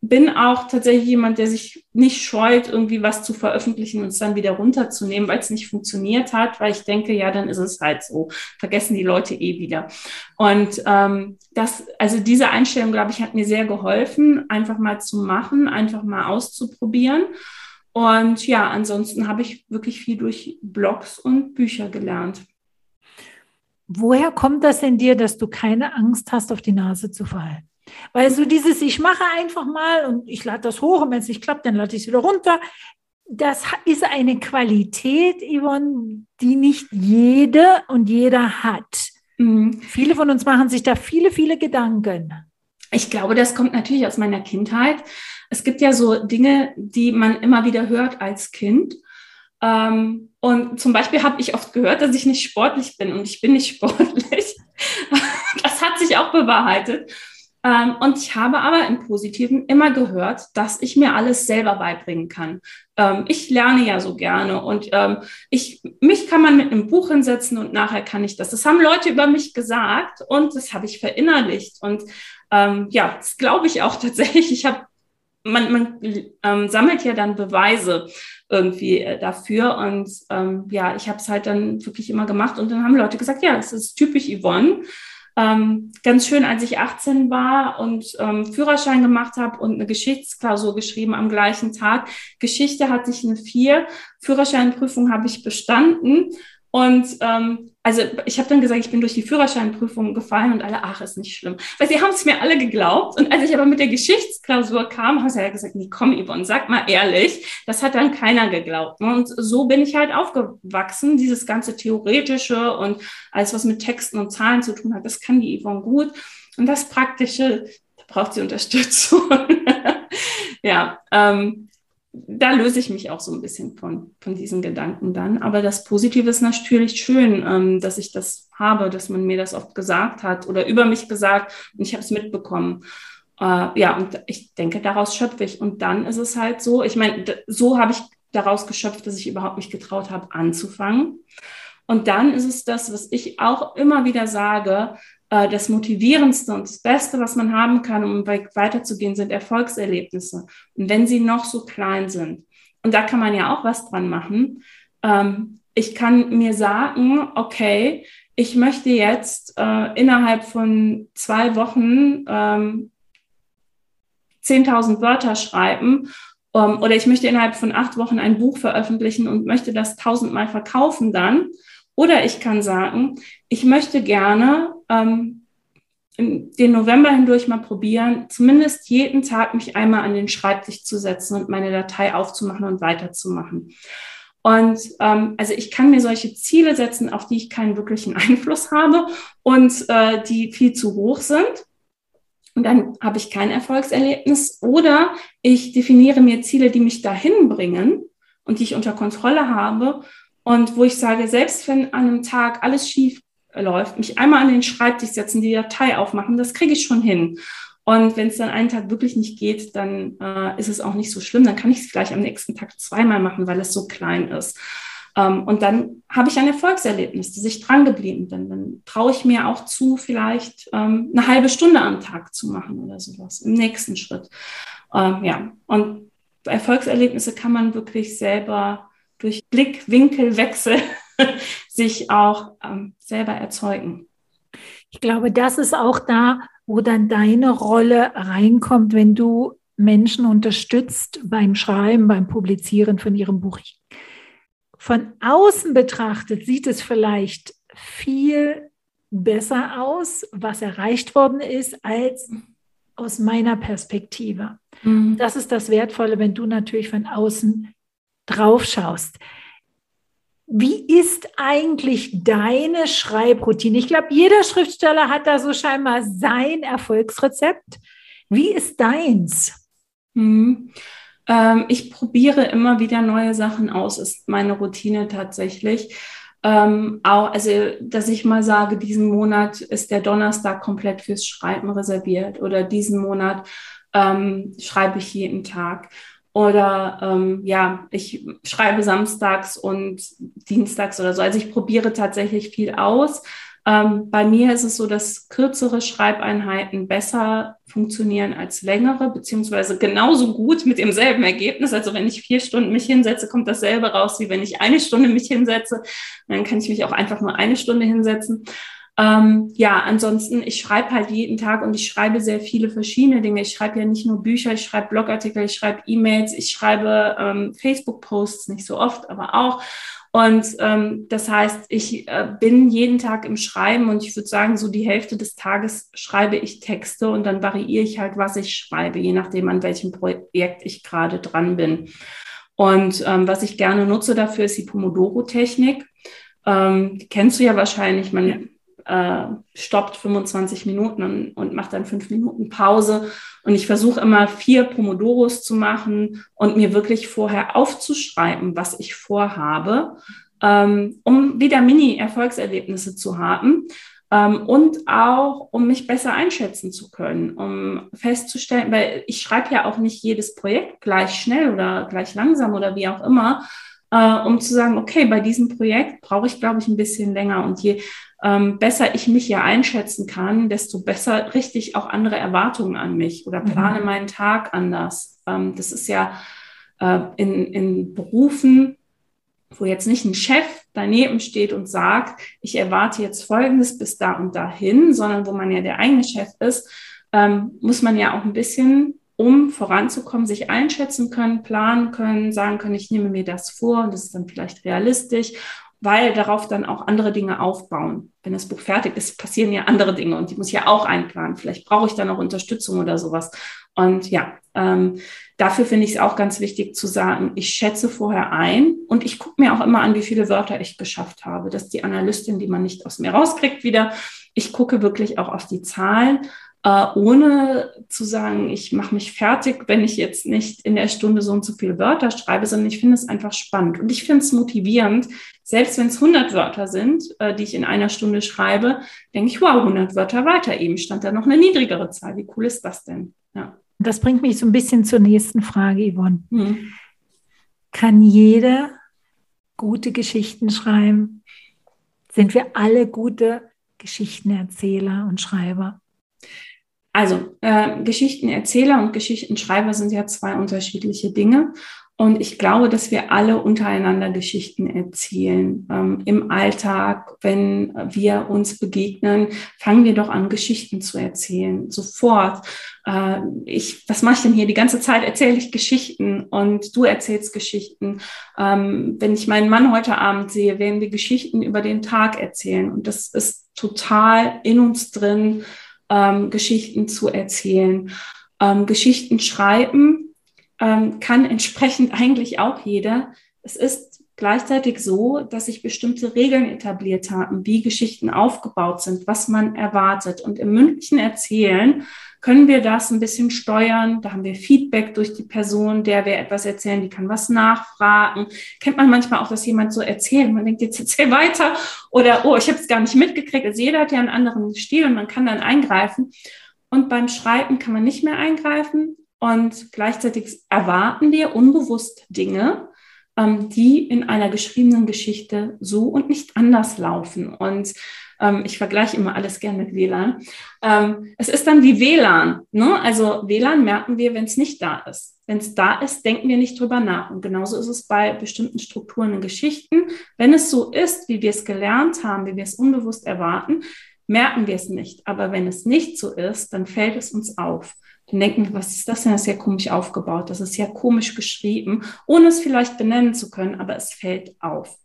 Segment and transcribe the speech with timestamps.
[0.00, 4.36] bin auch tatsächlich jemand, der sich nicht scheut, irgendwie was zu veröffentlichen und es dann
[4.36, 8.04] wieder runterzunehmen, weil es nicht funktioniert hat, weil ich denke, ja, dann ist es halt
[8.04, 8.28] so.
[8.58, 9.88] Vergessen die Leute eh wieder.
[10.36, 15.18] Und ähm, das, also diese Einstellung, glaube ich, hat mir sehr geholfen, einfach mal zu
[15.24, 17.24] machen, einfach mal auszuprobieren.
[17.92, 22.42] Und ja, ansonsten habe ich wirklich viel durch Blogs und Bücher gelernt.
[23.88, 27.68] Woher kommt das in dir, dass du keine Angst hast, auf die Nase zu fallen?
[28.12, 31.28] Weil so dieses, ich mache einfach mal und ich lade das hoch und wenn es
[31.28, 32.60] nicht klappt, dann lade ich es wieder runter.
[33.30, 39.10] Das ist eine Qualität, Yvonne, die nicht jede und jeder hat.
[39.38, 39.80] Mhm.
[39.82, 42.32] Viele von uns machen sich da viele, viele Gedanken.
[42.90, 44.96] Ich glaube, das kommt natürlich aus meiner Kindheit.
[45.50, 48.94] Es gibt ja so Dinge, die man immer wieder hört als Kind.
[49.60, 53.40] Ähm, und zum Beispiel habe ich oft gehört, dass ich nicht sportlich bin und ich
[53.40, 54.56] bin nicht sportlich.
[55.62, 57.12] das hat sich auch bewahrheitet.
[57.68, 62.28] Ähm, und ich habe aber im Positiven immer gehört, dass ich mir alles selber beibringen
[62.28, 62.62] kann.
[62.96, 65.18] Ähm, ich lerne ja so gerne und ähm,
[65.50, 68.48] ich, mich kann man mit einem Buch hinsetzen und nachher kann ich das.
[68.50, 71.82] Das haben Leute über mich gesagt und das habe ich verinnerlicht.
[71.82, 72.04] Und
[72.50, 74.50] ähm, ja, das glaube ich auch tatsächlich.
[74.50, 74.86] Ich habe
[75.44, 76.00] man, man
[76.42, 78.08] ähm, sammelt ja dann Beweise
[78.48, 79.76] irgendwie äh, dafür.
[79.76, 82.58] Und ähm, ja, ich habe es halt dann wirklich immer gemacht.
[82.58, 84.82] Und dann haben Leute gesagt, ja, das ist typisch Yvonne.
[85.38, 90.74] Ähm, ganz schön, als ich 18 war und ähm, Führerschein gemacht habe und eine Geschichtsklausur
[90.74, 92.08] geschrieben am gleichen Tag.
[92.40, 93.86] Geschichte hatte ich eine 4,
[94.20, 96.30] Führerscheinprüfung habe ich bestanden.
[96.70, 100.84] Und ähm, also ich habe dann gesagt, ich bin durch die Führerscheinprüfung gefallen und alle,
[100.84, 101.56] ach, ist nicht schlimm.
[101.78, 103.18] Weil sie haben es mir alle geglaubt.
[103.18, 106.44] Und als ich aber mit der Geschichtsklausur kam, haben sie ja gesagt, nee, komm, Yvonne,
[106.44, 107.62] sag mal ehrlich.
[107.66, 109.00] Das hat dann keiner geglaubt.
[109.00, 111.16] Und so bin ich halt aufgewachsen.
[111.16, 113.00] Dieses ganze Theoretische und
[113.32, 116.12] alles, was mit Texten und Zahlen zu tun hat, das kann die Yvonne gut.
[116.58, 117.64] Und das Praktische,
[117.96, 119.30] da braucht sie Unterstützung.
[120.62, 121.67] ja, ähm,
[122.12, 125.38] da löse ich mich auch so ein bisschen von, von diesen Gedanken dann.
[125.38, 129.54] Aber das Positive ist natürlich schön, ähm, dass ich das habe, dass man mir das
[129.54, 132.84] oft gesagt hat oder über mich gesagt und ich habe es mitbekommen.
[133.40, 135.60] Äh, ja, und ich denke, daraus schöpfe ich.
[135.60, 138.00] Und dann ist es halt so, ich meine, so habe ich
[138.32, 141.20] daraus geschöpft, dass ich überhaupt mich getraut habe, anzufangen.
[141.86, 144.96] Und dann ist es das, was ich auch immer wieder sage,
[145.30, 150.46] äh, das Motivierendste und das Beste, was man haben kann, um weiterzugehen, sind Erfolgserlebnisse.
[150.74, 152.46] Und wenn sie noch so klein sind,
[152.82, 154.62] und da kann man ja auch was dran machen,
[155.02, 162.90] ähm, ich kann mir sagen, okay, ich möchte jetzt äh, innerhalb von zwei Wochen ähm,
[164.44, 166.12] 10.000 Wörter schreiben
[166.54, 170.48] ähm, oder ich möchte innerhalb von acht Wochen ein Buch veröffentlichen und möchte das tausendmal
[170.48, 171.48] verkaufen dann.
[171.94, 173.16] Oder ich kann sagen,
[173.48, 175.46] ich möchte gerne ähm,
[176.18, 181.36] den November hindurch mal probieren, zumindest jeden Tag mich einmal an den Schreibtisch zu setzen
[181.36, 183.72] und meine Datei aufzumachen und weiterzumachen.
[184.42, 188.72] Und ähm, also ich kann mir solche Ziele setzen, auf die ich keinen wirklichen Einfluss
[188.72, 189.06] habe
[189.42, 191.66] und äh, die viel zu hoch sind.
[192.54, 194.58] Und dann habe ich kein Erfolgserlebnis.
[194.62, 198.02] Oder ich definiere mir Ziele, die mich dahin bringen
[198.42, 200.00] und die ich unter Kontrolle habe.
[200.42, 203.20] Und wo ich sage, selbst wenn an einem Tag alles schief
[203.54, 207.38] läuft, mich einmal an den Schreibtisch setzen, die Datei aufmachen, das kriege ich schon hin.
[207.84, 211.10] Und wenn es dann einen Tag wirklich nicht geht, dann äh, ist es auch nicht
[211.10, 211.44] so schlimm.
[211.44, 214.58] Dann kann ich es vielleicht am nächsten Tag zweimal machen, weil es so klein ist.
[215.16, 218.50] Ähm, und dann habe ich ein Erfolgserlebnis, dass ich dran geblieben bin.
[218.50, 222.78] Dann traue ich mir auch zu, vielleicht ähm, eine halbe Stunde am Tag zu machen
[222.78, 224.28] oder sowas im nächsten Schritt.
[224.92, 226.10] Ähm, ja, und
[226.44, 230.76] Erfolgserlebnisse kann man wirklich selber durch Blickwinkelwechsel
[231.68, 234.06] sich auch ähm, selber erzeugen.
[234.90, 241.20] Ich glaube, das ist auch da, wo dann deine Rolle reinkommt, wenn du Menschen unterstützt
[241.24, 243.60] beim Schreiben, beim Publizieren von ihrem Buch.
[244.76, 248.70] Von außen betrachtet sieht es vielleicht viel
[249.10, 252.30] besser aus, was erreicht worden ist, als
[252.96, 254.58] aus meiner Perspektive.
[254.82, 255.16] Mhm.
[255.16, 257.72] Das ist das Wertvolle, wenn du natürlich von außen
[258.26, 259.18] drauf schaust.
[260.50, 263.78] Wie ist eigentlich deine Schreibroutine?
[263.78, 267.78] Ich glaube, jeder Schriftsteller hat da so scheinbar sein Erfolgsrezept.
[268.30, 269.68] Wie ist deins?
[270.14, 270.70] Hm.
[271.26, 275.94] Ähm, ich probiere immer wieder neue Sachen aus, ist meine Routine tatsächlich.
[276.42, 277.50] Ähm, auch, also,
[277.82, 283.00] dass ich mal sage, diesen Monat ist der Donnerstag komplett fürs Schreiben reserviert oder diesen
[283.00, 283.46] Monat
[283.92, 285.90] ähm, schreibe ich jeden Tag.
[286.38, 290.00] Oder ähm, ja, ich schreibe samstags und
[290.48, 291.20] dienstags oder so.
[291.20, 293.24] Also ich probiere tatsächlich viel aus.
[293.66, 300.32] Ähm, bei mir ist es so, dass kürzere Schreibeinheiten besser funktionieren als längere, beziehungsweise genauso
[300.32, 301.72] gut mit demselben Ergebnis.
[301.72, 305.08] Also wenn ich vier Stunden mich hinsetze, kommt dasselbe raus, wie wenn ich eine Stunde
[305.08, 305.82] mich hinsetze.
[306.28, 308.44] Dann kann ich mich auch einfach nur eine Stunde hinsetzen.
[308.98, 313.42] Ähm, ja, ansonsten, ich schreibe halt jeden Tag und ich schreibe sehr viele verschiedene Dinge.
[313.42, 317.54] Ich schreibe ja nicht nur Bücher, ich schreibe Blogartikel, ich schreibe E-Mails, ich schreibe ähm,
[317.54, 319.62] Facebook-Posts, nicht so oft, aber auch.
[320.10, 324.56] Und ähm, das heißt, ich äh, bin jeden Tag im Schreiben und ich würde sagen,
[324.56, 328.52] so die Hälfte des Tages schreibe ich Texte und dann variiere ich halt, was ich
[328.52, 331.90] schreibe, je nachdem, an welchem Projekt ich gerade dran bin.
[332.56, 335.86] Und ähm, was ich gerne nutze dafür, ist die Pomodoro-Technik.
[336.44, 338.12] Ähm, kennst du ja wahrscheinlich.
[338.12, 338.48] Man
[338.88, 343.10] äh, stoppt 25 Minuten und, und macht dann fünf Minuten Pause.
[343.44, 348.94] Und ich versuche immer vier Pomodoros zu machen und mir wirklich vorher aufzuschreiben, was ich
[348.94, 349.96] vorhabe,
[350.42, 353.68] ähm, um wieder Mini-Erfolgserlebnisse zu haben.
[354.10, 359.66] Ähm, und auch, um mich besser einschätzen zu können, um festzustellen, weil ich schreibe ja
[359.66, 363.46] auch nicht jedes Projekt gleich schnell oder gleich langsam oder wie auch immer,
[363.90, 367.44] äh, um zu sagen, okay, bei diesem Projekt brauche ich, glaube ich, ein bisschen länger.
[367.44, 367.82] Und je
[368.22, 372.96] ähm, besser ich mich ja einschätzen kann, desto besser richte ich auch andere Erwartungen an
[372.96, 373.46] mich oder mhm.
[373.46, 373.86] plane mhm.
[373.86, 375.20] meinen Tag anders.
[375.26, 376.18] Ähm, das ist ja
[376.80, 378.76] äh, in, in Berufen,
[379.56, 384.12] wo jetzt nicht ein Chef daneben steht und sagt, ich erwarte jetzt Folgendes bis da
[384.12, 386.70] und dahin, sondern wo man ja der eigene Chef ist,
[387.12, 392.58] ähm, muss man ja auch ein bisschen um voranzukommen, sich einschätzen können, planen können, sagen
[392.58, 395.32] können, ich nehme mir das vor und das ist dann vielleicht realistisch
[395.80, 398.12] weil darauf dann auch andere Dinge aufbauen.
[398.22, 400.84] Wenn das Buch fertig ist, passieren ja andere Dinge und die muss ich ja auch
[400.84, 401.36] einplanen.
[401.36, 403.30] Vielleicht brauche ich dann auch Unterstützung oder sowas.
[403.74, 405.00] Und ja, ähm,
[405.36, 409.20] dafür finde ich es auch ganz wichtig zu sagen, ich schätze vorher ein und ich
[409.20, 411.48] gucke mir auch immer an, wie viele Wörter ich geschafft habe.
[411.48, 413.92] Das ist die Analystin, die man nicht aus mir rauskriegt wieder.
[414.34, 416.26] Ich gucke wirklich auch auf die Zahlen
[416.64, 421.22] äh, ohne zu sagen, ich mache mich fertig, wenn ich jetzt nicht in der Stunde
[421.22, 424.24] so und so viele Wörter schreibe, sondern ich finde es einfach spannend und ich finde
[424.24, 425.08] es motivierend.
[425.44, 428.80] Selbst wenn es 100 Wörter sind, äh, die ich in einer Stunde schreibe,
[429.14, 430.60] denke ich, wow, 100 Wörter weiter.
[430.60, 432.16] Eben stand da noch eine niedrigere Zahl.
[432.16, 433.14] Wie cool ist das denn?
[433.34, 433.56] Ja.
[433.78, 436.24] Das bringt mich so ein bisschen zur nächsten Frage, Yvonne.
[436.30, 436.72] Hm.
[437.70, 438.70] Kann jeder
[439.56, 441.22] gute Geschichten schreiben?
[442.12, 443.42] Sind wir alle gute
[443.78, 445.80] Geschichtenerzähler und Schreiber?
[446.92, 451.52] Also äh, Geschichtenerzähler und Geschichtenschreiber sind ja zwei unterschiedliche Dinge.
[452.00, 455.66] Und ich glaube, dass wir alle untereinander Geschichten erzählen.
[455.68, 461.72] Ähm, Im Alltag, wenn wir uns begegnen, fangen wir doch an, Geschichten zu erzählen.
[461.72, 462.46] Sofort.
[462.86, 464.46] Äh, ich, was mache ich denn hier?
[464.46, 468.00] Die ganze Zeit erzähle ich Geschichten und du erzählst Geschichten.
[468.38, 472.70] Ähm, wenn ich meinen Mann heute Abend sehe, werden wir Geschichten über den Tag erzählen.
[472.70, 475.44] Und das ist total in uns drin,
[475.90, 477.90] ähm, Geschichten zu erzählen.
[478.40, 480.14] Ähm, Geschichten schreiben
[480.60, 483.12] ähm, kann entsprechend eigentlich auch jeder.
[483.42, 489.28] Es ist gleichzeitig so, dass sich bestimmte Regeln etabliert haben, wie Geschichten aufgebaut sind, was
[489.28, 490.20] man erwartet.
[490.20, 491.86] Und im mündlichen Erzählen
[492.20, 494.00] können wir das ein bisschen steuern.
[494.02, 498.26] Da haben wir Feedback durch die Person, der wir etwas erzählen, die kann was nachfragen.
[498.60, 501.54] Kennt man manchmal auch, dass jemand so erzählt, man denkt, jetzt erzähl weiter
[501.90, 503.46] oder oh, ich habe es gar nicht mitgekriegt.
[503.46, 506.10] Also jeder hat ja einen anderen Stil und man kann dann eingreifen.
[506.70, 508.96] Und beim Schreiben kann man nicht mehr eingreifen.
[509.20, 512.68] Und gleichzeitig erwarten wir unbewusst Dinge,
[513.16, 517.34] ähm, die in einer geschriebenen Geschichte so und nicht anders laufen.
[517.34, 517.72] Und
[518.20, 520.20] ähm, ich vergleiche immer alles gern mit WLAN.
[520.62, 522.40] Ähm, es ist dann wie WLAN.
[522.52, 522.80] Ne?
[522.80, 525.18] Also WLAN merken wir, wenn es nicht da ist.
[525.26, 527.10] Wenn es da ist, denken wir nicht drüber nach.
[527.10, 529.82] Und genauso ist es bei bestimmten Strukturen in Geschichten.
[530.16, 533.62] Wenn es so ist, wie wir es gelernt haben, wie wir es unbewusst erwarten,
[534.06, 535.06] merken wir es nicht.
[535.06, 537.74] Aber wenn es nicht so ist, dann fällt es uns auf.
[538.10, 539.12] Dann denken wir, was ist das denn?
[539.12, 540.30] Das ist ja komisch aufgebaut.
[540.30, 544.78] Das ist ja komisch geschrieben, ohne es vielleicht benennen zu können, aber es fällt auf.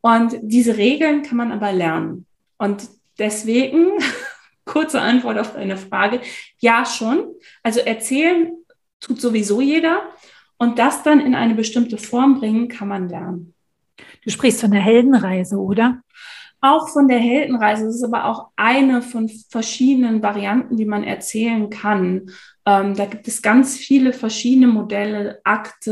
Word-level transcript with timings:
Und 0.00 0.36
diese 0.42 0.76
Regeln 0.76 1.22
kann 1.22 1.36
man 1.36 1.52
aber 1.52 1.72
lernen. 1.72 2.26
Und 2.58 2.88
deswegen, 3.18 3.90
kurze 4.64 5.00
Antwort 5.00 5.38
auf 5.38 5.54
deine 5.54 5.76
Frage, 5.76 6.20
ja 6.58 6.84
schon. 6.84 7.34
Also 7.62 7.80
erzählen 7.80 8.52
tut 9.00 9.20
sowieso 9.20 9.60
jeder. 9.60 10.02
Und 10.58 10.78
das 10.78 11.02
dann 11.02 11.20
in 11.20 11.34
eine 11.34 11.54
bestimmte 11.54 11.98
Form 11.98 12.38
bringen, 12.38 12.68
kann 12.68 12.88
man 12.88 13.08
lernen. 13.08 13.54
Du 14.24 14.30
sprichst 14.30 14.60
von 14.60 14.70
der 14.70 14.80
Heldenreise, 14.80 15.56
oder? 15.56 16.02
Auch 16.62 16.88
von 16.88 17.08
der 17.08 17.18
Heldenreise. 17.18 17.84
Das 17.84 17.96
ist 17.96 18.04
aber 18.04 18.26
auch 18.26 18.50
eine 18.56 19.02
von 19.02 19.28
verschiedenen 19.50 20.22
Varianten, 20.22 20.76
die 20.76 20.84
man 20.86 21.02
erzählen 21.02 21.68
kann. 21.68 22.30
Ähm, 22.64 22.94
da 22.94 23.06
gibt 23.06 23.26
es 23.26 23.42
ganz 23.42 23.76
viele 23.76 24.12
verschiedene 24.12 24.68
Modelle, 24.68 25.40
Akte, 25.42 25.90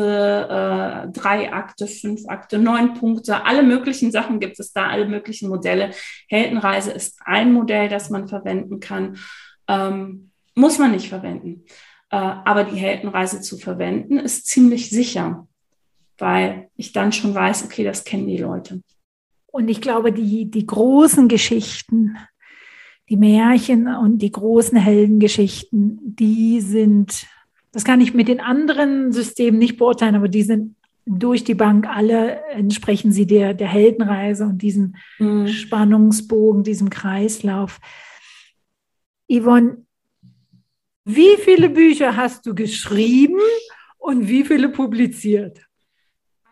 äh, 0.48 1.12
drei 1.12 1.52
Akte, 1.52 1.88
fünf 1.88 2.22
Akte, 2.28 2.58
neun 2.58 2.94
Punkte, 2.94 3.44
alle 3.44 3.64
möglichen 3.64 4.12
Sachen 4.12 4.38
gibt 4.38 4.60
es 4.60 4.72
da, 4.72 4.86
alle 4.86 5.08
möglichen 5.08 5.48
Modelle. 5.48 5.90
Heldenreise 6.28 6.92
ist 6.92 7.18
ein 7.24 7.52
Modell, 7.52 7.88
das 7.88 8.08
man 8.08 8.28
verwenden 8.28 8.78
kann. 8.78 9.18
Ähm, 9.66 10.30
muss 10.54 10.78
man 10.78 10.92
nicht 10.92 11.08
verwenden. 11.08 11.64
Äh, 12.10 12.16
aber 12.16 12.62
die 12.62 12.78
Heldenreise 12.78 13.40
zu 13.40 13.58
verwenden 13.58 14.18
ist 14.18 14.46
ziemlich 14.46 14.88
sicher, 14.88 15.48
weil 16.18 16.68
ich 16.76 16.92
dann 16.92 17.12
schon 17.12 17.34
weiß, 17.34 17.64
okay, 17.64 17.82
das 17.82 18.04
kennen 18.04 18.28
die 18.28 18.38
Leute. 18.38 18.82
Und 19.52 19.68
ich 19.68 19.80
glaube, 19.80 20.12
die, 20.12 20.50
die 20.50 20.66
großen 20.66 21.28
Geschichten, 21.28 22.16
die 23.08 23.16
Märchen 23.16 23.88
und 23.88 24.18
die 24.18 24.30
großen 24.30 24.78
Heldengeschichten, 24.78 25.98
die 26.02 26.60
sind, 26.60 27.26
das 27.72 27.84
kann 27.84 28.00
ich 28.00 28.14
mit 28.14 28.28
den 28.28 28.40
anderen 28.40 29.12
Systemen 29.12 29.58
nicht 29.58 29.76
beurteilen, 29.76 30.14
aber 30.14 30.28
die 30.28 30.42
sind 30.42 30.76
durch 31.06 31.42
die 31.42 31.54
Bank 31.54 31.88
alle 31.88 32.44
entsprechen 32.50 33.10
sie 33.10 33.26
der, 33.26 33.54
der 33.54 33.66
Heldenreise 33.66 34.44
und 34.44 34.62
diesem 34.62 34.94
mhm. 35.18 35.48
Spannungsbogen, 35.48 36.62
diesem 36.62 36.88
Kreislauf. 36.88 37.80
Yvonne, 39.28 39.84
wie 41.04 41.36
viele 41.38 41.70
Bücher 41.70 42.16
hast 42.16 42.46
du 42.46 42.54
geschrieben 42.54 43.40
und 43.98 44.28
wie 44.28 44.44
viele 44.44 44.68
publiziert? 44.68 45.62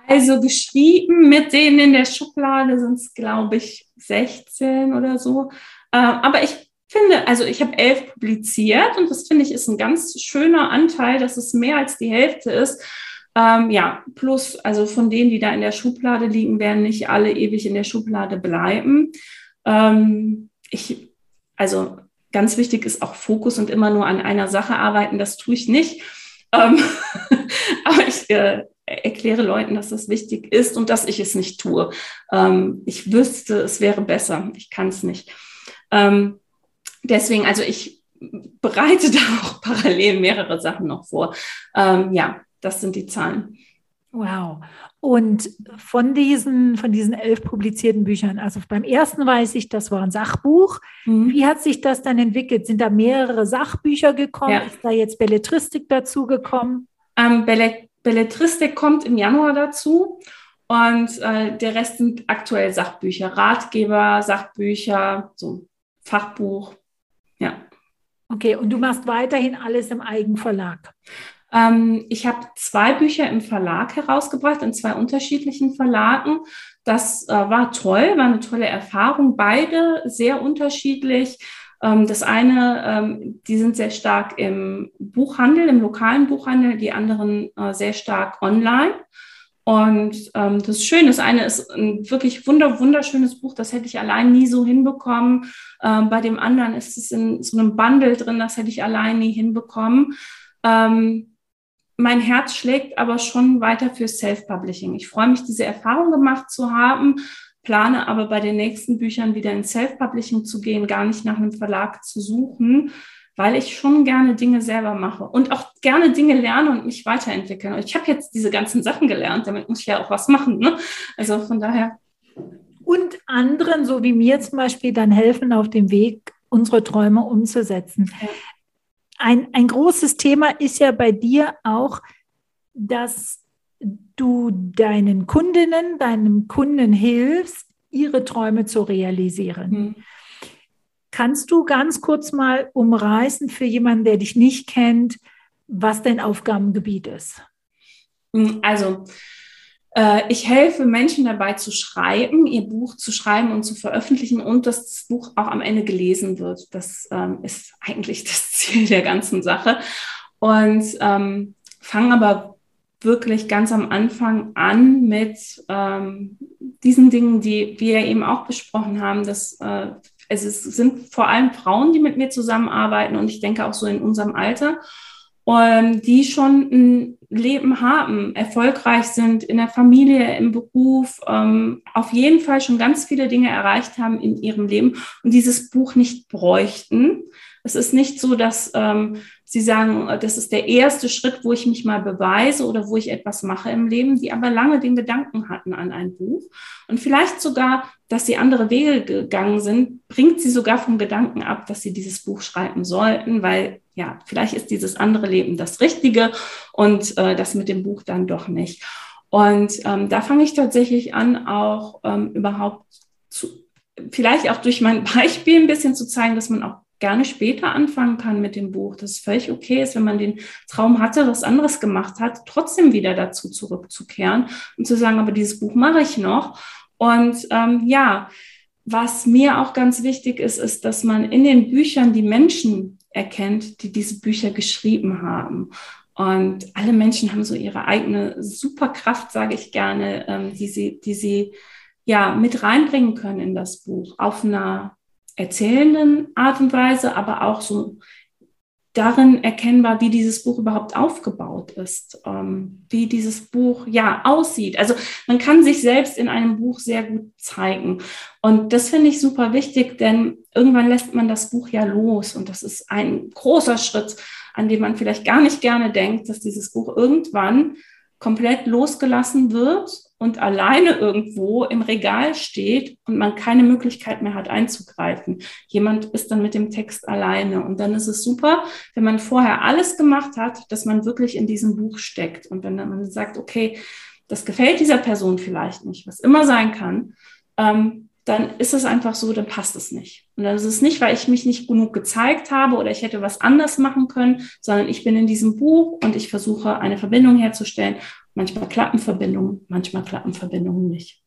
Also 0.08 0.40
geschrieben 0.40 1.28
mit 1.28 1.52
denen 1.52 1.78
in 1.78 1.92
der 1.92 2.06
Schublade 2.06 2.80
sind 2.80 2.94
es, 2.94 3.12
glaube 3.12 3.56
ich, 3.56 3.86
16 3.96 4.94
oder 4.94 5.18
so. 5.18 5.50
Äh, 5.92 5.98
aber 5.98 6.42
ich 6.42 6.70
finde, 6.88 7.28
also 7.28 7.44
ich 7.44 7.60
habe 7.60 7.76
elf 7.76 8.14
publiziert 8.14 8.96
und 8.96 9.10
das 9.10 9.28
finde 9.28 9.44
ich 9.44 9.52
ist 9.52 9.68
ein 9.68 9.76
ganz 9.76 10.18
schöner 10.18 10.70
Anteil, 10.70 11.18
dass 11.18 11.36
es 11.36 11.52
mehr 11.52 11.76
als 11.76 11.98
die 11.98 12.10
Hälfte 12.10 12.50
ist. 12.50 12.82
Ähm, 13.34 13.70
ja, 13.70 14.02
plus, 14.14 14.56
also 14.56 14.86
von 14.86 15.10
denen, 15.10 15.28
die 15.28 15.40
da 15.40 15.52
in 15.52 15.60
der 15.60 15.72
Schublade 15.72 16.24
liegen, 16.24 16.58
werden 16.58 16.84
nicht 16.84 17.10
alle 17.10 17.30
ewig 17.30 17.66
in 17.66 17.74
der 17.74 17.84
Schublade 17.84 18.38
bleiben. 18.38 19.12
Ähm, 19.66 20.48
ich, 20.70 21.12
also 21.56 21.98
ganz 22.32 22.56
wichtig 22.56 22.86
ist 22.86 23.02
auch 23.02 23.14
Fokus 23.14 23.58
und 23.58 23.68
immer 23.68 23.90
nur 23.90 24.06
an 24.06 24.22
einer 24.22 24.48
Sache 24.48 24.74
arbeiten. 24.74 25.18
Das 25.18 25.36
tue 25.36 25.52
ich 25.52 25.68
nicht. 25.68 26.00
Ähm, 26.52 26.82
aber 27.84 28.08
ich 28.08 28.30
äh, 28.30 28.64
erkläre 28.88 29.42
Leuten, 29.42 29.74
dass 29.74 29.90
das 29.90 30.08
wichtig 30.08 30.52
ist 30.52 30.76
und 30.76 30.90
dass 30.90 31.06
ich 31.06 31.20
es 31.20 31.34
nicht 31.34 31.60
tue. 31.60 31.90
Ähm, 32.32 32.82
ich 32.86 33.12
wüsste, 33.12 33.60
es 33.60 33.80
wäre 33.80 34.00
besser. 34.00 34.50
Ich 34.56 34.70
kann 34.70 34.88
es 34.88 35.02
nicht. 35.02 35.30
Ähm, 35.90 36.40
deswegen, 37.02 37.46
also 37.46 37.62
ich 37.62 38.02
bereite 38.20 39.10
da 39.10 39.18
auch 39.42 39.60
parallel 39.60 40.20
mehrere 40.20 40.60
Sachen 40.60 40.86
noch 40.86 41.06
vor. 41.06 41.34
Ähm, 41.74 42.12
ja, 42.12 42.40
das 42.60 42.80
sind 42.80 42.96
die 42.96 43.06
Zahlen. 43.06 43.58
Wow. 44.10 44.58
Und 45.00 45.50
von 45.76 46.14
diesen, 46.14 46.76
von 46.76 46.90
diesen 46.90 47.12
elf 47.12 47.42
publizierten 47.42 48.04
Büchern, 48.04 48.38
also 48.38 48.60
beim 48.68 48.82
ersten 48.82 49.24
weiß 49.24 49.54
ich, 49.54 49.68
das 49.68 49.90
war 49.90 50.02
ein 50.02 50.10
Sachbuch. 50.10 50.80
Mhm. 51.04 51.30
Wie 51.30 51.46
hat 51.46 51.62
sich 51.62 51.80
das 51.82 52.02
dann 52.02 52.18
entwickelt? 52.18 52.66
Sind 52.66 52.80
da 52.80 52.90
mehrere 52.90 53.46
Sachbücher 53.46 54.14
gekommen? 54.14 54.52
Ja. 54.52 54.60
Ist 54.60 54.78
da 54.82 54.90
jetzt 54.90 55.18
Belletristik 55.18 55.88
dazu 55.88 56.26
gekommen? 56.26 56.88
Ähm, 57.16 57.44
Bellet 57.44 57.87
Belletristik 58.08 58.74
kommt 58.74 59.04
im 59.04 59.18
Januar 59.18 59.52
dazu 59.52 60.18
und 60.66 61.18
äh, 61.18 61.58
der 61.58 61.74
Rest 61.74 61.98
sind 61.98 62.24
aktuell 62.26 62.72
Sachbücher, 62.72 63.36
Ratgeber, 63.36 64.22
Sachbücher, 64.22 65.30
so 65.36 65.66
Fachbuch, 66.00 66.74
ja. 67.38 67.60
Okay, 68.30 68.56
und 68.56 68.70
du 68.70 68.78
machst 68.78 69.06
weiterhin 69.06 69.54
alles 69.54 69.88
im 69.88 70.00
Eigenverlag? 70.00 70.94
Ähm, 71.52 72.06
ich 72.08 72.26
habe 72.26 72.46
zwei 72.56 72.94
Bücher 72.94 73.28
im 73.28 73.42
Verlag 73.42 73.94
herausgebracht, 73.94 74.62
in 74.62 74.72
zwei 74.72 74.94
unterschiedlichen 74.94 75.74
Verlagen. 75.74 76.40
Das 76.84 77.28
äh, 77.28 77.32
war 77.32 77.72
toll, 77.72 78.16
war 78.16 78.24
eine 78.24 78.40
tolle 78.40 78.66
Erfahrung. 78.66 79.36
Beide 79.36 80.00
sehr 80.06 80.40
unterschiedlich. 80.40 81.36
Ähm, 81.82 82.06
das 82.06 82.22
eine, 82.22 82.82
ähm, 82.84 83.40
die 83.46 83.58
sind 83.58 83.76
sehr 83.76 83.90
stark 83.90 84.38
im 84.38 84.90
Buchhandel, 84.98 85.68
im 85.68 85.80
lokalen 85.80 86.26
Buchhandel, 86.26 86.76
die 86.76 86.92
anderen 86.92 87.50
äh, 87.56 87.72
sehr 87.72 87.92
stark 87.92 88.42
online. 88.42 88.94
Und 89.64 90.30
ähm, 90.34 90.62
das 90.62 90.82
Schöne, 90.82 91.08
das 91.08 91.18
eine 91.18 91.44
ist 91.44 91.70
ein 91.70 92.10
wirklich 92.10 92.46
wunder, 92.46 92.80
wunderschönes 92.80 93.38
Buch, 93.38 93.54
das 93.54 93.74
hätte 93.74 93.84
ich 93.84 93.98
allein 93.98 94.32
nie 94.32 94.46
so 94.46 94.64
hinbekommen. 94.64 95.52
Ähm, 95.82 96.08
bei 96.08 96.22
dem 96.22 96.38
anderen 96.38 96.74
ist 96.74 96.96
es 96.96 97.10
in 97.10 97.42
so 97.42 97.58
einem 97.58 97.76
Bundle 97.76 98.16
drin, 98.16 98.38
das 98.38 98.56
hätte 98.56 98.70
ich 98.70 98.82
allein 98.82 99.18
nie 99.18 99.32
hinbekommen. 99.32 100.14
Ähm, 100.64 101.34
mein 101.98 102.20
Herz 102.20 102.54
schlägt 102.54 102.96
aber 102.96 103.18
schon 103.18 103.60
weiter 103.60 103.90
für 103.90 104.08
Self-Publishing. 104.08 104.94
Ich 104.94 105.08
freue 105.08 105.28
mich, 105.28 105.44
diese 105.44 105.66
Erfahrung 105.66 106.12
gemacht 106.12 106.50
zu 106.50 106.70
haben 106.70 107.16
plane 107.68 108.08
aber 108.08 108.28
bei 108.28 108.40
den 108.40 108.56
nächsten 108.56 108.96
Büchern 108.96 109.34
wieder 109.34 109.52
in 109.52 109.62
Self-Publishing 109.62 110.46
zu 110.46 110.62
gehen, 110.62 110.86
gar 110.86 111.04
nicht 111.04 111.26
nach 111.26 111.36
einem 111.36 111.52
Verlag 111.52 112.02
zu 112.02 112.18
suchen, 112.18 112.92
weil 113.36 113.56
ich 113.56 113.76
schon 113.76 114.06
gerne 114.06 114.34
Dinge 114.36 114.62
selber 114.62 114.94
mache 114.94 115.24
und 115.24 115.52
auch 115.52 115.74
gerne 115.82 116.12
Dinge 116.12 116.40
lerne 116.40 116.70
und 116.70 116.86
mich 116.86 117.04
weiterentwickeln. 117.04 117.74
Und 117.74 117.84
ich 117.84 117.94
habe 117.94 118.06
jetzt 118.06 118.30
diese 118.30 118.50
ganzen 118.50 118.82
Sachen 118.82 119.06
gelernt, 119.06 119.46
damit 119.46 119.68
muss 119.68 119.80
ich 119.80 119.86
ja 119.86 120.02
auch 120.02 120.08
was 120.10 120.28
machen. 120.28 120.58
Ne? 120.58 120.78
Also 121.18 121.40
von 121.40 121.60
daher. 121.60 121.98
und 122.84 123.18
anderen, 123.26 123.84
so 123.84 124.02
wie 124.02 124.14
mir 124.14 124.40
zum 124.40 124.56
Beispiel, 124.56 124.94
dann 124.94 125.10
helfen, 125.10 125.52
auf 125.52 125.68
dem 125.68 125.90
Weg 125.90 126.32
unsere 126.48 126.82
Träume 126.82 127.20
umzusetzen. 127.20 128.10
Ein, 129.18 129.48
ein 129.52 129.66
großes 129.66 130.16
Thema 130.16 130.58
ist 130.58 130.78
ja 130.78 130.90
bei 130.90 131.12
dir 131.12 131.54
auch, 131.64 132.00
dass 132.72 133.44
du 133.80 134.50
deinen 134.50 135.26
Kundinnen, 135.26 135.98
deinem 135.98 136.48
Kunden 136.48 136.92
hilfst, 136.92 137.66
ihre 137.90 138.24
Träume 138.24 138.64
zu 138.66 138.82
realisieren. 138.82 139.70
Mhm. 139.70 139.94
Kannst 141.10 141.50
du 141.50 141.64
ganz 141.64 142.00
kurz 142.00 142.32
mal 142.32 142.70
umreißen 142.74 143.48
für 143.48 143.64
jemanden, 143.64 144.04
der 144.04 144.18
dich 144.18 144.36
nicht 144.36 144.68
kennt, 144.68 145.18
was 145.66 146.02
dein 146.02 146.20
Aufgabengebiet 146.20 147.06
ist? 147.06 147.42
Hm, 148.34 148.60
also, 148.62 149.04
äh, 149.96 150.22
ich 150.28 150.48
helfe 150.48 150.84
Menschen 150.84 151.24
dabei 151.24 151.54
zu 151.54 151.70
schreiben, 151.70 152.46
ihr 152.46 152.62
Buch 152.62 152.96
zu 152.96 153.10
schreiben 153.10 153.52
und 153.52 153.64
zu 153.64 153.74
veröffentlichen 153.74 154.40
und 154.40 154.66
dass 154.66 154.84
das 154.84 155.06
Buch 155.08 155.32
auch 155.36 155.46
am 155.46 155.60
Ende 155.60 155.84
gelesen 155.84 156.38
wird. 156.38 156.72
Das 156.72 157.08
ähm, 157.10 157.40
ist 157.42 157.74
eigentlich 157.80 158.24
das 158.24 158.52
Ziel 158.52 158.86
der 158.86 159.02
ganzen 159.02 159.42
Sache. 159.42 159.78
Und 160.38 160.84
ähm, 161.00 161.54
fangen 161.80 162.12
aber 162.12 162.57
wirklich 163.00 163.48
ganz 163.48 163.72
am 163.72 163.90
Anfang 163.90 164.52
an 164.54 165.02
mit 165.02 165.38
ähm, 165.68 166.36
diesen 166.82 167.10
Dingen, 167.10 167.40
die 167.40 167.76
wir 167.78 168.04
eben 168.04 168.22
auch 168.22 168.46
besprochen 168.46 169.00
haben, 169.00 169.24
dass 169.24 169.58
äh, 169.60 169.88
es 170.28 170.62
sind 170.62 171.12
vor 171.12 171.28
allem 171.28 171.52
Frauen, 171.52 171.92
die 171.92 172.00
mit 172.00 172.16
mir 172.16 172.30
zusammenarbeiten 172.30 173.16
und 173.16 173.30
ich 173.30 173.40
denke 173.40 173.64
auch 173.64 173.74
so 173.74 173.86
in 173.86 174.02
unserem 174.02 174.34
Alter, 174.34 174.78
ähm, 175.46 176.02
die 176.02 176.24
schon 176.24 176.68
ein 176.70 177.18
Leben 177.30 177.80
haben, 177.80 178.34
erfolgreich 178.34 179.06
sind 179.06 179.42
in 179.42 179.56
der 179.56 179.68
Familie, 179.68 180.36
im 180.36 180.52
Beruf, 180.52 181.20
ähm, 181.26 181.82
auf 181.94 182.12
jeden 182.12 182.40
Fall 182.40 182.60
schon 182.60 182.78
ganz 182.78 183.06
viele 183.06 183.28
Dinge 183.28 183.48
erreicht 183.48 183.98
haben 183.98 184.20
in 184.20 184.36
ihrem 184.36 184.66
Leben 184.66 184.96
und 185.22 185.32
dieses 185.32 185.70
Buch 185.70 185.94
nicht 185.94 186.28
bräuchten. 186.28 187.22
Es 187.68 187.74
ist 187.74 187.92
nicht 187.92 188.20
so, 188.20 188.34
dass 188.34 188.70
ähm, 188.74 189.18
Sie 189.50 189.62
sagen, 189.62 190.08
das 190.20 190.36
ist 190.36 190.52
der 190.52 190.68
erste 190.68 191.08
Schritt, 191.08 191.40
wo 191.42 191.54
ich 191.54 191.64
mich 191.66 191.86
mal 191.86 192.02
beweise 192.02 192.66
oder 192.66 192.86
wo 192.86 192.98
ich 192.98 193.10
etwas 193.10 193.42
mache 193.42 193.70
im 193.70 193.88
Leben, 193.88 194.20
die 194.20 194.30
aber 194.30 194.50
lange 194.50 194.78
den 194.78 194.94
Gedanken 194.94 195.48
hatten 195.48 195.72
an 195.72 195.90
ein 195.90 196.18
Buch. 196.18 196.42
Und 196.86 197.00
vielleicht 197.00 197.40
sogar, 197.40 197.90
dass 198.08 198.26
sie 198.26 198.36
andere 198.36 198.68
Wege 198.68 199.04
gegangen 199.04 199.58
sind, 199.60 200.06
bringt 200.06 200.42
sie 200.42 200.50
sogar 200.50 200.76
vom 200.76 200.98
Gedanken 200.98 201.42
ab, 201.42 201.64
dass 201.66 201.80
sie 201.80 201.94
dieses 201.94 202.24
Buch 202.24 202.42
schreiben 202.42 202.84
sollten, 202.84 203.40
weil 203.40 203.80
ja, 203.94 204.18
vielleicht 204.26 204.52
ist 204.52 204.70
dieses 204.70 204.96
andere 204.96 205.26
Leben 205.26 205.56
das 205.56 205.80
Richtige 205.80 206.32
und 206.74 207.16
äh, 207.16 207.34
das 207.34 207.54
mit 207.54 207.70
dem 207.70 207.82
Buch 207.82 208.02
dann 208.02 208.26
doch 208.26 208.48
nicht. 208.48 208.82
Und 209.30 209.80
ähm, 209.86 210.10
da 210.10 210.20
fange 210.20 210.44
ich 210.44 210.52
tatsächlich 210.52 211.14
an, 211.14 211.46
auch 211.46 212.00
ähm, 212.04 212.32
überhaupt 212.32 212.84
zu, 213.30 213.48
vielleicht 214.10 214.50
auch 214.50 214.58
durch 214.58 214.82
mein 214.82 215.04
Beispiel 215.14 215.58
ein 215.58 215.66
bisschen 215.66 215.94
zu 215.94 216.06
zeigen, 216.06 216.34
dass 216.34 216.50
man 216.50 216.62
auch 216.62 216.82
gerne 216.98 217.24
später 217.24 217.72
anfangen 217.72 218.18
kann 218.18 218.40
mit 218.40 218.56
dem 218.56 218.72
Buch, 218.72 218.96
dass 218.96 219.12
es 219.12 219.18
völlig 219.18 219.50
okay 219.50 219.82
ist, 219.82 219.94
wenn 219.94 220.04
man 220.04 220.18
den 220.18 220.40
Traum 220.68 220.98
hatte, 220.98 221.26
was 221.26 221.44
anderes 221.44 221.80
gemacht 221.80 222.20
hat, 222.20 222.46
trotzdem 222.46 222.92
wieder 222.92 223.14
dazu 223.14 223.50
zurückzukehren 223.50 224.46
und 224.76 224.86
zu 224.86 224.96
sagen, 224.96 225.18
aber 225.18 225.32
dieses 225.32 225.60
Buch 225.60 225.74
mache 225.74 226.00
ich 226.00 226.18
noch. 226.18 226.60
Und 226.96 227.46
ähm, 227.50 227.84
ja, 227.86 228.28
was 228.84 229.26
mir 229.26 229.58
auch 229.58 229.72
ganz 229.74 230.02
wichtig 230.02 230.40
ist, 230.40 230.58
ist, 230.58 230.84
dass 230.84 231.04
man 231.04 231.30
in 231.30 231.44
den 231.44 231.70
Büchern 231.70 232.12
die 232.12 232.22
Menschen 232.22 232.98
erkennt, 233.10 233.82
die 233.82 233.92
diese 233.92 234.20
Bücher 234.20 234.50
geschrieben 234.50 235.22
haben. 235.22 235.70
Und 236.14 236.66
alle 236.74 236.92
Menschen 236.92 237.30
haben 237.30 237.44
so 237.44 237.54
ihre 237.54 237.84
eigene 237.84 238.42
Superkraft, 238.42 239.30
sage 239.30 239.54
ich 239.54 239.70
gerne, 239.70 240.26
ähm, 240.26 240.52
die 240.52 240.68
sie, 240.68 241.00
die 241.00 241.14
sie 241.14 241.54
ja 242.04 242.34
mit 242.34 242.62
reinbringen 242.62 243.14
können 243.14 243.40
in 243.40 243.54
das 243.54 243.84
Buch 243.84 244.16
auf 244.18 244.44
einer 244.44 244.97
erzählenden 245.38 246.28
Art 246.34 246.60
und 246.60 246.72
Weise, 246.72 247.16
aber 247.16 247.42
auch 247.42 247.60
so 247.60 247.98
darin 248.92 249.44
erkennbar, 249.44 250.00
wie 250.00 250.10
dieses 250.10 250.42
Buch 250.42 250.58
überhaupt 250.58 250.96
aufgebaut 250.96 251.70
ist, 251.72 252.20
ähm, 252.26 252.84
wie 252.88 253.06
dieses 253.06 253.48
Buch 253.48 253.86
ja 253.86 254.22
aussieht. 254.24 254.76
Also 254.78 254.94
man 255.28 255.38
kann 255.38 255.62
sich 255.62 255.80
selbst 255.80 256.18
in 256.18 256.28
einem 256.28 256.58
Buch 256.58 256.80
sehr 256.80 257.04
gut 257.04 257.30
zeigen. 257.36 257.98
Und 258.42 258.72
das 258.72 258.88
finde 258.88 259.08
ich 259.08 259.20
super 259.20 259.52
wichtig, 259.52 259.98
denn 259.98 260.38
irgendwann 260.52 260.88
lässt 260.88 261.14
man 261.14 261.28
das 261.28 261.50
Buch 261.50 261.68
ja 261.68 261.84
los. 261.84 262.34
Und 262.34 262.48
das 262.48 262.64
ist 262.64 262.90
ein 262.90 263.30
großer 263.30 263.78
Schritt, 263.78 264.16
an 264.54 264.68
dem 264.68 264.80
man 264.80 264.96
vielleicht 264.96 265.24
gar 265.24 265.40
nicht 265.40 265.60
gerne 265.60 265.92
denkt, 265.92 266.28
dass 266.28 266.40
dieses 266.40 266.72
Buch 266.72 266.96
irgendwann 266.96 267.76
komplett 268.18 268.66
losgelassen 268.66 269.52
wird 269.52 270.07
und 270.18 270.38
alleine 270.38 270.98
irgendwo 270.98 271.64
im 271.64 271.82
Regal 271.82 272.34
steht 272.34 272.98
und 273.06 273.16
man 273.16 273.36
keine 273.36 273.62
Möglichkeit 273.62 274.20
mehr 274.20 274.34
hat 274.34 274.48
einzugreifen. 274.48 275.42
Jemand 275.68 276.06
ist 276.06 276.30
dann 276.30 276.42
mit 276.42 276.54
dem 276.54 276.70
Text 276.70 277.08
alleine 277.08 277.64
und 277.64 277.78
dann 277.78 277.94
ist 277.94 278.08
es 278.08 278.24
super, 278.24 278.64
wenn 278.94 279.04
man 279.04 279.20
vorher 279.20 279.62
alles 279.62 279.96
gemacht 279.96 280.36
hat, 280.36 280.60
dass 280.70 280.84
man 280.84 281.04
wirklich 281.04 281.36
in 281.36 281.46
diesem 281.46 281.76
Buch 281.76 281.98
steckt 281.98 282.46
und 282.46 282.64
wenn 282.64 282.76
man 282.76 283.10
sagt, 283.10 283.38
okay, 283.38 283.78
das 284.26 284.44
gefällt 284.44 284.80
dieser 284.80 284.98
Person 284.98 285.38
vielleicht 285.38 285.84
nicht, 285.84 286.06
was 286.06 286.20
immer 286.20 286.44
sein 286.44 286.72
kann, 286.72 287.14
ähm, 287.56 288.08
dann 288.28 288.58
ist 288.58 288.74
es 288.74 288.84
einfach 288.84 289.14
so, 289.14 289.32
dann 289.32 289.46
passt 289.46 289.74
es 289.74 289.90
nicht. 289.90 290.26
Und 290.36 290.44
dann 290.44 290.54
ist 290.54 290.64
es 290.64 290.82
nicht, 290.82 291.00
weil 291.00 291.14
ich 291.14 291.28
mich 291.28 291.46
nicht 291.46 291.66
genug 291.66 291.94
gezeigt 291.94 292.50
habe 292.50 292.76
oder 292.76 292.90
ich 292.90 293.02
hätte 293.02 293.22
was 293.22 293.40
anders 293.40 293.78
machen 293.78 294.06
können, 294.06 294.48
sondern 294.60 294.88
ich 294.88 295.02
bin 295.02 295.16
in 295.16 295.26
diesem 295.26 295.56
Buch 295.56 295.98
und 296.04 296.14
ich 296.14 296.28
versuche 296.28 296.78
eine 296.78 296.98
Verbindung 296.98 297.38
herzustellen. 297.38 297.96
Manchmal 298.38 298.68
klappen 298.68 299.00
Verbindungen, 299.00 299.66
manchmal 299.66 300.04
klappen 300.04 300.32
Verbindungen 300.32 300.88
nicht. 300.88 301.24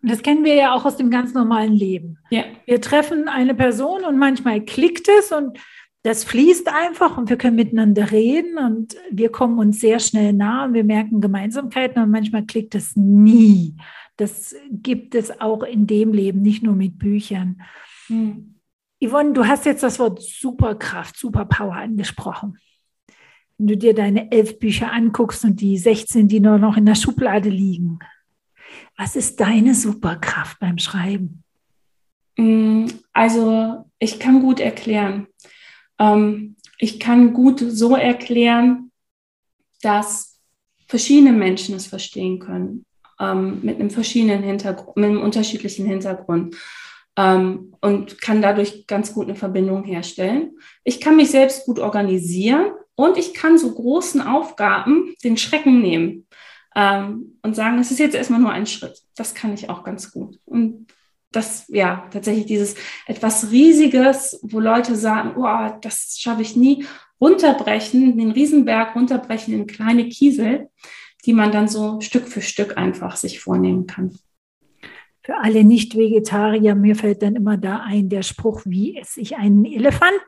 Und 0.00 0.08
das 0.12 0.22
kennen 0.22 0.44
wir 0.44 0.54
ja 0.54 0.72
auch 0.72 0.84
aus 0.84 0.96
dem 0.96 1.10
ganz 1.10 1.34
normalen 1.34 1.72
Leben. 1.72 2.18
Ja. 2.30 2.44
Wir 2.64 2.80
treffen 2.80 3.26
eine 3.26 3.56
Person 3.56 4.04
und 4.04 4.18
manchmal 4.18 4.60
klickt 4.60 5.08
es 5.08 5.32
und 5.32 5.58
das 6.04 6.22
fließt 6.22 6.68
einfach 6.68 7.18
und 7.18 7.28
wir 7.28 7.38
können 7.38 7.56
miteinander 7.56 8.12
reden 8.12 8.56
und 8.56 8.94
wir 9.10 9.32
kommen 9.32 9.58
uns 9.58 9.80
sehr 9.80 9.98
schnell 9.98 10.32
nah 10.32 10.66
und 10.66 10.74
wir 10.74 10.84
merken 10.84 11.20
Gemeinsamkeiten 11.20 12.00
und 12.00 12.12
manchmal 12.12 12.44
klickt 12.46 12.76
es 12.76 12.94
nie. 12.94 13.74
Das 14.16 14.54
gibt 14.70 15.16
es 15.16 15.40
auch 15.40 15.64
in 15.64 15.88
dem 15.88 16.12
Leben, 16.12 16.40
nicht 16.40 16.62
nur 16.62 16.76
mit 16.76 17.00
Büchern. 17.00 17.62
Hm. 18.06 18.60
Yvonne, 19.04 19.32
du 19.32 19.44
hast 19.44 19.66
jetzt 19.66 19.82
das 19.82 19.98
Wort 19.98 20.22
Superkraft, 20.22 21.16
Superpower 21.16 21.74
angesprochen. 21.74 22.58
Wenn 23.58 23.66
du 23.68 23.76
dir 23.76 23.94
deine 23.94 24.30
elf 24.32 24.58
Bücher 24.58 24.92
anguckst 24.92 25.44
und 25.44 25.60
die 25.60 25.78
16, 25.78 26.28
die 26.28 26.40
nur 26.40 26.58
noch 26.58 26.76
in 26.76 26.86
der 26.86 26.96
Schublade 26.96 27.48
liegen, 27.48 27.98
was 28.96 29.16
ist 29.16 29.40
deine 29.40 29.74
Superkraft 29.74 30.58
beim 30.58 30.78
Schreiben? 30.78 31.44
Hm, 32.36 32.86
also 33.12 33.84
ich 33.98 34.18
kann 34.18 34.40
gut 34.40 34.60
erklären. 34.60 35.28
Ähm, 35.98 36.56
ich 36.78 36.98
kann 36.98 37.32
gut 37.32 37.60
so 37.60 37.96
erklären, 37.96 38.90
dass 39.82 40.40
verschiedene 40.88 41.32
Menschen 41.32 41.76
es 41.76 41.86
verstehen 41.86 42.38
können 42.40 42.84
ähm, 43.20 43.60
mit 43.62 43.78
einem 43.78 43.90
verschiedenen 43.90 44.42
Hintergrund, 44.42 44.96
mit 44.96 45.06
einem 45.06 45.22
unterschiedlichen 45.22 45.86
Hintergrund 45.86 46.56
ähm, 47.16 47.74
und 47.80 48.20
kann 48.20 48.42
dadurch 48.42 48.86
ganz 48.86 49.14
gut 49.14 49.26
eine 49.26 49.36
Verbindung 49.36 49.84
herstellen. 49.84 50.58
Ich 50.82 51.00
kann 51.00 51.16
mich 51.16 51.30
selbst 51.30 51.64
gut 51.66 51.78
organisieren 51.78 52.72
und 52.96 53.16
ich 53.16 53.34
kann 53.34 53.58
so 53.58 53.72
großen 53.72 54.20
Aufgaben 54.20 55.14
den 55.24 55.36
Schrecken 55.36 55.80
nehmen 55.80 56.26
ähm, 56.76 57.38
und 57.42 57.56
sagen, 57.56 57.78
es 57.78 57.90
ist 57.90 57.98
jetzt 57.98 58.14
erstmal 58.14 58.40
nur 58.40 58.50
ein 58.50 58.66
Schritt. 58.66 59.02
Das 59.16 59.34
kann 59.34 59.54
ich 59.54 59.70
auch 59.70 59.84
ganz 59.84 60.12
gut. 60.12 60.38
Und 60.44 60.86
das, 61.32 61.66
ja, 61.68 62.08
tatsächlich 62.12 62.46
dieses 62.46 62.76
etwas 63.06 63.50
Riesiges, 63.50 64.38
wo 64.42 64.60
Leute 64.60 64.94
sagen, 64.94 65.34
oh, 65.36 65.78
das 65.80 66.16
schaffe 66.18 66.42
ich 66.42 66.54
nie, 66.54 66.86
runterbrechen, 67.20 68.16
den 68.16 68.30
Riesenberg 68.30 68.94
runterbrechen 68.94 69.54
in 69.54 69.66
kleine 69.66 70.08
Kiesel 70.08 70.68
die 71.24 71.32
man 71.32 71.52
dann 71.52 71.68
so 71.68 72.00
Stück 72.00 72.28
für 72.28 72.42
Stück 72.42 72.76
einfach 72.76 73.16
sich 73.16 73.40
vornehmen 73.40 73.86
kann. 73.86 74.18
Für 75.22 75.38
alle 75.38 75.64
Nicht-Vegetarier, 75.64 76.74
mir 76.74 76.96
fällt 76.96 77.22
dann 77.22 77.34
immer 77.34 77.56
da 77.56 77.78
ein 77.78 78.10
der 78.10 78.22
Spruch, 78.22 78.62
wie 78.66 78.96
esse 78.98 79.20
ich 79.20 79.36
einen 79.36 79.64
Elefanten? 79.64 80.20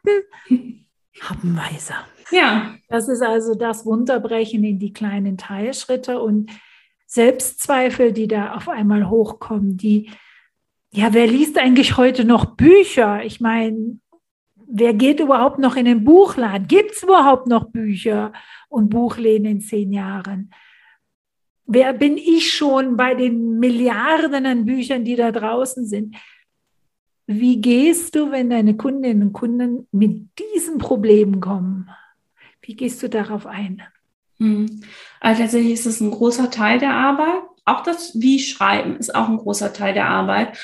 Habenweise. 1.21 1.95
Ja. 2.31 2.75
Das 2.89 3.09
ist 3.09 3.23
also 3.23 3.55
das 3.55 3.87
Runterbrechen 3.87 4.64
in 4.64 4.79
die 4.79 4.93
kleinen 4.93 5.39
Teilschritte 5.39 6.21
und 6.21 6.51
Selbstzweifel, 7.07 8.12
die 8.12 8.29
da 8.29 8.55
auf 8.55 8.69
einmal 8.69 9.09
hochkommen, 9.09 9.77
die, 9.77 10.11
ja, 10.93 11.12
wer 11.12 11.27
liest 11.27 11.59
eigentlich 11.59 11.97
heute 11.97 12.25
noch 12.25 12.57
Bücher? 12.57 13.25
Ich 13.25 13.41
meine, 13.41 13.99
wer 14.67 14.93
geht 14.95 15.21
überhaupt 15.21 15.59
noch 15.59 15.77
in 15.77 15.85
den 15.85 16.05
Buchladen? 16.05 16.67
Gibt 16.67 16.93
es 16.93 17.03
überhaupt 17.03 17.47
noch 17.47 17.71
Bücher 17.71 18.33
und 18.69 18.89
Buchläden 18.89 19.47
in 19.47 19.61
zehn 19.61 19.93
Jahren? 19.93 20.51
wer 21.67 21.93
bin 21.93 22.17
ich 22.17 22.53
schon 22.53 22.97
bei 22.97 23.14
den 23.14 23.59
Milliarden 23.59 24.47
an 24.47 24.64
Büchern, 24.64 25.05
die 25.05 25.17
da 25.17 25.33
draußen 25.33 25.87
sind? 25.87 26.17
Wie 27.27 27.61
gehst 27.61 28.14
du, 28.14 28.31
wenn 28.31 28.51
deine 28.51 28.77
Kundinnen 28.77 29.22
und 29.22 29.33
Kunden 29.33 29.89
mit 29.91 30.29
diesen 30.39 30.79
Problemen 30.79 31.41
kommen? 31.41 31.91
Wie 32.62 32.74
gehst 32.74 33.03
du 33.03 33.09
darauf 33.09 33.47
ein? 33.47 33.83
Hm. 34.39 34.83
Also 35.20 35.43
tatsächlich 35.43 35.72
ist 35.72 35.87
es 35.87 36.01
ein 36.01 36.11
großer 36.11 36.51
Teil 36.51 36.79
der 36.79 36.95
Arbeit. 36.95 37.43
auch 37.64 37.83
das 37.83 38.12
Wie 38.20 38.39
schreiben 38.39 38.97
ist 38.97 39.14
auch 39.14 39.29
ein 39.29 39.39
großer 39.39 39.72
Teil 39.72 39.93
der 39.93 40.09
Arbeit. 40.09 40.57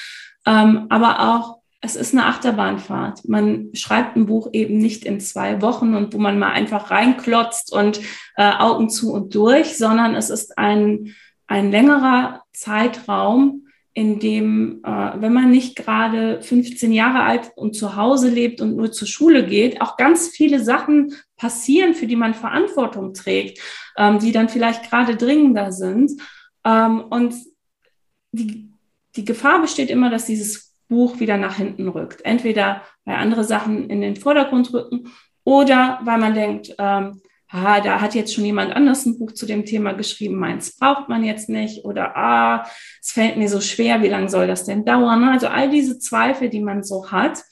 Ähm, 0.46 0.86
aber 0.88 1.34
auch, 1.34 1.58
es 1.80 1.96
ist 1.96 2.14
eine 2.14 2.26
Achterbahnfahrt. 2.26 3.28
Man 3.28 3.70
schreibt 3.74 4.14
ein 4.14 4.26
Buch 4.26 4.50
eben 4.52 4.78
nicht 4.78 5.04
in 5.04 5.18
zwei 5.18 5.60
Wochen 5.62 5.96
und 5.96 6.14
wo 6.14 6.18
man 6.18 6.38
mal 6.38 6.52
einfach 6.52 6.92
reinklotzt 6.92 7.72
und 7.72 8.00
äh, 8.36 8.52
Augen 8.52 8.88
zu 8.88 9.12
und 9.12 9.34
durch, 9.34 9.76
sondern 9.76 10.14
es 10.14 10.30
ist 10.30 10.58
ein, 10.58 11.14
ein 11.48 11.72
längerer 11.72 12.44
Zeitraum, 12.52 13.66
in 13.94 14.18
dem, 14.18 14.82
äh, 14.84 15.20
wenn 15.20 15.32
man 15.32 15.50
nicht 15.50 15.76
gerade 15.76 16.40
15 16.40 16.92
Jahre 16.92 17.24
alt 17.24 17.52
und 17.56 17.76
zu 17.76 17.96
Hause 17.96 18.30
lebt 18.30 18.60
und 18.60 18.76
nur 18.76 18.90
zur 18.90 19.06
Schule 19.06 19.44
geht, 19.44 19.82
auch 19.82 19.96
ganz 19.96 20.28
viele 20.28 20.60
Sachen 20.60 21.14
passieren, 21.36 21.94
für 21.94 22.06
die 22.06 22.16
man 22.16 22.32
Verantwortung 22.32 23.12
trägt, 23.12 23.58
ähm, 23.96 24.18
die 24.18 24.32
dann 24.32 24.48
vielleicht 24.48 24.88
gerade 24.88 25.16
dringender 25.16 25.72
sind. 25.72 26.12
Ähm, 26.64 27.00
und 27.00 27.34
die, 28.32 28.70
die 29.14 29.24
Gefahr 29.26 29.60
besteht 29.60 29.90
immer, 29.90 30.08
dass 30.08 30.24
dieses 30.24 30.72
Buch 30.88 31.20
wieder 31.20 31.36
nach 31.36 31.56
hinten 31.56 31.88
rückt. 31.88 32.24
Entweder 32.24 32.82
weil 33.04 33.16
andere 33.16 33.44
Sachen 33.44 33.90
in 33.90 34.00
den 34.00 34.16
Vordergrund 34.16 34.72
rücken 34.72 35.12
oder 35.44 36.00
weil 36.04 36.18
man 36.18 36.34
denkt, 36.34 36.74
ähm, 36.78 37.20
ah, 37.52 37.80
da 37.80 38.00
hat 38.00 38.14
jetzt 38.14 38.34
schon 38.34 38.44
jemand 38.44 38.74
anders 38.74 39.04
ein 39.04 39.18
Buch 39.18 39.32
zu 39.32 39.46
dem 39.46 39.64
Thema 39.64 39.92
geschrieben, 39.92 40.36
meins 40.36 40.76
braucht 40.76 41.08
man 41.08 41.22
jetzt 41.22 41.48
nicht 41.48 41.84
oder 41.84 42.16
ah, 42.16 42.66
es 43.00 43.12
fällt 43.12 43.36
mir 43.36 43.48
so 43.48 43.60
schwer, 43.60 44.02
wie 44.02 44.08
lange 44.08 44.30
soll 44.30 44.46
das 44.46 44.64
denn 44.64 44.84
dauern? 44.84 45.24
Also 45.24 45.48
all 45.48 45.70
diese 45.70 45.98
Zweifel, 45.98 46.48
die 46.48 46.60
man 46.60 46.82
so 46.82 47.12
hat. 47.12 47.42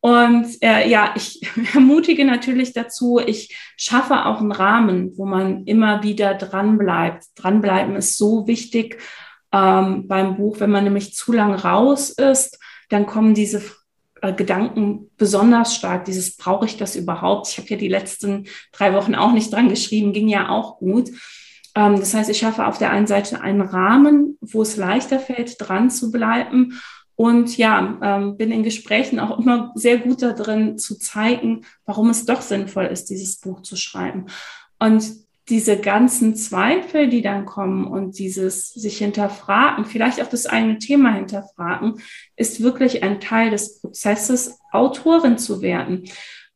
Und 0.00 0.60
äh, 0.62 0.88
ja, 0.88 1.14
ich 1.16 1.40
ermutige 1.74 2.24
natürlich 2.24 2.72
dazu, 2.72 3.20
ich 3.24 3.56
schaffe 3.76 4.26
auch 4.26 4.40
einen 4.40 4.52
Rahmen, 4.52 5.16
wo 5.16 5.24
man 5.24 5.64
immer 5.64 6.02
wieder 6.02 6.34
dran 6.34 6.76
bleibt. 6.76 7.24
Dranbleiben 7.36 7.96
ist 7.96 8.18
so 8.18 8.46
wichtig 8.46 8.98
ähm, 9.52 10.08
beim 10.08 10.36
Buch. 10.36 10.60
Wenn 10.60 10.70
man 10.70 10.84
nämlich 10.84 11.14
zu 11.14 11.32
lang 11.32 11.54
raus 11.54 12.10
ist, 12.10 12.58
dann 12.90 13.06
kommen 13.06 13.34
diese 13.34 13.62
Gedanken 14.30 15.10
besonders 15.16 15.74
stark. 15.74 16.04
Dieses 16.04 16.36
brauche 16.36 16.66
ich 16.66 16.76
das 16.76 16.94
überhaupt? 16.94 17.48
Ich 17.48 17.58
habe 17.58 17.68
ja 17.68 17.76
die 17.76 17.88
letzten 17.88 18.46
drei 18.70 18.94
Wochen 18.94 19.16
auch 19.16 19.32
nicht 19.32 19.52
dran 19.52 19.68
geschrieben, 19.68 20.12
ging 20.12 20.28
ja 20.28 20.48
auch 20.48 20.78
gut. 20.78 21.10
Ähm, 21.74 21.98
das 21.98 22.14
heißt, 22.14 22.30
ich 22.30 22.38
schaffe 22.38 22.66
auf 22.66 22.78
der 22.78 22.90
einen 22.90 23.06
Seite 23.06 23.40
einen 23.40 23.62
Rahmen, 23.62 24.38
wo 24.40 24.62
es 24.62 24.76
leichter 24.76 25.18
fällt, 25.18 25.56
dran 25.58 25.90
zu 25.90 26.10
bleiben. 26.12 26.80
Und 27.14 27.56
ja, 27.56 27.98
ähm, 28.02 28.36
bin 28.36 28.50
in 28.50 28.62
Gesprächen 28.62 29.20
auch 29.20 29.38
immer 29.38 29.72
sehr 29.74 29.98
gut 29.98 30.22
darin 30.22 30.78
zu 30.78 30.98
zeigen, 30.98 31.64
warum 31.84 32.10
es 32.10 32.24
doch 32.24 32.40
sinnvoll 32.40 32.86
ist, 32.86 33.10
dieses 33.10 33.38
Buch 33.38 33.62
zu 33.62 33.76
schreiben. 33.76 34.26
Und 34.78 35.21
diese 35.48 35.76
ganzen 35.76 36.36
Zweifel, 36.36 37.08
die 37.08 37.22
dann 37.22 37.46
kommen 37.46 37.86
und 37.86 38.18
dieses 38.18 38.72
sich 38.72 38.98
hinterfragen, 38.98 39.84
vielleicht 39.84 40.22
auch 40.22 40.28
das 40.28 40.46
eigene 40.46 40.78
Thema 40.78 41.12
hinterfragen, 41.12 42.00
ist 42.36 42.62
wirklich 42.62 43.02
ein 43.02 43.20
Teil 43.20 43.50
des 43.50 43.80
Prozesses, 43.80 44.60
Autorin 44.70 45.38
zu 45.38 45.60
werden. 45.60 46.04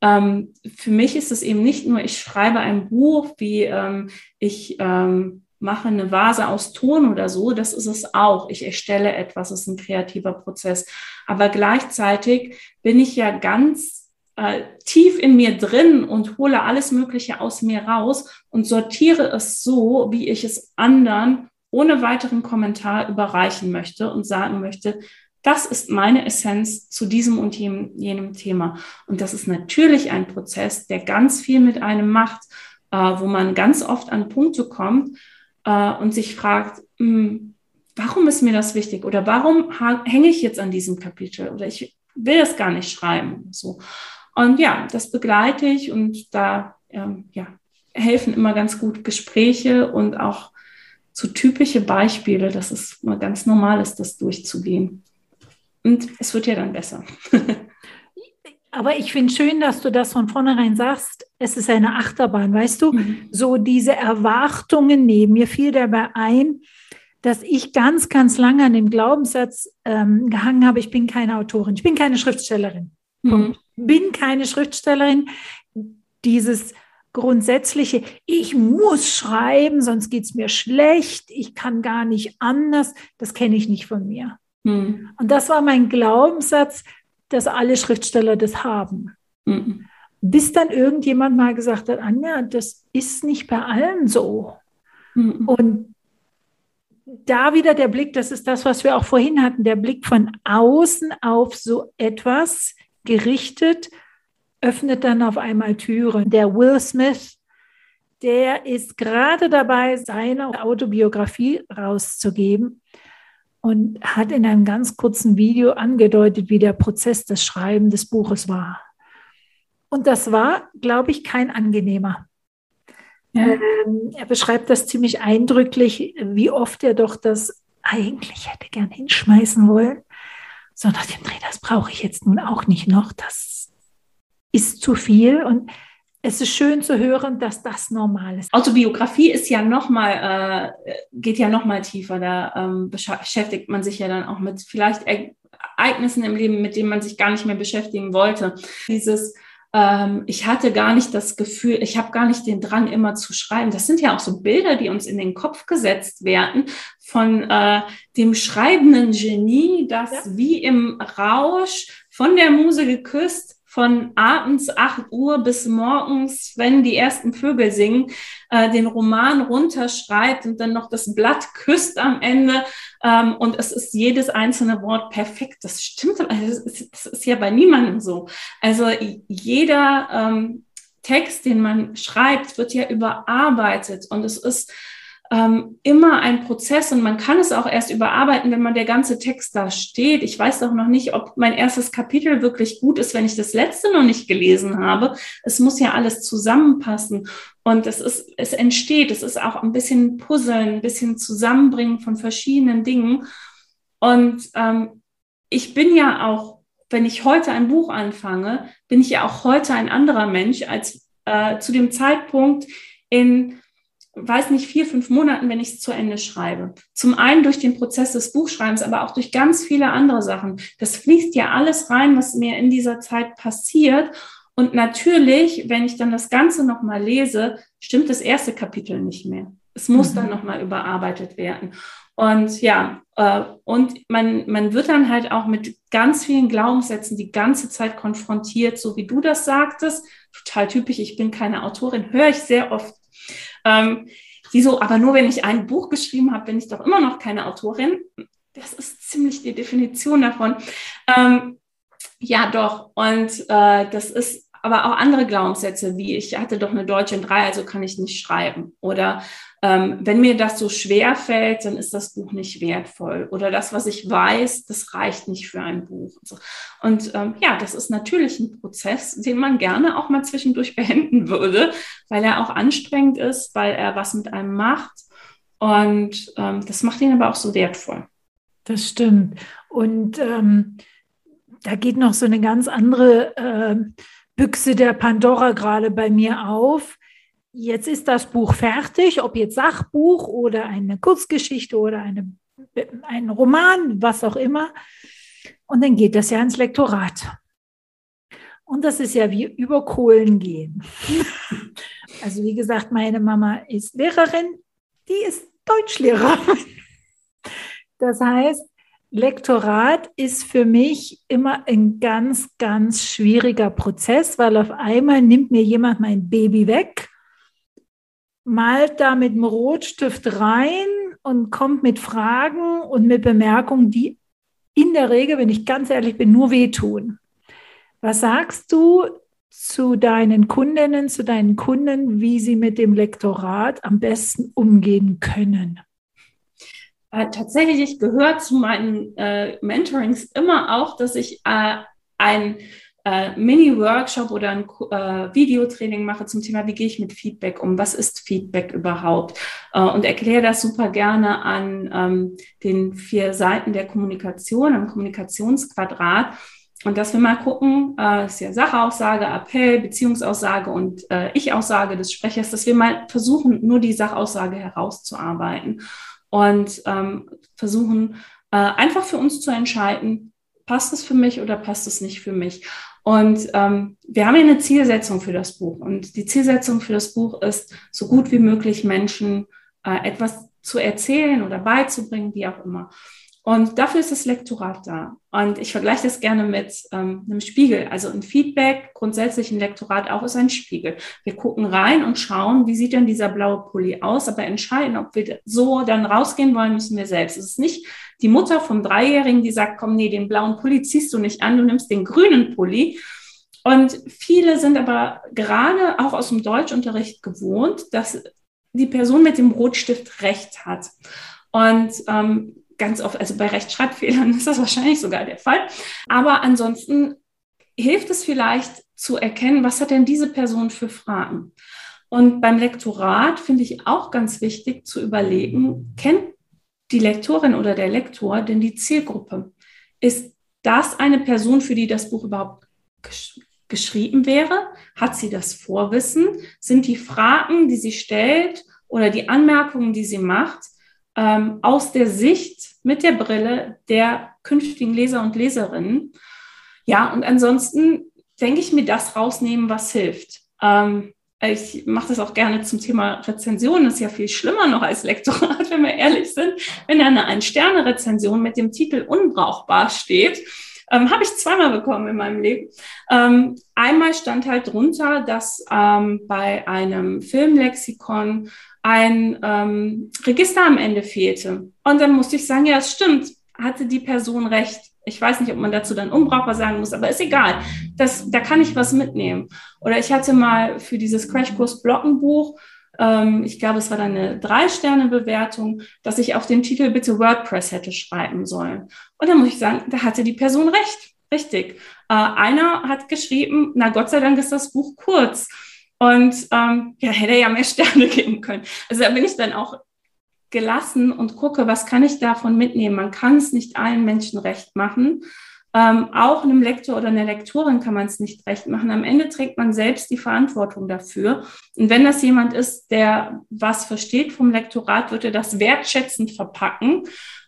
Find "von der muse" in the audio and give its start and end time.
162.09-162.87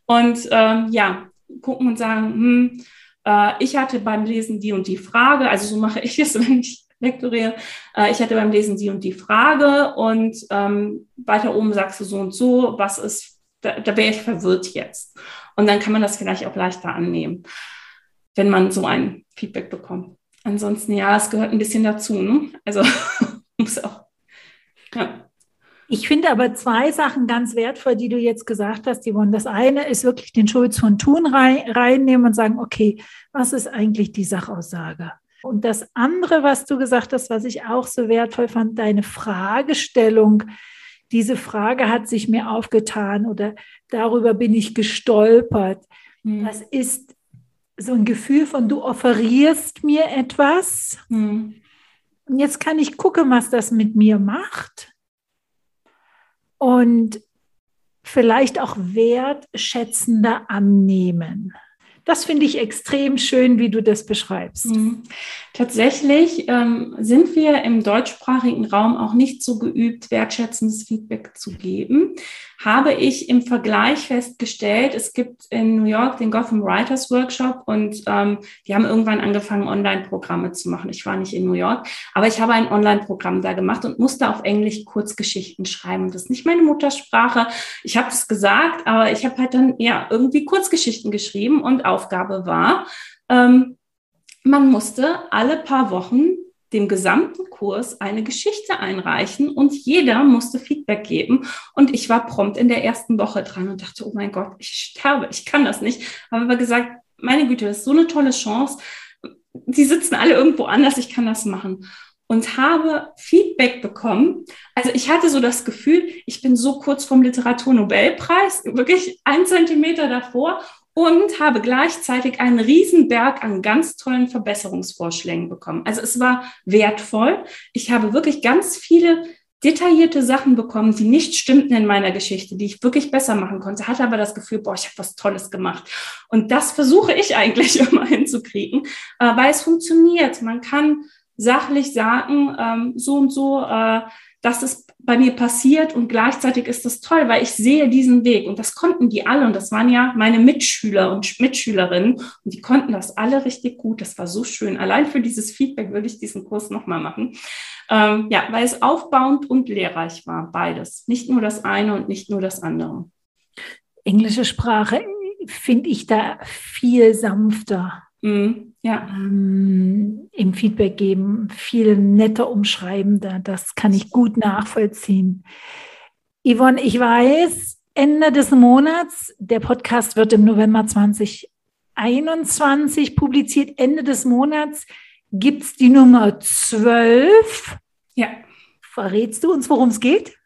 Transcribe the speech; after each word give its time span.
und 0.05 0.47
ähm, 0.51 0.89
ja, 0.91 1.29
gucken 1.63 1.87
und 1.87 1.97
sagen, 1.97 2.35
hm, 2.35 2.85
äh, 3.25 3.53
ich 3.61 3.77
hatte 3.77 4.01
beim 4.01 4.25
Lesen 4.25 4.61
die 4.61 4.73
und 4.73 4.87
die 4.89 4.99
Frage, 4.99 5.49
also 5.49 5.67
so 5.67 5.81
mache 5.81 6.01
ich 6.01 6.19
es, 6.19 6.35
wenn 6.39 6.61
ich 6.61 6.88
lektoriere. 7.01 7.55
Äh, 7.97 8.11
ich 8.11 8.21
hatte 8.21 8.35
beim 8.35 8.51
Lesen 8.51 8.77
die 8.77 8.91
und 8.91 9.05
die 9.05 9.13
Frage 9.13 9.95
und 9.95 10.37
ähm, 10.51 11.09
weiter 11.17 11.55
oben 11.55 11.73
sagst 11.73 12.01
du 12.01 12.05
so 12.05 12.19
und 12.19 12.35
so, 12.35 12.75
was 12.79 12.99
ist, 12.99 13.39
da, 13.61 13.81
da 13.81 13.97
wäre 13.97 14.11
ich 14.11 14.23
verwirrt 14.23 14.69
jetzt. 14.75 15.19
Und 15.57 15.69
dann 15.69 15.81
kann 15.81 15.93
man 15.93 16.03
das 16.03 16.17
vielleicht 16.17 16.47
auch 16.47 16.55
leichter 16.55 16.95
annehmen 16.95 17.45
wenn 18.39 18.49
man 18.49 18.71
so 18.71 18.87
ein 18.87 19.27
Feedback 19.37 19.69
bekommt. 19.69 20.17
Ansonsten, 20.45 20.93
ja, 20.93 21.17
es 21.17 21.29
gehört 21.29 21.53
ein 21.53 21.59
bisschen 21.59 21.83
dazu. 21.83 22.23
Ne? 22.23 22.53
Also 22.65 22.83
muss 23.59 23.83
auch. 23.83 24.07
Ja. 24.95 25.25
Ich 25.89 26.07
finde 26.07 26.31
aber 26.31 26.55
zwei 26.55 26.93
Sachen 26.93 27.27
ganz 27.27 27.57
wertvoll, 27.57 27.97
die 27.97 28.09
du 28.09 28.17
jetzt 28.17 28.47
gesagt 28.47 28.87
hast, 28.87 29.05
Yvonne. 29.11 29.33
Das 29.33 29.47
eine 29.47 29.89
ist 29.89 30.05
wirklich 30.05 30.33
den 30.33 30.47
Schulz 30.47 30.79
von 30.79 30.99
Thun 30.99 31.27
rein, 31.27 31.71
reinnehmen 31.71 32.27
und 32.27 32.35
sagen, 32.35 32.59
okay, 32.61 33.03
was 33.33 33.53
ist 33.53 33.67
eigentlich 33.67 34.13
die 34.13 34.25
Sachaussage? 34.25 35.13
Und 35.43 35.65
das 35.65 35.89
andere, 35.95 36.43
was 36.43 36.65
du 36.65 36.79
gesagt 36.79 37.13
hast, 37.13 37.31
was 37.31 37.45
ich 37.45 37.65
auch 37.65 37.87
so 37.87 38.09
wertvoll 38.09 38.49
fand, 38.49 38.79
deine 38.79 39.03
Fragestellung, 39.03 40.45
diese 41.13 41.37
Frage 41.37 41.89
hat 41.89 42.09
sich 42.09 42.29
mir 42.29 42.51
aufgetan 42.51 43.27
oder 43.27 43.55
darüber 43.89 44.35
bin 44.35 44.53
ich 44.53 44.75
gestolpert. 44.75 45.85
Hm. 46.23 46.45
Das 46.45 46.63
ist 46.63 47.15
so 47.77 47.95
ein 47.95 48.05
Gefühl 48.05 48.47
von, 48.47 48.69
du 48.69 48.83
offerierst 48.83 49.85
mir 49.85 50.07
etwas. 50.07 50.99
Hm. 51.09 51.55
Und 52.27 52.39
jetzt 52.39 52.61
kann 52.61 52.79
ich 52.79 52.97
gucken, 52.97 53.31
was 53.31 53.49
das 53.49 53.71
mit 53.71 53.97
mir 53.97 54.19
macht. 54.19 54.93
Und 56.59 57.23
vielleicht 58.03 58.61
auch 58.61 58.77
wertschätzender 58.79 60.51
annehmen. 60.51 61.55
Das 62.09 62.25
finde 62.25 62.47
ich 62.47 62.57
extrem 62.57 63.19
schön, 63.19 63.59
wie 63.59 63.69
du 63.69 63.83
das 63.83 64.07
beschreibst. 64.07 64.65
Mhm. 64.65 65.03
Tatsächlich 65.53 66.49
ähm, 66.49 66.97
sind 67.01 67.37
wir 67.37 67.63
im 67.65 67.83
deutschsprachigen 67.83 68.65
Raum 68.65 68.97
auch 68.97 69.13
nicht 69.13 69.43
so 69.43 69.59
geübt, 69.59 70.11
wertschätzendes 70.11 70.85
Feedback 70.85 71.37
zu 71.37 71.53
geben. 71.53 72.15
Habe 72.61 72.93
ich 72.93 73.29
im 73.29 73.43
Vergleich 73.43 74.09
festgestellt, 74.09 74.93
es 74.95 75.13
gibt 75.13 75.45
in 75.51 75.77
New 75.77 75.85
York 75.85 76.19
den 76.19 76.33
Gotham 76.33 76.63
Writers 76.63 77.09
Workshop 77.09 77.63
und 77.67 78.03
ähm, 78.07 78.39
die 78.67 78.75
haben 78.75 78.85
irgendwann 78.85 79.21
angefangen, 79.21 79.69
Online-Programme 79.69 80.51
zu 80.51 80.69
machen. 80.69 80.91
Ich 80.91 81.07
war 81.07 81.17
nicht 81.17 81.35
in 81.35 81.45
New 81.45 81.53
York, 81.53 81.87
aber 82.15 82.27
ich 82.27 82.41
habe 82.41 82.55
ein 82.55 82.67
Online-Programm 82.67 83.43
da 83.43 83.53
gemacht 83.53 83.85
und 83.85 84.01
musste 84.01 84.29
auf 84.29 84.43
Englisch 84.43 84.85
Kurzgeschichten 84.85 85.67
schreiben. 85.67 86.11
Das 86.11 86.23
ist 86.23 86.31
nicht 86.31 86.47
meine 86.47 86.63
Muttersprache. 86.63 87.47
Ich 87.85 87.97
habe 87.97 88.09
es 88.09 88.27
gesagt, 88.27 88.87
aber 88.89 89.13
ich 89.13 89.25
habe 89.25 89.37
halt 89.37 89.55
dann 89.55 89.75
ja 89.79 90.09
irgendwie 90.11 90.45
Kurzgeschichten 90.45 91.13
geschrieben 91.13 91.63
und 91.63 91.85
Aufgabe 91.85 92.45
war, 92.45 92.89
ähm, 93.29 93.79
man 94.43 94.71
musste 94.71 95.31
alle 95.31 95.59
paar 95.59 95.91
Wochen 95.91 96.31
dem 96.73 96.89
gesamten 96.89 97.49
Kurs 97.51 98.01
eine 98.01 98.23
Geschichte 98.23 98.79
einreichen 98.79 99.49
und 99.49 99.73
jeder 99.73 100.23
musste 100.23 100.59
Feedback 100.59 101.05
geben. 101.05 101.47
Und 101.75 101.95
ich 101.95 102.09
war 102.09 102.27
prompt 102.27 102.57
in 102.59 102.69
der 102.69 102.85
ersten 102.85 103.19
Woche 103.19 103.43
dran 103.43 103.69
und 103.69 103.83
dachte, 103.83 104.07
oh 104.07 104.13
mein 104.15 104.33
Gott, 104.33 104.53
ich 104.59 104.69
sterbe, 104.69 105.29
ich 105.31 105.47
kann 105.47 105.65
das 105.65 105.81
nicht. 105.81 106.03
Habe 106.31 106.45
aber 106.45 106.57
gesagt, 106.57 106.91
meine 107.17 107.49
Güte, 107.49 107.67
das 107.67 107.79
ist 107.79 107.85
so 107.85 107.93
eine 107.93 108.07
tolle 108.07 108.31
Chance. 108.31 108.79
Die 109.53 109.85
sitzen 109.85 110.15
alle 110.15 110.35
irgendwo 110.35 110.65
anders, 110.65 110.99
ich 110.99 111.11
kann 111.11 111.27
das 111.27 111.45
machen. 111.45 111.87
Und 112.27 112.59
habe 112.59 113.13
Feedback 113.17 113.81
bekommen. 113.81 114.45
Also 114.75 114.91
ich 114.93 115.09
hatte 115.09 115.31
so 115.31 115.41
das 115.41 115.65
Gefühl, 115.65 116.07
ich 116.27 116.43
bin 116.43 116.57
so 116.57 116.79
kurz 116.79 117.07
vom 117.07 117.23
Literaturnobelpreis, 117.23 118.65
wirklich 118.67 119.19
ein 119.25 119.47
Zentimeter 119.47 120.09
davor 120.09 120.61
und 120.99 121.39
habe 121.39 121.61
gleichzeitig 121.61 122.41
einen 122.41 122.59
Riesenberg 122.59 123.45
an 123.45 123.63
ganz 123.63 123.95
tollen 123.95 124.27
Verbesserungsvorschlägen 124.27 125.49
bekommen. 125.49 125.83
Also 125.87 126.01
es 126.01 126.19
war 126.19 126.53
wertvoll. 126.65 127.45
Ich 127.73 127.93
habe 127.93 128.13
wirklich 128.13 128.43
ganz 128.43 128.77
viele 128.77 129.23
detaillierte 129.63 130.25
Sachen 130.25 130.57
bekommen, 130.57 130.97
die 130.97 131.05
nicht 131.05 131.37
stimmten 131.37 131.73
in 131.73 131.87
meiner 131.87 132.11
Geschichte, 132.11 132.57
die 132.57 132.65
ich 132.65 132.83
wirklich 132.83 133.13
besser 133.13 133.37
machen 133.37 133.61
konnte, 133.61 133.87
hatte 133.87 134.03
aber 134.03 134.17
das 134.17 134.35
Gefühl, 134.35 134.59
boah, 134.59 134.75
ich 134.75 134.87
habe 134.87 134.95
was 134.99 135.15
Tolles 135.15 135.53
gemacht. 135.53 135.89
Und 136.31 136.51
das 136.51 136.73
versuche 136.73 137.13
ich 137.13 137.37
eigentlich 137.37 137.79
immer 137.93 138.05
hinzukriegen, 138.05 138.85
äh, 139.21 139.37
weil 139.37 139.53
es 139.53 139.63
funktioniert. 139.63 140.43
Man 140.43 140.63
kann 140.63 141.05
sachlich 141.37 141.93
sagen, 141.93 142.57
ähm, 142.59 142.93
so 142.97 143.19
und 143.19 143.31
so, 143.31 143.63
äh, 143.63 144.01
das 144.43 144.65
ist 144.65 144.88
bei 145.09 145.17
mir 145.17 145.35
passiert 145.35 145.95
und 145.95 146.09
gleichzeitig 146.09 146.67
ist 146.67 146.85
das 146.85 147.01
toll, 147.01 147.29
weil 147.29 147.43
ich 147.43 147.53
sehe 147.53 147.89
diesen 147.89 148.27
Weg 148.27 148.47
und 148.47 148.59
das 148.59 148.75
konnten 148.75 149.09
die 149.09 149.27
alle 149.27 149.47
und 149.47 149.57
das 149.57 149.73
waren 149.73 149.89
ja 149.89 150.13
meine 150.15 150.39
Mitschüler 150.39 151.11
und 151.13 151.41
Mitschülerinnen 151.41 152.17
und 152.17 152.45
die 152.45 152.61
konnten 152.61 152.93
das 152.93 153.17
alle 153.17 153.43
richtig 153.47 153.79
gut. 153.79 154.03
Das 154.03 154.19
war 154.19 154.27
so 154.27 154.45
schön. 154.45 154.77
Allein 154.77 155.07
für 155.07 155.23
dieses 155.23 155.51
Feedback 155.51 155.95
würde 155.95 156.07
ich 156.07 156.19
diesen 156.19 156.45
Kurs 156.45 156.69
nochmal 156.69 157.01
machen. 157.01 157.33
Ähm, 157.89 158.27
ja, 158.29 158.49
weil 158.51 158.67
es 158.67 158.83
aufbauend 158.83 159.49
und 159.49 159.71
lehrreich 159.71 160.27
war, 160.27 160.53
beides. 160.53 161.09
Nicht 161.09 161.31
nur 161.31 161.41
das 161.41 161.65
eine 161.65 161.95
und 161.95 162.11
nicht 162.11 162.29
nur 162.29 162.43
das 162.43 162.63
andere. 162.63 163.11
Englische 164.05 164.45
Sprache 164.45 165.01
finde 165.47 165.89
ich 165.89 166.05
da 166.05 166.39
viel 166.45 167.15
sanfter. 167.15 168.03
Mm, 168.21 168.68
ja. 168.83 169.09
Ähm, 169.11 170.29
Im 170.33 170.55
Feedback 170.55 170.97
geben, 170.97 171.49
viel 171.51 171.97
netter 171.97 172.51
umschreibender. 172.51 173.41
Das 173.43 173.75
kann 173.75 173.93
ich 173.93 174.11
gut 174.11 174.37
nachvollziehen. 174.37 175.43
Yvonne, 176.45 176.81
ich 176.81 176.97
weiß, 176.99 177.79
Ende 177.95 178.31
des 178.31 178.53
Monats, 178.53 179.35
der 179.39 179.61
Podcast 179.61 180.17
wird 180.17 180.33
im 180.33 180.45
November 180.45 180.87
2021 180.87 183.17
publiziert. 183.17 183.73
Ende 183.77 184.05
des 184.05 184.25
Monats 184.25 184.87
gibt 185.33 185.65
es 185.65 185.75
die 185.75 185.89
Nummer 185.89 186.39
12. 186.39 187.77
Ja. 188.15 188.29
Verrätst 188.81 189.43
du 189.45 189.53
uns, 189.53 189.69
worum 189.69 189.89
es 189.89 190.01
geht? 190.01 190.39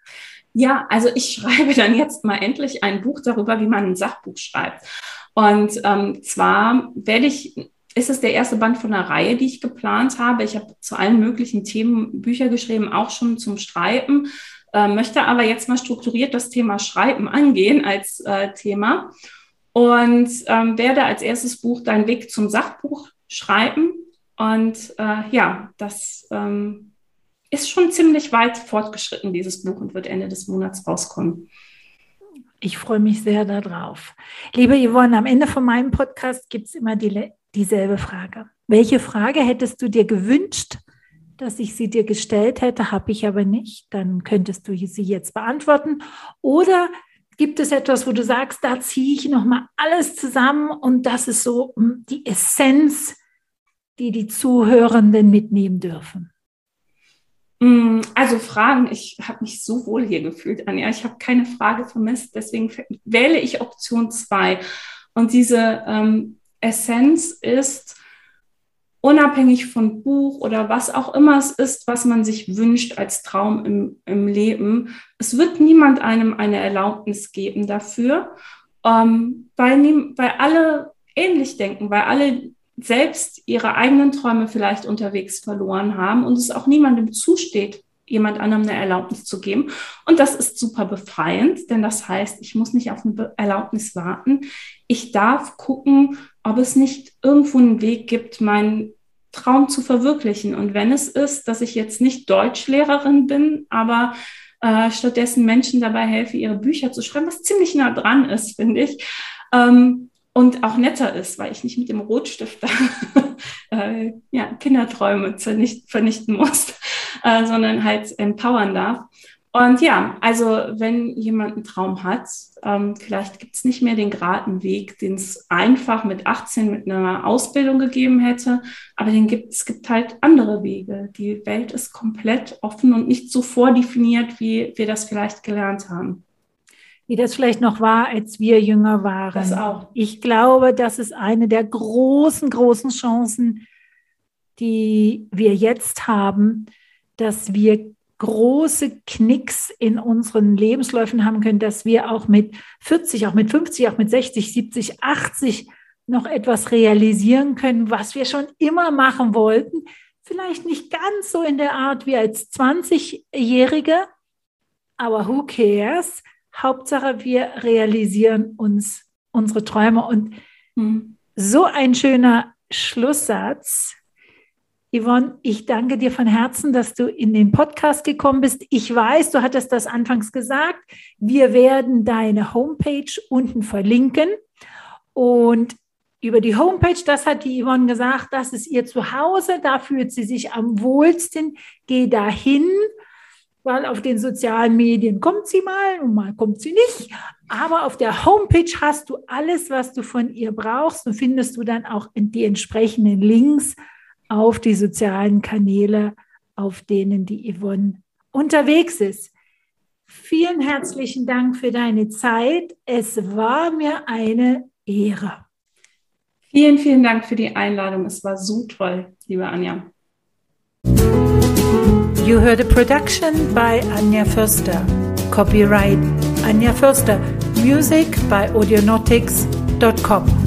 Ja, 0.54 0.86
also 0.88 1.08
ich 1.14 1.32
schreibe 1.34 1.74
dann 1.74 1.94
jetzt 1.94 2.24
mal 2.24 2.36
endlich 2.36 2.82
ein 2.82 3.02
Buch 3.02 3.20
darüber, 3.24 3.60
wie 3.60 3.66
man 3.66 3.84
ein 3.84 3.96
Sachbuch 3.96 4.36
schreibt. 4.36 4.86
Und 5.34 5.80
ähm, 5.84 6.22
zwar 6.22 6.90
werde 6.94 7.26
ich, 7.26 7.54
ist 7.94 8.10
es 8.10 8.20
der 8.20 8.32
erste 8.32 8.56
Band 8.56 8.78
von 8.78 8.92
einer 8.92 9.08
Reihe, 9.08 9.36
die 9.36 9.46
ich 9.46 9.60
geplant 9.60 10.18
habe. 10.18 10.44
Ich 10.44 10.56
habe 10.56 10.74
zu 10.80 10.96
allen 10.96 11.20
möglichen 11.20 11.64
Themen 11.64 12.22
Bücher 12.22 12.48
geschrieben, 12.48 12.92
auch 12.92 13.10
schon 13.10 13.38
zum 13.38 13.58
Schreiben, 13.58 14.28
äh, 14.72 14.88
möchte 14.88 15.22
aber 15.22 15.42
jetzt 15.44 15.68
mal 15.68 15.78
strukturiert 15.78 16.34
das 16.34 16.48
Thema 16.48 16.78
Schreiben 16.78 17.28
angehen 17.28 17.84
als 17.84 18.20
äh, 18.20 18.52
Thema 18.54 19.10
und 19.72 20.30
ähm, 20.46 20.78
werde 20.78 21.04
als 21.04 21.22
erstes 21.22 21.60
Buch 21.60 21.82
Dein 21.82 22.06
Weg 22.06 22.30
zum 22.30 22.48
Sachbuch 22.48 23.08
schreiben. 23.28 23.94
Und 24.36 24.94
äh, 24.98 25.28
ja, 25.30 25.70
das 25.76 26.26
ähm, 26.30 26.92
ist 27.50 27.70
schon 27.70 27.92
ziemlich 27.92 28.32
weit 28.32 28.56
fortgeschritten, 28.58 29.32
dieses 29.32 29.62
Buch, 29.62 29.80
und 29.80 29.94
wird 29.94 30.06
Ende 30.06 30.28
des 30.28 30.48
Monats 30.48 30.86
rauskommen. 30.86 31.50
Ich 32.60 32.78
freue 32.78 33.00
mich 33.00 33.22
sehr 33.22 33.44
darauf. 33.44 34.14
Liebe 34.54 34.76
Yvonne, 34.76 35.18
am 35.18 35.26
Ende 35.26 35.46
von 35.46 35.64
meinem 35.64 35.90
Podcast 35.90 36.48
gibt 36.48 36.68
es 36.68 36.74
immer 36.74 36.96
die, 36.96 37.32
dieselbe 37.54 37.98
Frage. 37.98 38.46
Welche 38.66 39.00
Frage 39.00 39.40
hättest 39.40 39.82
du 39.82 39.88
dir 39.88 40.04
gewünscht, 40.04 40.78
dass 41.36 41.58
ich 41.58 41.74
sie 41.74 41.90
dir 41.90 42.04
gestellt 42.04 42.60
hätte? 42.60 42.90
Habe 42.90 43.12
ich 43.12 43.26
aber 43.26 43.44
nicht. 43.44 43.86
Dann 43.90 44.24
könntest 44.24 44.68
du 44.68 44.76
sie 44.76 45.02
jetzt 45.02 45.34
beantworten. 45.34 46.02
Oder 46.40 46.88
gibt 47.36 47.60
es 47.60 47.72
etwas, 47.72 48.06
wo 48.06 48.12
du 48.12 48.22
sagst, 48.22 48.60
da 48.62 48.80
ziehe 48.80 49.14
ich 49.14 49.28
nochmal 49.28 49.66
alles 49.76 50.16
zusammen 50.16 50.70
und 50.70 51.04
das 51.04 51.28
ist 51.28 51.42
so 51.42 51.74
hm, 51.76 52.04
die 52.08 52.24
Essenz, 52.26 53.16
die 53.98 54.10
die 54.10 54.26
Zuhörenden 54.26 55.30
mitnehmen 55.30 55.80
dürfen? 55.80 56.32
Mm, 57.60 58.00
also 58.14 58.38
Fragen, 58.38 58.88
ich 58.90 59.18
habe 59.22 59.38
mich 59.42 59.64
so 59.64 59.86
wohl 59.86 60.06
hier 60.06 60.22
gefühlt, 60.22 60.66
Anja. 60.66 60.88
Ich 60.88 61.04
habe 61.04 61.16
keine 61.18 61.46
Frage 61.46 61.84
vermisst, 61.84 62.34
deswegen 62.34 62.72
wähle 63.04 63.38
ich 63.38 63.60
Option 63.60 64.10
2. 64.10 64.60
Und 65.14 65.32
diese 65.32 65.84
ähm, 65.86 66.40
Essenz 66.62 67.32
ist, 67.40 67.96
unabhängig 69.02 69.66
von 69.66 70.02
Buch 70.02 70.40
oder 70.40 70.68
was 70.68 70.94
auch 70.94 71.14
immer 71.14 71.36
es 71.36 71.50
ist, 71.50 71.86
was 71.86 72.04
man 72.04 72.24
sich 72.24 72.56
wünscht 72.56 72.98
als 72.98 73.22
Traum 73.22 73.66
im, 73.66 73.96
im 74.06 74.28
Leben. 74.28 74.94
Es 75.18 75.36
wird 75.36 75.60
niemand 75.60 76.00
einem 76.00 76.34
eine 76.34 76.56
Erlaubnis 76.56 77.32
geben 77.32 77.66
dafür, 77.66 78.36
ähm, 78.84 79.50
weil, 79.56 79.82
weil 80.16 80.32
alle 80.38 80.92
ähnlich 81.16 81.56
denken, 81.56 81.90
weil 81.90 82.02
alle 82.02 82.52
selbst 82.76 83.42
ihre 83.46 83.74
eigenen 83.74 84.12
Träume 84.12 84.48
vielleicht 84.48 84.86
unterwegs 84.86 85.40
verloren 85.40 85.96
haben 85.96 86.24
und 86.24 86.34
es 86.34 86.50
auch 86.50 86.66
niemandem 86.66 87.12
zusteht, 87.12 87.82
jemand 88.06 88.38
anderem 88.40 88.62
eine 88.62 88.74
Erlaubnis 88.74 89.24
zu 89.24 89.40
geben. 89.40 89.70
Und 90.06 90.18
das 90.18 90.34
ist 90.34 90.58
super 90.58 90.84
befreiend, 90.84 91.70
denn 91.70 91.82
das 91.82 92.08
heißt, 92.08 92.40
ich 92.40 92.54
muss 92.54 92.72
nicht 92.72 92.90
auf 92.90 93.04
eine 93.04 93.32
Erlaubnis 93.36 93.96
warten. 93.96 94.42
Ich 94.86 95.12
darf 95.12 95.56
gucken, 95.56 96.18
ob 96.44 96.58
es 96.58 96.76
nicht 96.76 97.12
irgendwo 97.22 97.58
einen 97.58 97.80
Weg 97.80 98.08
gibt, 98.08 98.40
meinen 98.40 98.92
Traum 99.32 99.68
zu 99.68 99.80
verwirklichen. 99.80 100.54
Und 100.54 100.74
wenn 100.74 100.92
es 100.92 101.08
ist, 101.08 101.48
dass 101.48 101.60
ich 101.60 101.74
jetzt 101.74 102.00
nicht 102.00 102.28
Deutschlehrerin 102.28 103.26
bin, 103.26 103.66
aber 103.70 104.14
äh, 104.60 104.90
stattdessen 104.90 105.44
Menschen 105.44 105.80
dabei 105.80 106.06
helfe, 106.06 106.36
ihre 106.36 106.56
Bücher 106.56 106.92
zu 106.92 107.02
schreiben, 107.02 107.26
was 107.26 107.42
ziemlich 107.42 107.74
nah 107.74 107.90
dran 107.90 108.28
ist, 108.28 108.56
finde 108.56 108.82
ich. 108.82 109.04
Ähm, 109.52 110.10
und 110.34 110.64
auch 110.64 110.76
netter 110.78 111.14
ist, 111.14 111.38
weil 111.38 111.52
ich 111.52 111.62
nicht 111.62 111.78
mit 111.78 111.88
dem 111.88 112.00
Rotstift 112.00 112.58
äh, 113.70 114.12
ja, 114.30 114.54
Kinderträume 114.54 115.36
vernichten 115.38 116.34
muss, 116.34 116.74
äh, 117.22 117.44
sondern 117.44 117.84
halt 117.84 118.18
empowern 118.18 118.74
darf. 118.74 119.00
Und 119.54 119.82
ja, 119.82 120.16
also 120.22 120.46
wenn 120.46 121.10
jemand 121.10 121.54
einen 121.54 121.64
Traum 121.64 122.02
hat, 122.02 122.26
ähm, 122.62 122.96
vielleicht 122.96 123.38
gibt 123.38 123.54
es 123.54 123.64
nicht 123.66 123.82
mehr 123.82 123.94
den 123.94 124.08
geraden 124.08 124.62
Weg, 124.62 124.98
den 124.98 125.14
es 125.14 125.44
einfach 125.50 126.04
mit 126.04 126.26
18 126.26 126.70
mit 126.70 126.90
einer 126.90 127.26
Ausbildung 127.26 127.78
gegeben 127.78 128.18
hätte, 128.18 128.62
aber 128.96 129.10
den 129.10 129.26
gibt, 129.26 129.52
es 129.52 129.66
gibt 129.66 129.90
halt 129.90 130.16
andere 130.22 130.62
Wege. 130.62 131.10
Die 131.18 131.44
Welt 131.44 131.72
ist 131.72 131.92
komplett 131.92 132.58
offen 132.62 132.94
und 132.94 133.08
nicht 133.08 133.30
so 133.30 133.42
vordefiniert, 133.42 134.40
wie 134.40 134.72
wir 134.74 134.86
das 134.86 135.04
vielleicht 135.04 135.42
gelernt 135.42 135.90
haben. 135.90 136.24
Wie 137.06 137.16
das 137.16 137.34
vielleicht 137.34 137.60
noch 137.60 137.78
war, 137.78 138.08
als 138.08 138.40
wir 138.40 138.58
jünger 138.62 139.04
waren. 139.04 139.34
Das 139.34 139.52
auch. 139.52 139.88
Ich 139.92 140.22
glaube, 140.22 140.72
das 140.72 140.98
ist 140.98 141.12
eine 141.12 141.46
der 141.46 141.64
großen, 141.64 142.48
großen 142.48 142.88
Chancen, 142.88 143.66
die 144.60 145.28
wir 145.30 145.54
jetzt 145.54 146.06
haben, 146.06 146.66
dass 147.16 147.52
wir 147.52 147.92
große 148.22 149.00
Knicks 149.04 149.70
in 149.80 149.98
unseren 149.98 150.56
Lebensläufen 150.56 151.24
haben 151.24 151.40
können, 151.40 151.58
dass 151.58 151.84
wir 151.84 152.08
auch 152.08 152.28
mit 152.28 152.54
40, 152.78 153.26
auch 153.26 153.34
mit 153.34 153.50
50, 153.50 153.88
auch 153.88 153.98
mit 153.98 154.10
60, 154.10 154.52
70, 154.52 155.02
80 155.02 155.68
noch 156.06 156.26
etwas 156.26 156.70
realisieren 156.70 157.56
können, 157.56 157.90
was 157.90 158.14
wir 158.14 158.24
schon 158.24 158.46
immer 158.58 158.92
machen 158.92 159.34
wollten. 159.34 159.86
Vielleicht 160.22 160.64
nicht 160.64 160.92
ganz 160.92 161.32
so 161.32 161.42
in 161.42 161.58
der 161.58 161.74
Art 161.74 162.06
wie 162.06 162.16
als 162.16 162.52
20-Jährige, 162.52 164.06
aber 164.96 165.26
who 165.26 165.42
cares? 165.44 166.22
Hauptsache, 166.56 167.24
wir 167.24 167.50
realisieren 167.64 168.54
uns 168.56 169.04
unsere 169.32 169.64
Träume. 169.64 170.06
Und 170.06 170.36
hm. 170.76 171.16
so 171.34 171.64
ein 171.64 171.96
schöner 171.96 172.54
Schlusssatz 172.70 173.96
Yvonne, 174.94 175.38
ich 175.40 175.64
danke 175.64 175.96
dir 175.96 176.10
von 176.10 176.26
Herzen, 176.26 176.74
dass 176.74 176.92
du 176.92 177.06
in 177.06 177.32
den 177.32 177.50
Podcast 177.50 178.04
gekommen 178.04 178.42
bist. 178.42 178.66
Ich 178.68 178.94
weiß, 178.94 179.30
du 179.30 179.40
hattest 179.40 179.72
das 179.72 179.86
anfangs 179.86 180.32
gesagt. 180.32 180.80
Wir 181.16 181.54
werden 181.54 182.04
deine 182.04 182.52
Homepage 182.52 183.10
unten 183.30 183.62
verlinken. 183.62 184.28
Und 185.14 185.76
über 186.20 186.42
die 186.42 186.56
Homepage, 186.56 187.02
das 187.06 187.24
hat 187.24 187.44
die 187.44 187.62
Yvonne 187.62 187.86
gesagt, 187.86 188.28
das 188.32 188.52
ist 188.52 188.66
ihr 188.66 188.84
Zuhause, 188.84 189.60
da 189.62 189.78
fühlt 189.78 190.12
sie 190.12 190.24
sich 190.24 190.52
am 190.52 190.78
wohlsten. 190.78 191.56
Geh 191.86 192.06
dahin, 192.06 192.68
weil 193.62 193.86
auf 193.86 194.02
den 194.02 194.18
sozialen 194.18 194.76
Medien 194.76 195.20
kommt 195.20 195.46
sie 195.46 195.62
mal 195.62 196.00
und 196.02 196.14
mal 196.14 196.34
kommt 196.34 196.60
sie 196.60 196.72
nicht. 196.72 197.10
Aber 197.48 197.86
auf 197.86 197.96
der 197.96 198.26
Homepage 198.26 198.70
hast 198.82 199.08
du 199.08 199.16
alles, 199.26 199.70
was 199.70 199.94
du 199.94 200.02
von 200.02 200.34
ihr 200.34 200.52
brauchst 200.52 201.06
und 201.06 201.14
findest 201.14 201.56
du 201.56 201.62
dann 201.62 201.86
auch 201.86 202.08
die 202.14 202.44
entsprechenden 202.44 203.22
Links 203.22 203.74
auf 204.32 204.58
die 204.58 204.74
sozialen 204.74 205.42
Kanäle, 205.42 206.14
auf 206.56 206.82
denen 206.82 207.26
die 207.26 207.52
Yvonne 207.52 208.02
unterwegs 208.30 209.00
ist. 209.00 209.30
Vielen 210.06 210.60
herzlichen 210.60 211.26
Dank 211.26 211.56
für 211.56 211.70
deine 211.70 212.08
Zeit. 212.08 212.74
Es 212.86 213.36
war 213.36 213.70
mir 213.70 214.08
eine 214.08 214.64
Ehre. 214.86 215.44
Vielen, 216.50 216.78
vielen 216.78 217.02
Dank 217.02 217.24
für 217.24 217.36
die 217.36 217.54
Einladung. 217.54 218.06
Es 218.06 218.24
war 218.24 218.36
so 218.36 218.66
toll, 218.66 219.14
liebe 219.26 219.46
Anja. 219.46 219.90
You 222.26 222.38
heard 222.40 222.60
a 222.60 222.64
production 222.64 223.54
by 223.54 223.80
Anja 223.96 224.24
Förster. 224.24 224.84
Copyright 225.30 225.98
Anja 226.44 226.72
Förster. 226.72 227.20
Music 227.62 228.06
by 228.28 228.48
audionautics.com. 228.54 230.41